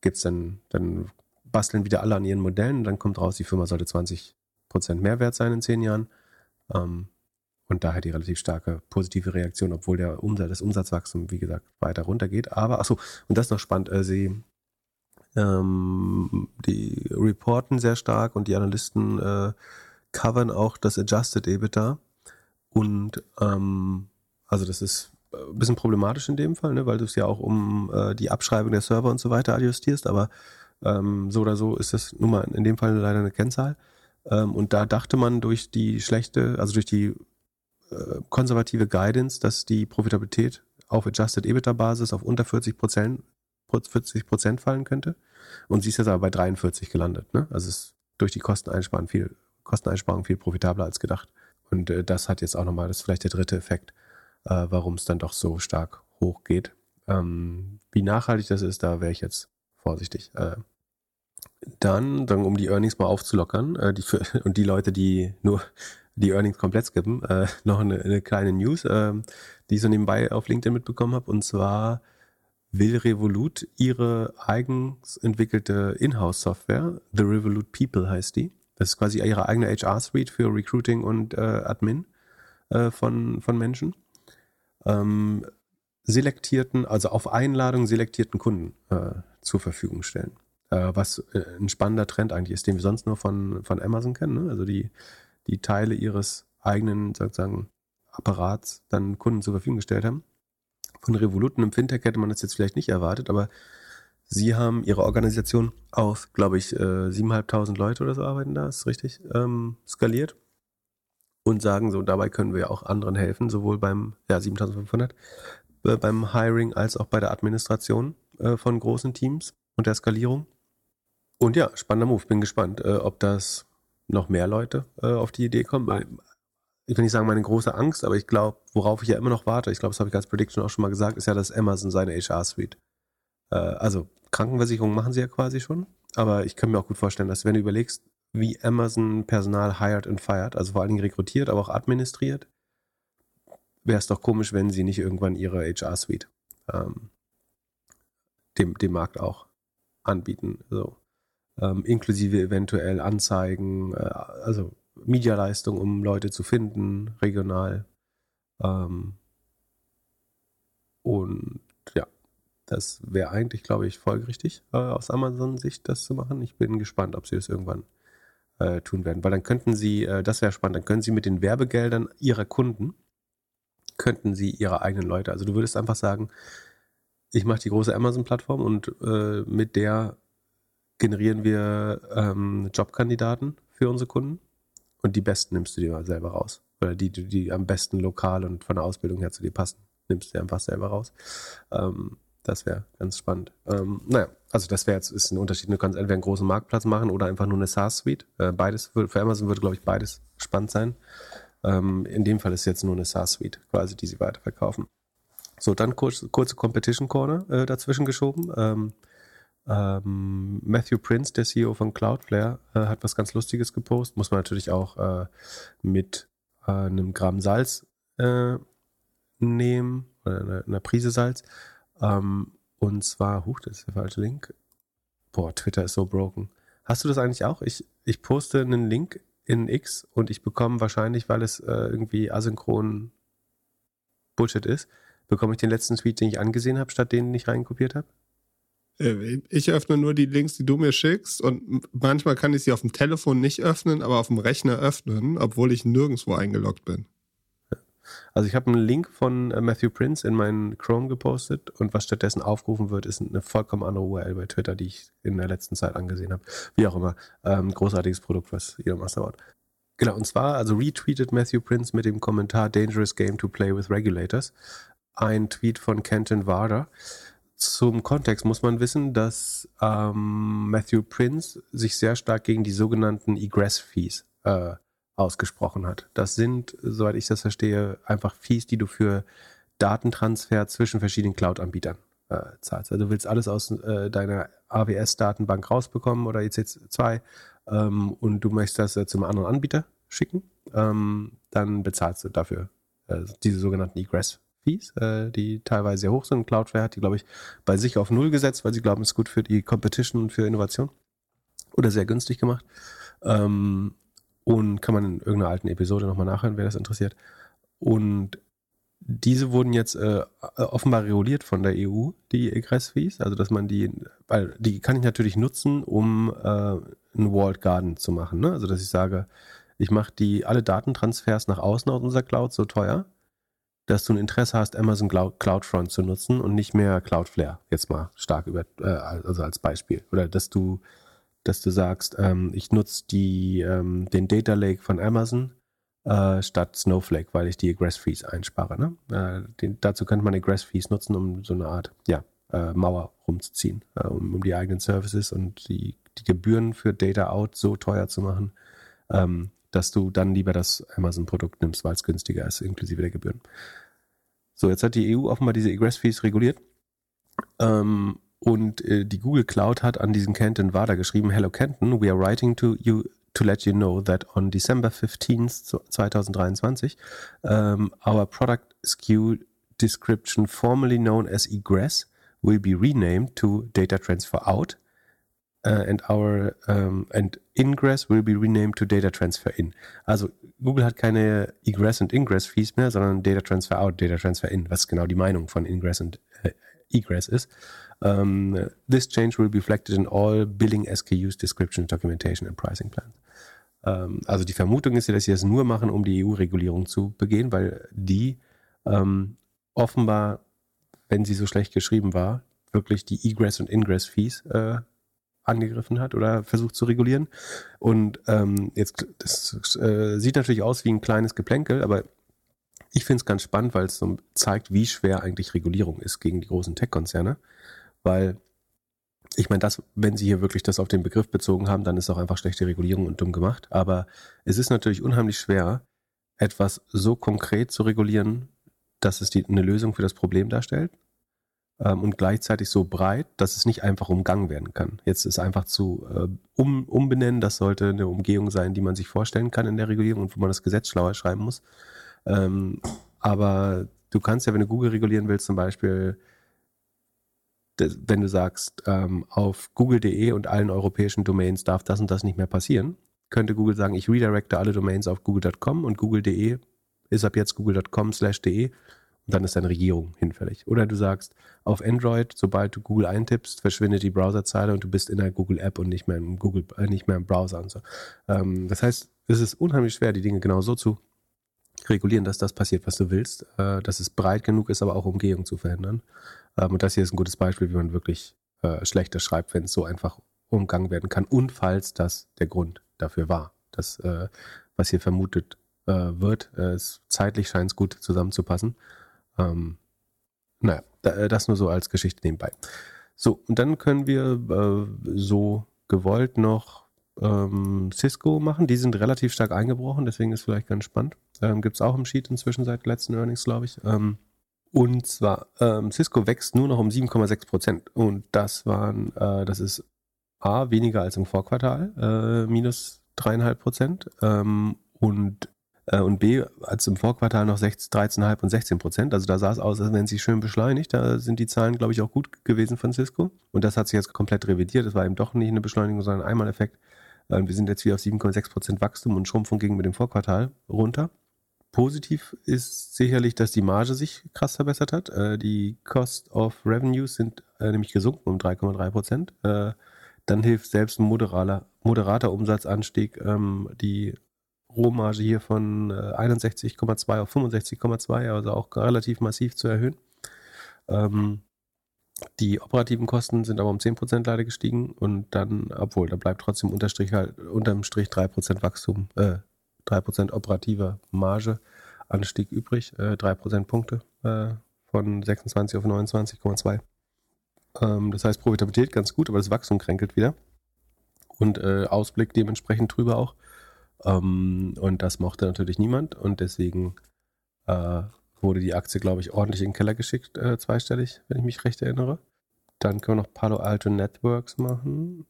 [0.00, 1.10] gibt's dann, dann
[1.54, 4.34] basteln wieder alle an ihren Modellen dann kommt raus, die Firma sollte 20
[4.68, 6.08] Prozent mehr wert sein in zehn Jahren.
[6.74, 7.06] Ähm,
[7.68, 12.02] und daher die relativ starke positive Reaktion, obwohl der Umsatz, das Umsatzwachstum, wie gesagt, weiter
[12.02, 12.52] runtergeht.
[12.52, 12.98] Aber, achso,
[13.28, 14.42] und das ist noch spannend, äh, sie
[15.36, 19.52] ähm, die reporten sehr stark und die Analysten äh,
[20.10, 21.98] covern auch das Adjusted EBITDA.
[22.70, 24.08] Und ähm,
[24.48, 27.38] also das ist ein bisschen problematisch in dem Fall, ne, weil du es ja auch
[27.38, 30.28] um äh, die Abschreibung der Server und so weiter adjustierst, aber
[30.84, 33.76] ähm, so oder so ist das nun mal in dem Fall leider eine Kennzahl.
[34.26, 37.14] Ähm, und da dachte man durch die schlechte, also durch die
[37.90, 43.22] äh, konservative Guidance, dass die Profitabilität auf Adjusted EBITDA-Basis auf unter 40 Prozent
[43.82, 45.16] 40 Prozent fallen könnte.
[45.68, 47.32] Und sie ist jetzt aber bei 43 gelandet.
[47.34, 47.48] Ne?
[47.50, 49.34] Also ist durch die Kosteneinsparung viel,
[49.64, 51.28] Kosteneinsparung viel profitabler als gedacht.
[51.70, 53.92] Und äh, das hat jetzt auch nochmal, das ist vielleicht der dritte Effekt,
[54.44, 56.72] äh, warum es dann doch so stark hochgeht.
[57.08, 60.30] Ähm, wie nachhaltig das ist, da wäre ich jetzt vorsichtig.
[60.34, 60.56] Äh,
[61.80, 65.62] dann, dann, um die Earnings mal aufzulockern, äh, die für, und die Leute, die nur
[66.16, 69.12] die Earnings komplett skippen, äh, noch eine, eine kleine News, äh,
[69.70, 71.30] die ich so nebenbei auf LinkedIn mitbekommen habe.
[71.30, 72.02] Und zwar
[72.70, 78.52] will Revolut ihre eigens entwickelte Inhouse-Software, The Revolut People heißt die.
[78.76, 82.06] Das ist quasi ihre eigene HR-Suite für Recruiting und äh, Admin
[82.70, 83.94] äh, von, von Menschen.
[84.84, 85.46] Ähm,
[86.02, 90.32] selektierten, also auf Einladung selektierten Kunden äh, zur Verfügung stellen.
[90.70, 94.14] Äh, was äh, ein spannender Trend eigentlich ist, den wir sonst nur von, von Amazon
[94.14, 94.44] kennen.
[94.44, 94.50] Ne?
[94.50, 94.90] Also die,
[95.46, 97.68] die Teile ihres eigenen sozusagen
[98.10, 100.24] Apparats dann Kunden zur Verfügung gestellt haben
[101.04, 103.48] von Revolut und im Fintech hätte man das jetzt vielleicht nicht erwartet, aber
[104.24, 108.86] sie haben ihre Organisation auf, glaube ich, äh, 7.500 Leute oder so arbeiten da, ist
[108.86, 110.36] richtig, ähm, skaliert
[111.44, 115.10] und sagen so, dabei können wir auch anderen helfen, sowohl beim, ja, 7.500,
[115.84, 120.46] äh, beim Hiring als auch bei der Administration äh, von großen Teams und der Skalierung.
[121.44, 122.24] Und ja, spannender Move.
[122.26, 123.66] Bin gespannt, äh, ob das
[124.08, 126.18] noch mehr Leute äh, auf die Idee kommen
[126.86, 129.46] ich will nicht sagen meine große Angst, aber ich glaube, worauf ich ja immer noch
[129.46, 131.50] warte, ich glaube, das habe ich als Prediction auch schon mal gesagt, ist ja, dass
[131.50, 132.76] Amazon seine HR-Suite.
[133.50, 137.28] Äh, also Krankenversicherung machen sie ja quasi schon, aber ich kann mir auch gut vorstellen,
[137.28, 141.48] dass wenn du überlegst, wie Amazon Personal hired und fired, also vor allen Dingen rekrutiert,
[141.48, 142.48] aber auch administriert,
[143.84, 146.28] wäre es doch komisch, wenn sie nicht irgendwann ihre HR-Suite
[146.72, 147.10] ähm,
[148.58, 149.46] dem, dem Markt auch
[150.02, 150.64] anbieten.
[150.68, 150.96] So.
[151.60, 154.10] Ähm, inklusive eventuell Anzeigen, äh,
[154.44, 157.84] also Medialeistung, um Leute zu finden, regional.
[158.62, 159.14] Ähm,
[161.02, 161.60] und
[161.94, 162.06] ja,
[162.66, 166.40] das wäre eigentlich, glaube ich, folgerichtig äh, aus Amazon-Sicht, das zu machen.
[166.42, 167.84] Ich bin gespannt, ob sie das irgendwann
[168.58, 171.26] äh, tun werden, weil dann könnten sie, äh, das wäre spannend, dann können sie mit
[171.26, 172.94] den Werbegeldern ihrer Kunden,
[173.96, 176.30] könnten sie ihre eigenen Leute, also du würdest einfach sagen,
[177.32, 180.16] ich mache die große Amazon-Plattform und äh, mit der
[180.98, 184.40] generieren wir ähm, Jobkandidaten für unsere Kunden
[185.02, 186.62] und die besten nimmst du dir mal selber raus.
[186.80, 189.78] Oder die, die, die am besten lokal und von der Ausbildung her zu dir passen,
[190.08, 191.12] nimmst du dir einfach selber raus.
[191.70, 193.52] Ähm, das wäre ganz spannend.
[193.66, 195.72] Ähm, naja, also das wäre jetzt ist ein Unterschied.
[195.72, 198.26] Du kannst entweder einen großen Marktplatz machen oder einfach nur eine SaaS-Suite.
[198.38, 200.94] Äh, beides für Amazon würde, glaube ich, beides spannend sein.
[201.64, 204.86] Ähm, in dem Fall ist jetzt nur eine SaaS-Suite, quasi, die sie weiterverkaufen.
[205.58, 208.52] So, dann kurz, kurze Competition Corner äh, dazwischen geschoben.
[208.56, 208.92] Ähm,
[209.66, 214.16] ähm, Matthew Prince, der CEO von Cloudflare, äh, hat was ganz Lustiges gepostet.
[214.16, 215.26] Muss man natürlich auch äh,
[215.82, 216.28] mit
[216.66, 217.86] äh, einem Gramm Salz
[218.18, 218.56] äh,
[219.38, 221.42] nehmen oder einer, einer Prise Salz.
[222.00, 224.52] Ähm, und zwar, huch, das ist der falsche Link.
[225.32, 226.50] Boah, Twitter ist so broken.
[226.84, 227.62] Hast du das eigentlich auch?
[227.62, 232.30] Ich, ich poste einen Link in X und ich bekomme wahrscheinlich, weil es äh, irgendwie
[232.30, 233.12] asynchron
[234.36, 234.88] Bullshit ist,
[235.28, 238.06] bekomme ich den letzten Tweet, den ich angesehen habe, statt den ich reinkopiert habe?
[238.98, 242.72] Äh, ich öffne nur die Links, die du mir schickst und manchmal kann ich sie
[242.72, 247.06] auf dem Telefon nicht öffnen, aber auf dem Rechner öffnen, obwohl ich nirgendwo eingeloggt bin.
[248.34, 252.04] Also ich habe einen Link von äh, Matthew Prince in meinen Chrome gepostet und was
[252.04, 255.76] stattdessen aufgerufen wird, ist eine vollkommen andere URL bei Twitter, die ich in der letzten
[255.76, 256.42] Zeit angesehen habe.
[256.76, 257.16] Wie auch immer.
[257.44, 259.36] Ähm, großartiges Produkt, was Elon Musk baut.
[259.96, 263.90] Genau, und zwar, also retweetet Matthew Prince mit dem Kommentar Dangerous Game to Play with
[263.90, 264.52] Regulators.
[265.14, 266.88] Ein Tweet von Kenton Varda.
[267.56, 273.36] Zum Kontext muss man wissen, dass ähm, Matthew Prince sich sehr stark gegen die sogenannten
[273.36, 274.74] Egress-Fees äh,
[275.16, 276.08] ausgesprochen hat.
[276.14, 279.24] Das sind, soweit ich das verstehe, einfach Fees, die du für
[279.78, 281.96] Datentransfer zwischen verschiedenen Cloud-Anbietern
[282.28, 282.92] äh, zahlst.
[282.92, 287.20] Also du willst alles aus äh, deiner AWS-Datenbank rausbekommen oder EC2
[287.68, 292.68] ähm, und du möchtest das äh, zum anderen Anbieter schicken, ähm, dann bezahlst du dafür
[293.08, 293.98] äh, diese sogenannten
[294.64, 296.46] Egress-Fees, äh, die teilweise sehr hoch sind.
[296.46, 297.24] Cloudflare hat die, glaube ich,
[297.64, 300.32] bei sich auf Null gesetzt, weil sie glauben, es ist gut für die Competition und
[300.32, 300.90] für Innovation
[301.76, 302.64] oder sehr günstig gemacht.
[303.22, 303.94] Ähm,
[304.44, 307.16] und kann man in irgendeiner alten Episode nochmal nachhören, wer das interessiert.
[307.78, 308.38] Und
[309.00, 310.22] diese wurden jetzt äh,
[310.56, 313.20] offenbar reguliert von der EU, die Egress-Fees.
[313.20, 313.90] Also, dass man die,
[314.28, 318.40] weil die kann ich natürlich nutzen, um äh, einen Walled Garden zu machen.
[318.40, 318.52] Ne?
[318.52, 319.26] Also, dass ich sage,
[319.78, 323.06] ich mache die alle Datentransfers nach außen aus unserer Cloud so teuer,
[323.86, 327.58] dass du ein Interesse hast, Amazon CloudFront zu nutzen und nicht mehr Cloudflare.
[327.70, 330.02] Jetzt mal stark über, äh, also als Beispiel.
[330.10, 330.80] Oder dass du
[331.44, 335.52] dass du sagst, ähm, ich nutze die, ähm, den Data Lake von Amazon
[336.04, 338.78] äh, statt Snowflake, weil ich die Egress Fees einspare.
[338.80, 338.96] Ne?
[339.12, 343.12] Äh, den, dazu könnte man Egress Fees nutzen, um so eine Art ja, äh, Mauer
[343.28, 347.76] rumzuziehen, äh, um, um, die eigenen Services und die, die Gebühren für Data Out so
[347.76, 348.52] teuer zu machen,
[349.10, 353.40] ähm, dass du dann lieber das Amazon-Produkt nimmst, weil es günstiger ist, inklusive der Gebühren.
[354.54, 356.58] So, jetzt hat die EU offenbar diese Egress Fees reguliert.
[357.58, 362.10] Ähm, und äh, die Google Cloud hat an diesen Kenton Wada geschrieben, Hello Kenton, we
[362.10, 366.96] are writing to you to let you know that on December 15th 2023,
[367.42, 369.38] um, our product SKU
[369.76, 372.06] description formerly known as egress
[372.42, 374.76] will be renamed to data transfer out
[375.64, 379.74] uh, and our um, and ingress will be renamed to data transfer in.
[380.06, 380.30] Also
[380.62, 384.68] Google hat keine egress und ingress Fees mehr, sondern data transfer out, data transfer in,
[384.70, 386.50] was genau die Meinung von ingress und äh,
[386.90, 387.48] egress ist.
[388.00, 393.14] Um, this change will be reflected in all billing SKUs, description, documentation and pricing plans.
[393.82, 397.14] Um, also die Vermutung ist ja, dass sie das nur machen, um die EU-Regulierung zu
[397.16, 398.38] begehen, weil die
[398.86, 399.36] ähm,
[399.74, 400.40] offenbar,
[401.08, 402.42] wenn sie so schlecht geschrieben war,
[402.72, 404.78] wirklich die Egress und Ingress Fees äh,
[405.44, 407.28] angegriffen hat oder versucht zu regulieren.
[407.78, 412.04] Und ähm, jetzt, das äh, sieht natürlich aus wie ein kleines Geplänkel, aber
[412.92, 416.40] ich finde es ganz spannend, weil es so zeigt, wie schwer eigentlich Regulierung ist gegen
[416.40, 417.36] die großen Tech-Konzerne
[418.04, 418.36] weil
[419.36, 422.08] ich meine, das, wenn Sie hier wirklich das auf den Begriff bezogen haben, dann ist
[422.08, 423.66] auch einfach schlechte Regulierung und dumm gemacht.
[423.70, 424.06] Aber
[424.44, 425.84] es ist natürlich unheimlich schwer,
[426.38, 428.48] etwas so konkret zu regulieren,
[429.00, 430.92] dass es die, eine Lösung für das Problem darstellt
[431.80, 435.00] ähm, und gleichzeitig so breit, dass es nicht einfach umgangen werden kann.
[435.04, 439.08] Jetzt ist einfach zu äh, um, umbenennen, das sollte eine Umgehung sein, die man sich
[439.08, 441.62] vorstellen kann in der Regulierung und wo man das Gesetz schlauer schreiben muss.
[442.26, 442.80] Ähm,
[443.18, 446.18] aber du kannst ja, wenn du Google regulieren willst, zum Beispiel
[447.78, 452.38] wenn du sagst, ähm, auf google.de und allen europäischen Domains darf das und das nicht
[452.38, 452.96] mehr passieren,
[453.30, 456.58] könnte Google sagen, ich redirecte alle Domains auf google.com und google.de
[457.10, 458.70] ist ab jetzt google.com slash de
[459.26, 460.66] dann ist deine Regierung hinfällig.
[460.66, 461.34] Oder du sagst,
[461.64, 465.78] auf Android, sobald du Google eintippst, verschwindet die Browserzeile und du bist in der Google-App
[465.78, 467.80] und nicht mehr im Google, äh, nicht mehr im Browser und so.
[468.28, 470.98] Ähm, das heißt, es ist unheimlich schwer, die Dinge genau so zu
[471.88, 475.06] regulieren, dass das passiert, was du willst, äh, dass es breit genug ist, aber auch
[475.06, 476.02] Umgehung zu verhindern.
[476.58, 479.64] Ähm, und das hier ist ein gutes Beispiel, wie man wirklich äh, schlechter schreibt, wenn
[479.64, 480.18] es so einfach
[480.48, 481.24] umgangen werden kann.
[481.24, 484.28] Und falls das der Grund dafür war, dass äh,
[484.76, 485.56] was hier vermutet
[485.86, 486.76] äh, wird, äh,
[487.08, 488.76] zeitlich scheint es gut zusammenzupassen.
[489.38, 489.78] Ähm,
[490.60, 492.50] naja, äh, das nur so als Geschichte nebenbei.
[493.16, 494.86] So, und dann können wir äh,
[495.16, 496.84] so gewollt noch
[497.20, 498.66] ähm, Cisco machen.
[498.66, 501.16] Die sind relativ stark eingebrochen, deswegen ist vielleicht ganz spannend.
[501.42, 503.78] Ähm, Gibt es auch im Sheet inzwischen seit letzten Earnings, glaube ich.
[503.84, 504.18] Ähm,
[504.72, 507.90] und zwar, ähm, Cisco wächst nur noch um 7,6 Prozent.
[507.94, 509.84] Und das waren, äh, das ist
[510.40, 514.10] A, weniger als im Vorquartal, äh, minus dreieinhalb Prozent.
[514.20, 515.48] Ähm, und,
[515.90, 519.12] und B, als im Vorquartal noch 13,5 und 16 Prozent.
[519.12, 520.94] Also da sah es aus, als wenn sie schön beschleunigt.
[520.94, 523.30] Da sind die Zahlen, glaube ich, auch gut gewesen von Cisco.
[523.52, 524.86] Und das hat sich jetzt komplett revidiert.
[524.86, 526.78] Das war eben doch nicht eine Beschleunigung, sondern ein Einmaleffekt.
[527.28, 530.52] Äh, wir sind jetzt wieder auf 7,6 Prozent Wachstum und Schrumpfung gegen mit dem Vorquartal
[530.68, 531.10] runter.
[531.72, 535.08] Positiv ist sicherlich, dass die Marge sich krass verbessert hat.
[535.08, 539.32] Äh, die Cost of Revenues sind äh, nämlich gesunken um 3,3 Prozent.
[539.42, 539.72] Äh,
[540.26, 544.14] dann hilft selbst ein moderater, moderater Umsatzanstieg, ähm, die
[544.76, 549.96] Rohmarge hier von 61,2 auf 65,2, also auch relativ massiv zu erhöhen.
[550.88, 551.40] Ähm,
[552.40, 556.70] die operativen Kosten sind aber um 10% leider gestiegen und dann, obwohl, da bleibt trotzdem
[556.70, 559.38] unterstrich halt, unterm Strich 3% Wachstum, äh,
[559.86, 561.60] 3% operativer Marge
[562.08, 564.54] Anstieg übrig, äh, 3 Prozentpunkte äh,
[564.90, 566.80] von 26 auf 29,2.
[567.80, 570.34] Ähm, das heißt Profitabilität ganz gut, aber das Wachstum kränkelt wieder.
[571.38, 573.34] Und äh, Ausblick dementsprechend drüber auch.
[574.04, 576.94] Ähm, und das mochte natürlich niemand und deswegen
[577.66, 578.02] äh,
[578.40, 581.64] wurde die Aktie, glaube ich, ordentlich in den Keller geschickt, äh, zweistellig, wenn ich mich
[581.64, 582.18] recht erinnere.
[582.78, 585.26] Dann können wir noch Palo Alto Networks machen.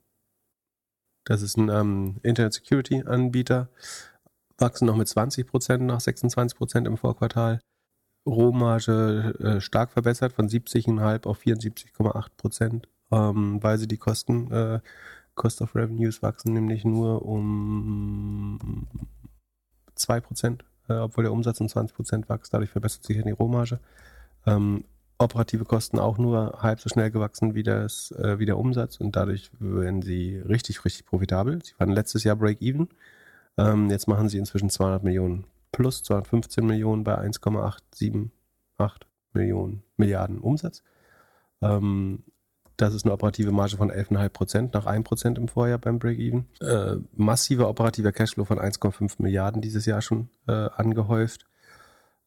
[1.24, 3.68] Das ist ein ähm, Internet Security Anbieter
[4.58, 7.60] wachsen noch mit 20 Prozent nach 26 Prozent im Vorquartal.
[8.26, 14.80] Rohmarge äh, stark verbessert von 70,5 auf 74,8 Prozent, ähm, weil sie die Kosten, äh,
[15.34, 18.86] Cost of Revenues wachsen nämlich nur um
[19.94, 22.52] 2 Prozent, äh, obwohl der Umsatz um 20 Prozent wächst.
[22.52, 23.80] Dadurch verbessert sich die Rohmarge.
[24.46, 24.84] Ähm,
[25.18, 29.16] operative Kosten auch nur halb so schnell gewachsen wie, das, äh, wie der Umsatz und
[29.16, 31.64] dadurch werden sie richtig, richtig profitabel.
[31.64, 32.88] Sie waren letztes Jahr Break-Even
[33.56, 38.30] ähm, jetzt machen sie inzwischen 200 Millionen plus 215 Millionen bei 1,878
[39.32, 40.82] Millionen Milliarden Umsatz.
[41.60, 42.24] Ähm,
[42.76, 46.46] das ist eine operative Marge von 11,5 Prozent nach 1 Prozent im Vorjahr beim Break-Even.
[46.60, 51.46] Äh, massiver operativer Cashflow von 1,5 Milliarden dieses Jahr schon äh, angehäuft.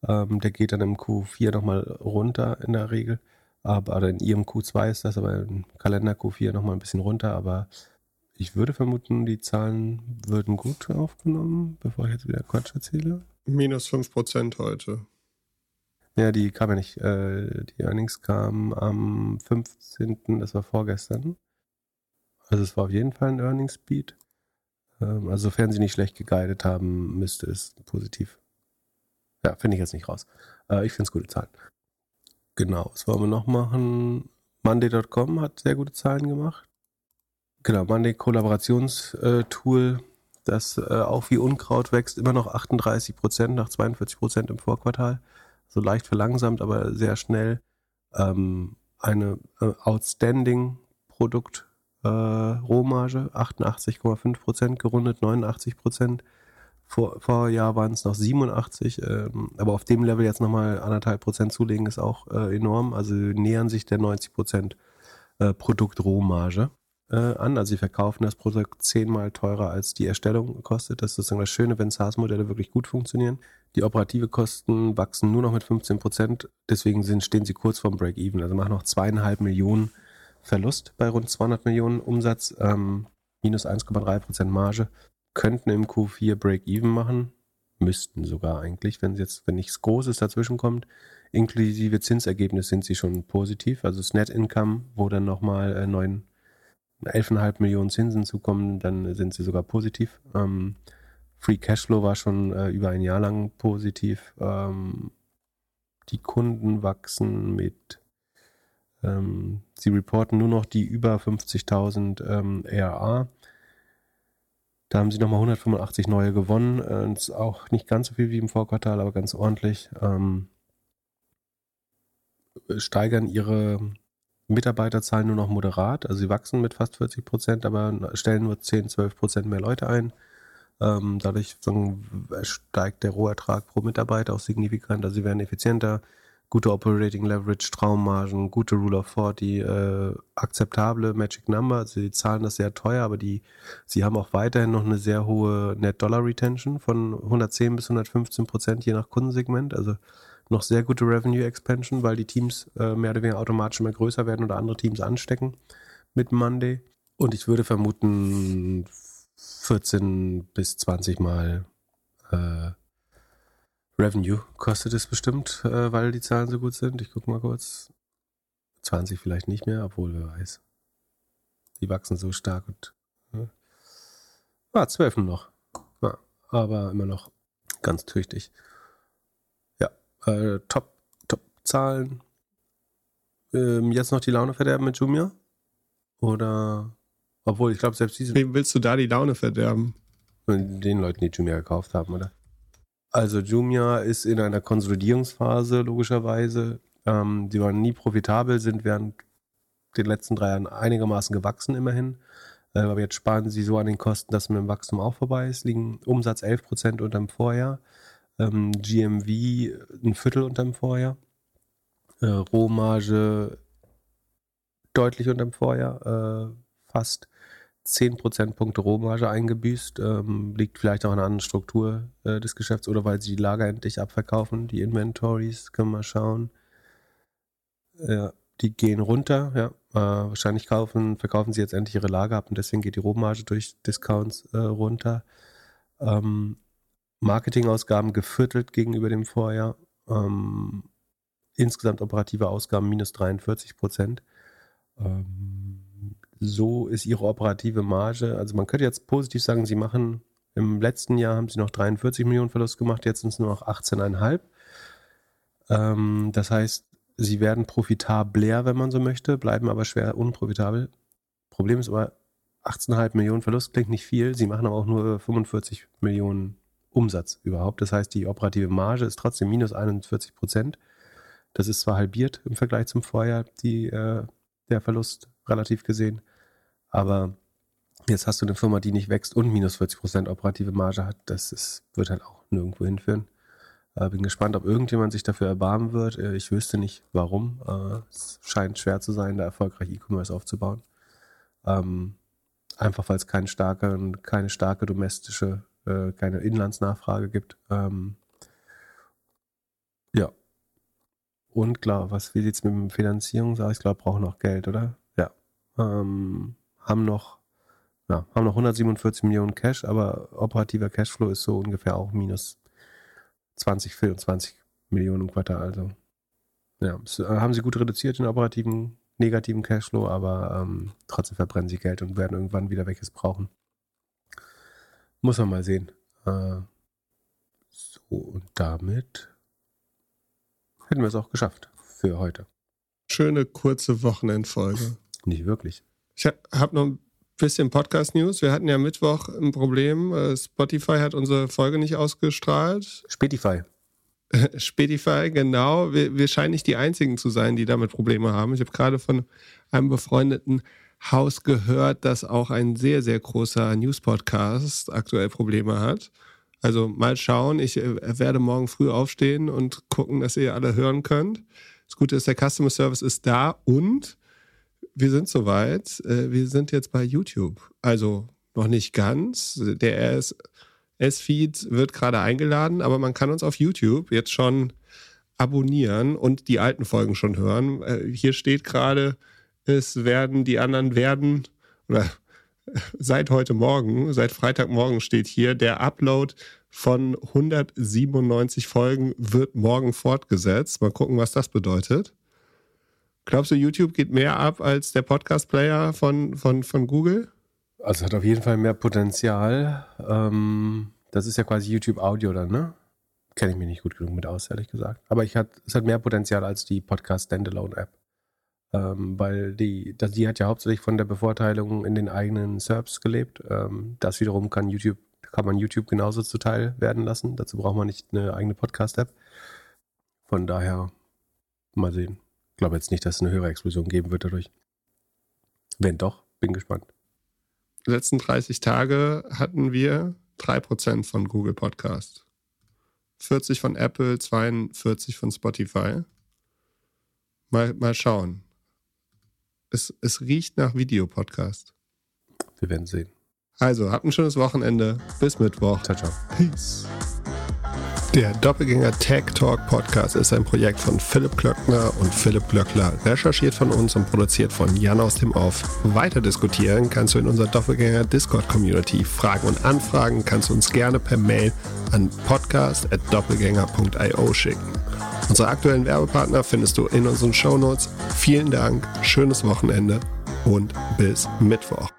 [0.06, 3.20] Ähm, der geht dann im Q4 nochmal runter in der Regel.
[3.62, 7.34] Aber, in ihrem Q2 ist das, aber im Kalender Q4 nochmal ein bisschen runter.
[7.34, 7.68] Aber
[8.34, 13.22] ich würde vermuten, die Zahlen würden gut aufgenommen, bevor ich jetzt wieder Quatsch erzähle.
[13.44, 15.00] Minus 5% heute.
[16.18, 16.96] Ja, die kam ja nicht.
[16.96, 21.36] Äh, die Earnings kamen am 15., das war vorgestern.
[22.48, 24.16] Also es war auf jeden Fall ein Earnings Beat.
[25.00, 28.40] Ähm, also sofern sie nicht schlecht geguidet haben, müsste es positiv.
[29.44, 30.26] Ja, finde ich jetzt nicht raus.
[30.68, 31.50] Äh, ich finde es gute Zahlen.
[32.56, 34.28] Genau, was wollen wir noch machen?
[34.64, 36.68] Monday.com hat sehr gute Zahlen gemacht.
[37.62, 40.00] Genau, Monday Kollaborationstool,
[40.42, 45.20] das äh, auch wie Unkraut wächst, immer noch 38 Prozent nach 42 Prozent im Vorquartal.
[45.68, 47.60] So leicht verlangsamt, aber sehr schnell.
[48.14, 50.78] Ähm, eine äh, outstanding
[51.08, 51.68] Produkt
[52.04, 56.24] äh, Rohmarge, 88,5 Prozent, gerundet 89 Prozent.
[56.86, 61.52] Vor, Vorjahr waren es noch 87%, ähm, aber auf dem Level jetzt nochmal anderthalb Prozent
[61.52, 62.94] zulegen ist auch äh, enorm.
[62.94, 64.76] Also nähern sich der 90 Prozent
[65.38, 66.70] äh, Produktrohmarge
[67.10, 67.58] äh, an.
[67.58, 71.02] Also sie verkaufen das Produkt zehnmal teurer als die Erstellung kostet.
[71.02, 73.38] Das ist sozusagen das Schöne, wenn SaaS-Modelle wirklich gut funktionieren.
[73.76, 76.48] Die operative Kosten wachsen nur noch mit 15 Prozent.
[76.68, 78.42] Deswegen sind, stehen sie kurz vorm Break-Even.
[78.42, 79.90] Also machen noch zweieinhalb Millionen
[80.42, 83.06] Verlust bei rund 200 Millionen Umsatz, ähm,
[83.42, 84.88] minus 1,3 Prozent Marge.
[85.34, 87.32] Könnten im Q4 Break-Even machen.
[87.78, 90.86] Müssten sogar eigentlich, wenn jetzt, wenn nichts Großes dazwischen kommt.
[91.30, 93.84] Inklusive Zinsergebnis sind sie schon positiv.
[93.84, 96.24] Also das Net Income, wo dann nochmal äh, 9
[97.04, 100.20] 11,5 Millionen Zinsen zukommen, dann sind sie sogar positiv.
[100.34, 100.76] Ähm,
[101.38, 104.34] Free Cashflow war schon äh, über ein Jahr lang positiv.
[104.38, 105.12] Ähm,
[106.10, 108.00] die Kunden wachsen mit
[109.02, 113.28] Ähm, sie reporten nur noch die über 50.000 ähm, ERA.
[114.88, 116.80] Da haben sie nochmal 185 neue gewonnen.
[116.80, 119.90] Äh, ist auch nicht ganz so viel wie im Vorquartal, aber ganz ordentlich.
[120.00, 120.48] Ähm,
[122.76, 123.78] steigern ihre
[124.48, 126.06] Mitarbeiterzahlen nur noch moderat.
[126.06, 129.88] Also sie wachsen mit fast 40 Prozent, aber stellen nur 10, 12 Prozent mehr Leute
[129.88, 130.12] ein.
[130.80, 131.56] Ähm, dadurch
[132.42, 135.04] steigt der Rohertrag pro Mitarbeiter auch signifikant.
[135.04, 136.02] Also sie werden effizienter,
[136.50, 141.86] gute Operating Leverage, Traummargen, gute Rule of 40, äh, akzeptable Magic Number.
[141.86, 143.42] Sie zahlen das sehr teuer, aber die,
[143.86, 148.46] sie haben auch weiterhin noch eine sehr hohe Net Dollar Retention von 110 bis 115
[148.46, 149.74] Prozent je nach Kundensegment.
[149.74, 149.96] Also
[150.48, 154.26] noch sehr gute Revenue Expansion, weil die Teams äh, mehr oder weniger automatisch immer größer
[154.26, 155.56] werden oder andere Teams anstecken
[156.14, 156.80] mit Monday.
[157.16, 158.86] Und ich würde vermuten,
[159.38, 161.64] 14 bis 20 Mal
[162.30, 162.72] äh,
[163.98, 167.00] Revenue kostet es bestimmt, äh, weil die Zahlen so gut sind.
[167.00, 167.92] Ich gucke mal kurz.
[168.82, 170.60] 20 vielleicht nicht mehr, obwohl wer weiß.
[171.80, 172.94] Die wachsen so stark und
[173.34, 173.46] äh,
[174.72, 175.50] ah, 12 noch.
[176.00, 177.30] Ja, aber immer noch
[177.82, 178.52] ganz tüchtig.
[179.80, 179.90] Ja,
[180.26, 180.92] äh, top,
[181.26, 182.22] top Zahlen.
[183.52, 185.32] Ähm, jetzt noch die Laune verderben mit Jumia?
[186.20, 186.90] Oder
[187.48, 188.34] obwohl, ich glaube, selbst diese.
[188.34, 189.94] Wem willst du da die Laune verderben?
[190.46, 192.32] Den Leuten, die Jumia gekauft haben, oder?
[193.10, 196.80] Also Jumia ist in einer Konsolidierungsphase, logischerweise.
[197.06, 199.14] Ähm, die waren nie profitabel, sind während
[199.96, 202.18] den letzten drei Jahren einigermaßen gewachsen, immerhin.
[202.74, 205.48] Äh, aber jetzt sparen sie so an den Kosten, dass mit dem Wachstum auch vorbei
[205.48, 205.64] ist.
[205.64, 207.80] Liegen Umsatz 11% unter dem Vorjahr.
[208.38, 209.26] Ähm, GMV
[210.04, 211.16] ein Viertel unter dem Vorjahr.
[212.20, 213.58] Äh, Rohmarge
[214.92, 216.06] deutlich unter dem Vorjahr.
[216.06, 216.54] Äh,
[216.90, 217.28] fast
[217.88, 219.98] 10 Prozentpunkte Rohmarge eingebüßt.
[220.00, 223.42] Ähm, liegt vielleicht auch an einer anderen Struktur äh, des Geschäfts oder weil sie die
[223.42, 224.68] Lager endlich abverkaufen.
[224.68, 226.50] Die Inventories, können wir mal schauen.
[227.98, 229.66] Ja, die gehen runter, ja.
[229.94, 233.44] Äh, wahrscheinlich kaufen, verkaufen sie jetzt endlich ihre Lager ab und deswegen geht die Rohmarge
[233.44, 235.24] durch Discounts äh, runter.
[235.98, 236.58] Ähm,
[237.20, 239.76] Marketingausgaben geviertelt gegenüber dem Vorjahr.
[240.08, 240.84] Ähm,
[241.56, 244.22] insgesamt operative Ausgaben minus 43 Prozent.
[244.98, 245.67] Ähm,
[246.40, 248.36] so ist ihre operative Marge.
[248.36, 250.22] Also man könnte jetzt positiv sagen, sie machen
[250.54, 253.62] im letzten Jahr haben sie noch 43 Millionen Verlust gemacht, jetzt sind es nur noch
[253.62, 254.40] 18,5.
[255.70, 256.84] Ähm, das heißt,
[257.16, 260.90] sie werden profitabler, wenn man so möchte, bleiben aber schwer unprofitabel.
[261.50, 262.12] Problem ist aber,
[262.64, 266.56] 18,5 Millionen Verlust klingt nicht viel, sie machen aber auch nur 45 Millionen
[266.90, 267.80] Umsatz überhaupt.
[267.80, 270.78] Das heißt, die operative Marge ist trotzdem minus 41 Prozent.
[271.54, 274.24] Das ist zwar halbiert im Vergleich zum Vorjahr, die, äh,
[274.70, 276.20] der Verlust relativ gesehen.
[276.90, 277.34] Aber
[278.08, 281.16] jetzt hast du eine Firma, die nicht wächst und minus 40 Prozent operative Marge hat.
[281.26, 283.28] Das ist, wird halt auch nirgendwo hinführen.
[283.94, 286.18] Äh, bin gespannt, ob irgendjemand sich dafür erbarmen wird.
[286.18, 287.60] Äh, ich wüsste nicht, warum.
[287.66, 290.82] Äh, es scheint schwer zu sein, da erfolgreich E-Commerce aufzubauen.
[291.66, 292.16] Ähm,
[292.78, 297.58] einfach weil es keine starke, keine starke domestische, äh, keine Inlandsnachfrage gibt.
[297.70, 298.16] Ähm,
[300.14, 300.32] ja.
[301.50, 303.72] Und klar, was, sieht es mit dem Finanzierung aus?
[303.72, 304.96] Ich glaube, brauchen noch Geld, oder?
[305.78, 306.56] ähm,
[306.88, 307.38] haben noch
[308.08, 312.58] ja, haben noch 147 Millionen Cash, aber operativer Cashflow ist so ungefähr auch minus
[313.56, 314.54] 20, 24
[314.88, 315.58] Millionen im Quartal.
[315.58, 315.90] Also
[316.80, 321.78] ja, äh, haben sie gut reduziert den operativen negativen Cashflow, aber ähm, trotzdem verbrennen sie
[321.78, 323.50] Geld und werden irgendwann wieder welches brauchen.
[325.20, 325.90] Muss man mal sehen.
[326.24, 326.60] Äh,
[327.68, 329.28] so, und damit
[330.86, 332.46] hätten wir es auch geschafft für heute.
[333.10, 334.96] Schöne kurze Wochenendfolge.
[335.24, 335.82] Nicht wirklich.
[336.18, 336.98] Ich habe noch ein
[337.36, 338.42] bisschen Podcast-News.
[338.42, 340.12] Wir hatten ja Mittwoch ein Problem.
[340.12, 343.04] Äh, Spotify hat unsere Folge nicht ausgestrahlt.
[343.06, 343.60] Spotify.
[344.56, 345.92] Spotify, genau.
[345.92, 348.52] Wir, wir scheinen nicht die Einzigen zu sein, die damit Probleme haben.
[348.52, 349.26] Ich habe gerade von
[349.70, 350.62] einem befreundeten
[351.12, 356.10] Haus gehört, dass auch ein sehr, sehr großer News-Podcast aktuell Probleme hat.
[356.62, 357.60] Also mal schauen.
[357.60, 361.44] Ich äh, werde morgen früh aufstehen und gucken, dass ihr alle hören könnt.
[361.86, 364.17] Das Gute ist, der Customer Service ist da und
[365.00, 366.00] wir sind soweit.
[366.04, 367.60] Äh, wir sind jetzt bei YouTube.
[367.82, 369.60] Also noch nicht ganz.
[369.62, 370.20] Der
[370.98, 374.72] S-Feed wird gerade eingeladen, aber man kann uns auf YouTube jetzt schon
[375.36, 377.82] abonnieren und die alten Folgen schon hören.
[377.82, 379.16] Äh, hier steht gerade,
[379.64, 381.44] es werden, die anderen werden,
[381.88, 382.10] oder
[382.98, 386.34] seit heute Morgen, seit Freitagmorgen steht hier, der Upload
[386.70, 390.80] von 197 Folgen wird morgen fortgesetzt.
[390.80, 392.12] Mal gucken, was das bedeutet.
[393.28, 397.30] Glaubst du, YouTube geht mehr ab als der Podcast-Player von, von, von Google?
[397.82, 399.86] Also hat auf jeden Fall mehr Potenzial.
[399.98, 402.72] Ähm, das ist ja quasi YouTube Audio dann, ne?
[403.34, 405.02] Kenne ich mich nicht gut genug mit aus, ehrlich gesagt.
[405.10, 407.90] Aber ich hat, es hat mehr Potenzial als die Podcast Standalone App.
[408.72, 413.02] ähm, weil die, das, die hat ja hauptsächlich von der Bevorteilung in den eigenen Serbs
[413.02, 413.42] gelebt.
[413.50, 417.36] Ähm, das wiederum kann YouTube, kann man YouTube genauso zuteil werden lassen.
[417.36, 419.12] Dazu braucht man nicht eine eigene Podcast-App.
[420.26, 420.90] Von daher
[421.74, 422.18] mal sehen.
[422.58, 424.50] Ich glaube jetzt nicht, dass es eine höhere Explosion geben wird dadurch.
[425.78, 426.84] Wenn doch, bin gespannt.
[427.86, 432.26] Die letzten 30 Tage hatten wir 3% von Google Podcast.
[433.20, 436.02] 40 von Apple, 42 von Spotify.
[437.50, 438.42] Mal, mal schauen.
[439.70, 441.74] Es, es riecht nach Videopodcast.
[442.58, 443.08] Wir werden sehen.
[443.60, 444.98] Also, habt ein schönes Wochenende.
[445.20, 445.80] Bis Mittwoch.
[445.84, 446.10] Ciao, ciao.
[446.36, 446.88] Peace.
[448.14, 453.54] Der Doppelgänger Tech Talk Podcast ist ein Projekt von Philipp Klöckner und Philipp Glöckler, recherchiert
[453.54, 455.62] von uns und produziert von Jan aus dem Off.
[455.84, 459.04] Weiter diskutieren kannst du in unserer Doppelgänger Discord Community.
[459.04, 461.52] Fragen und Anfragen kannst du uns gerne per Mail
[461.92, 464.72] an podcast.doppelgänger.io schicken.
[465.28, 467.90] Unsere aktuellen Werbepartner findest du in unseren Shownotes.
[468.16, 470.00] Vielen Dank, schönes Wochenende
[470.46, 471.90] und bis Mittwoch.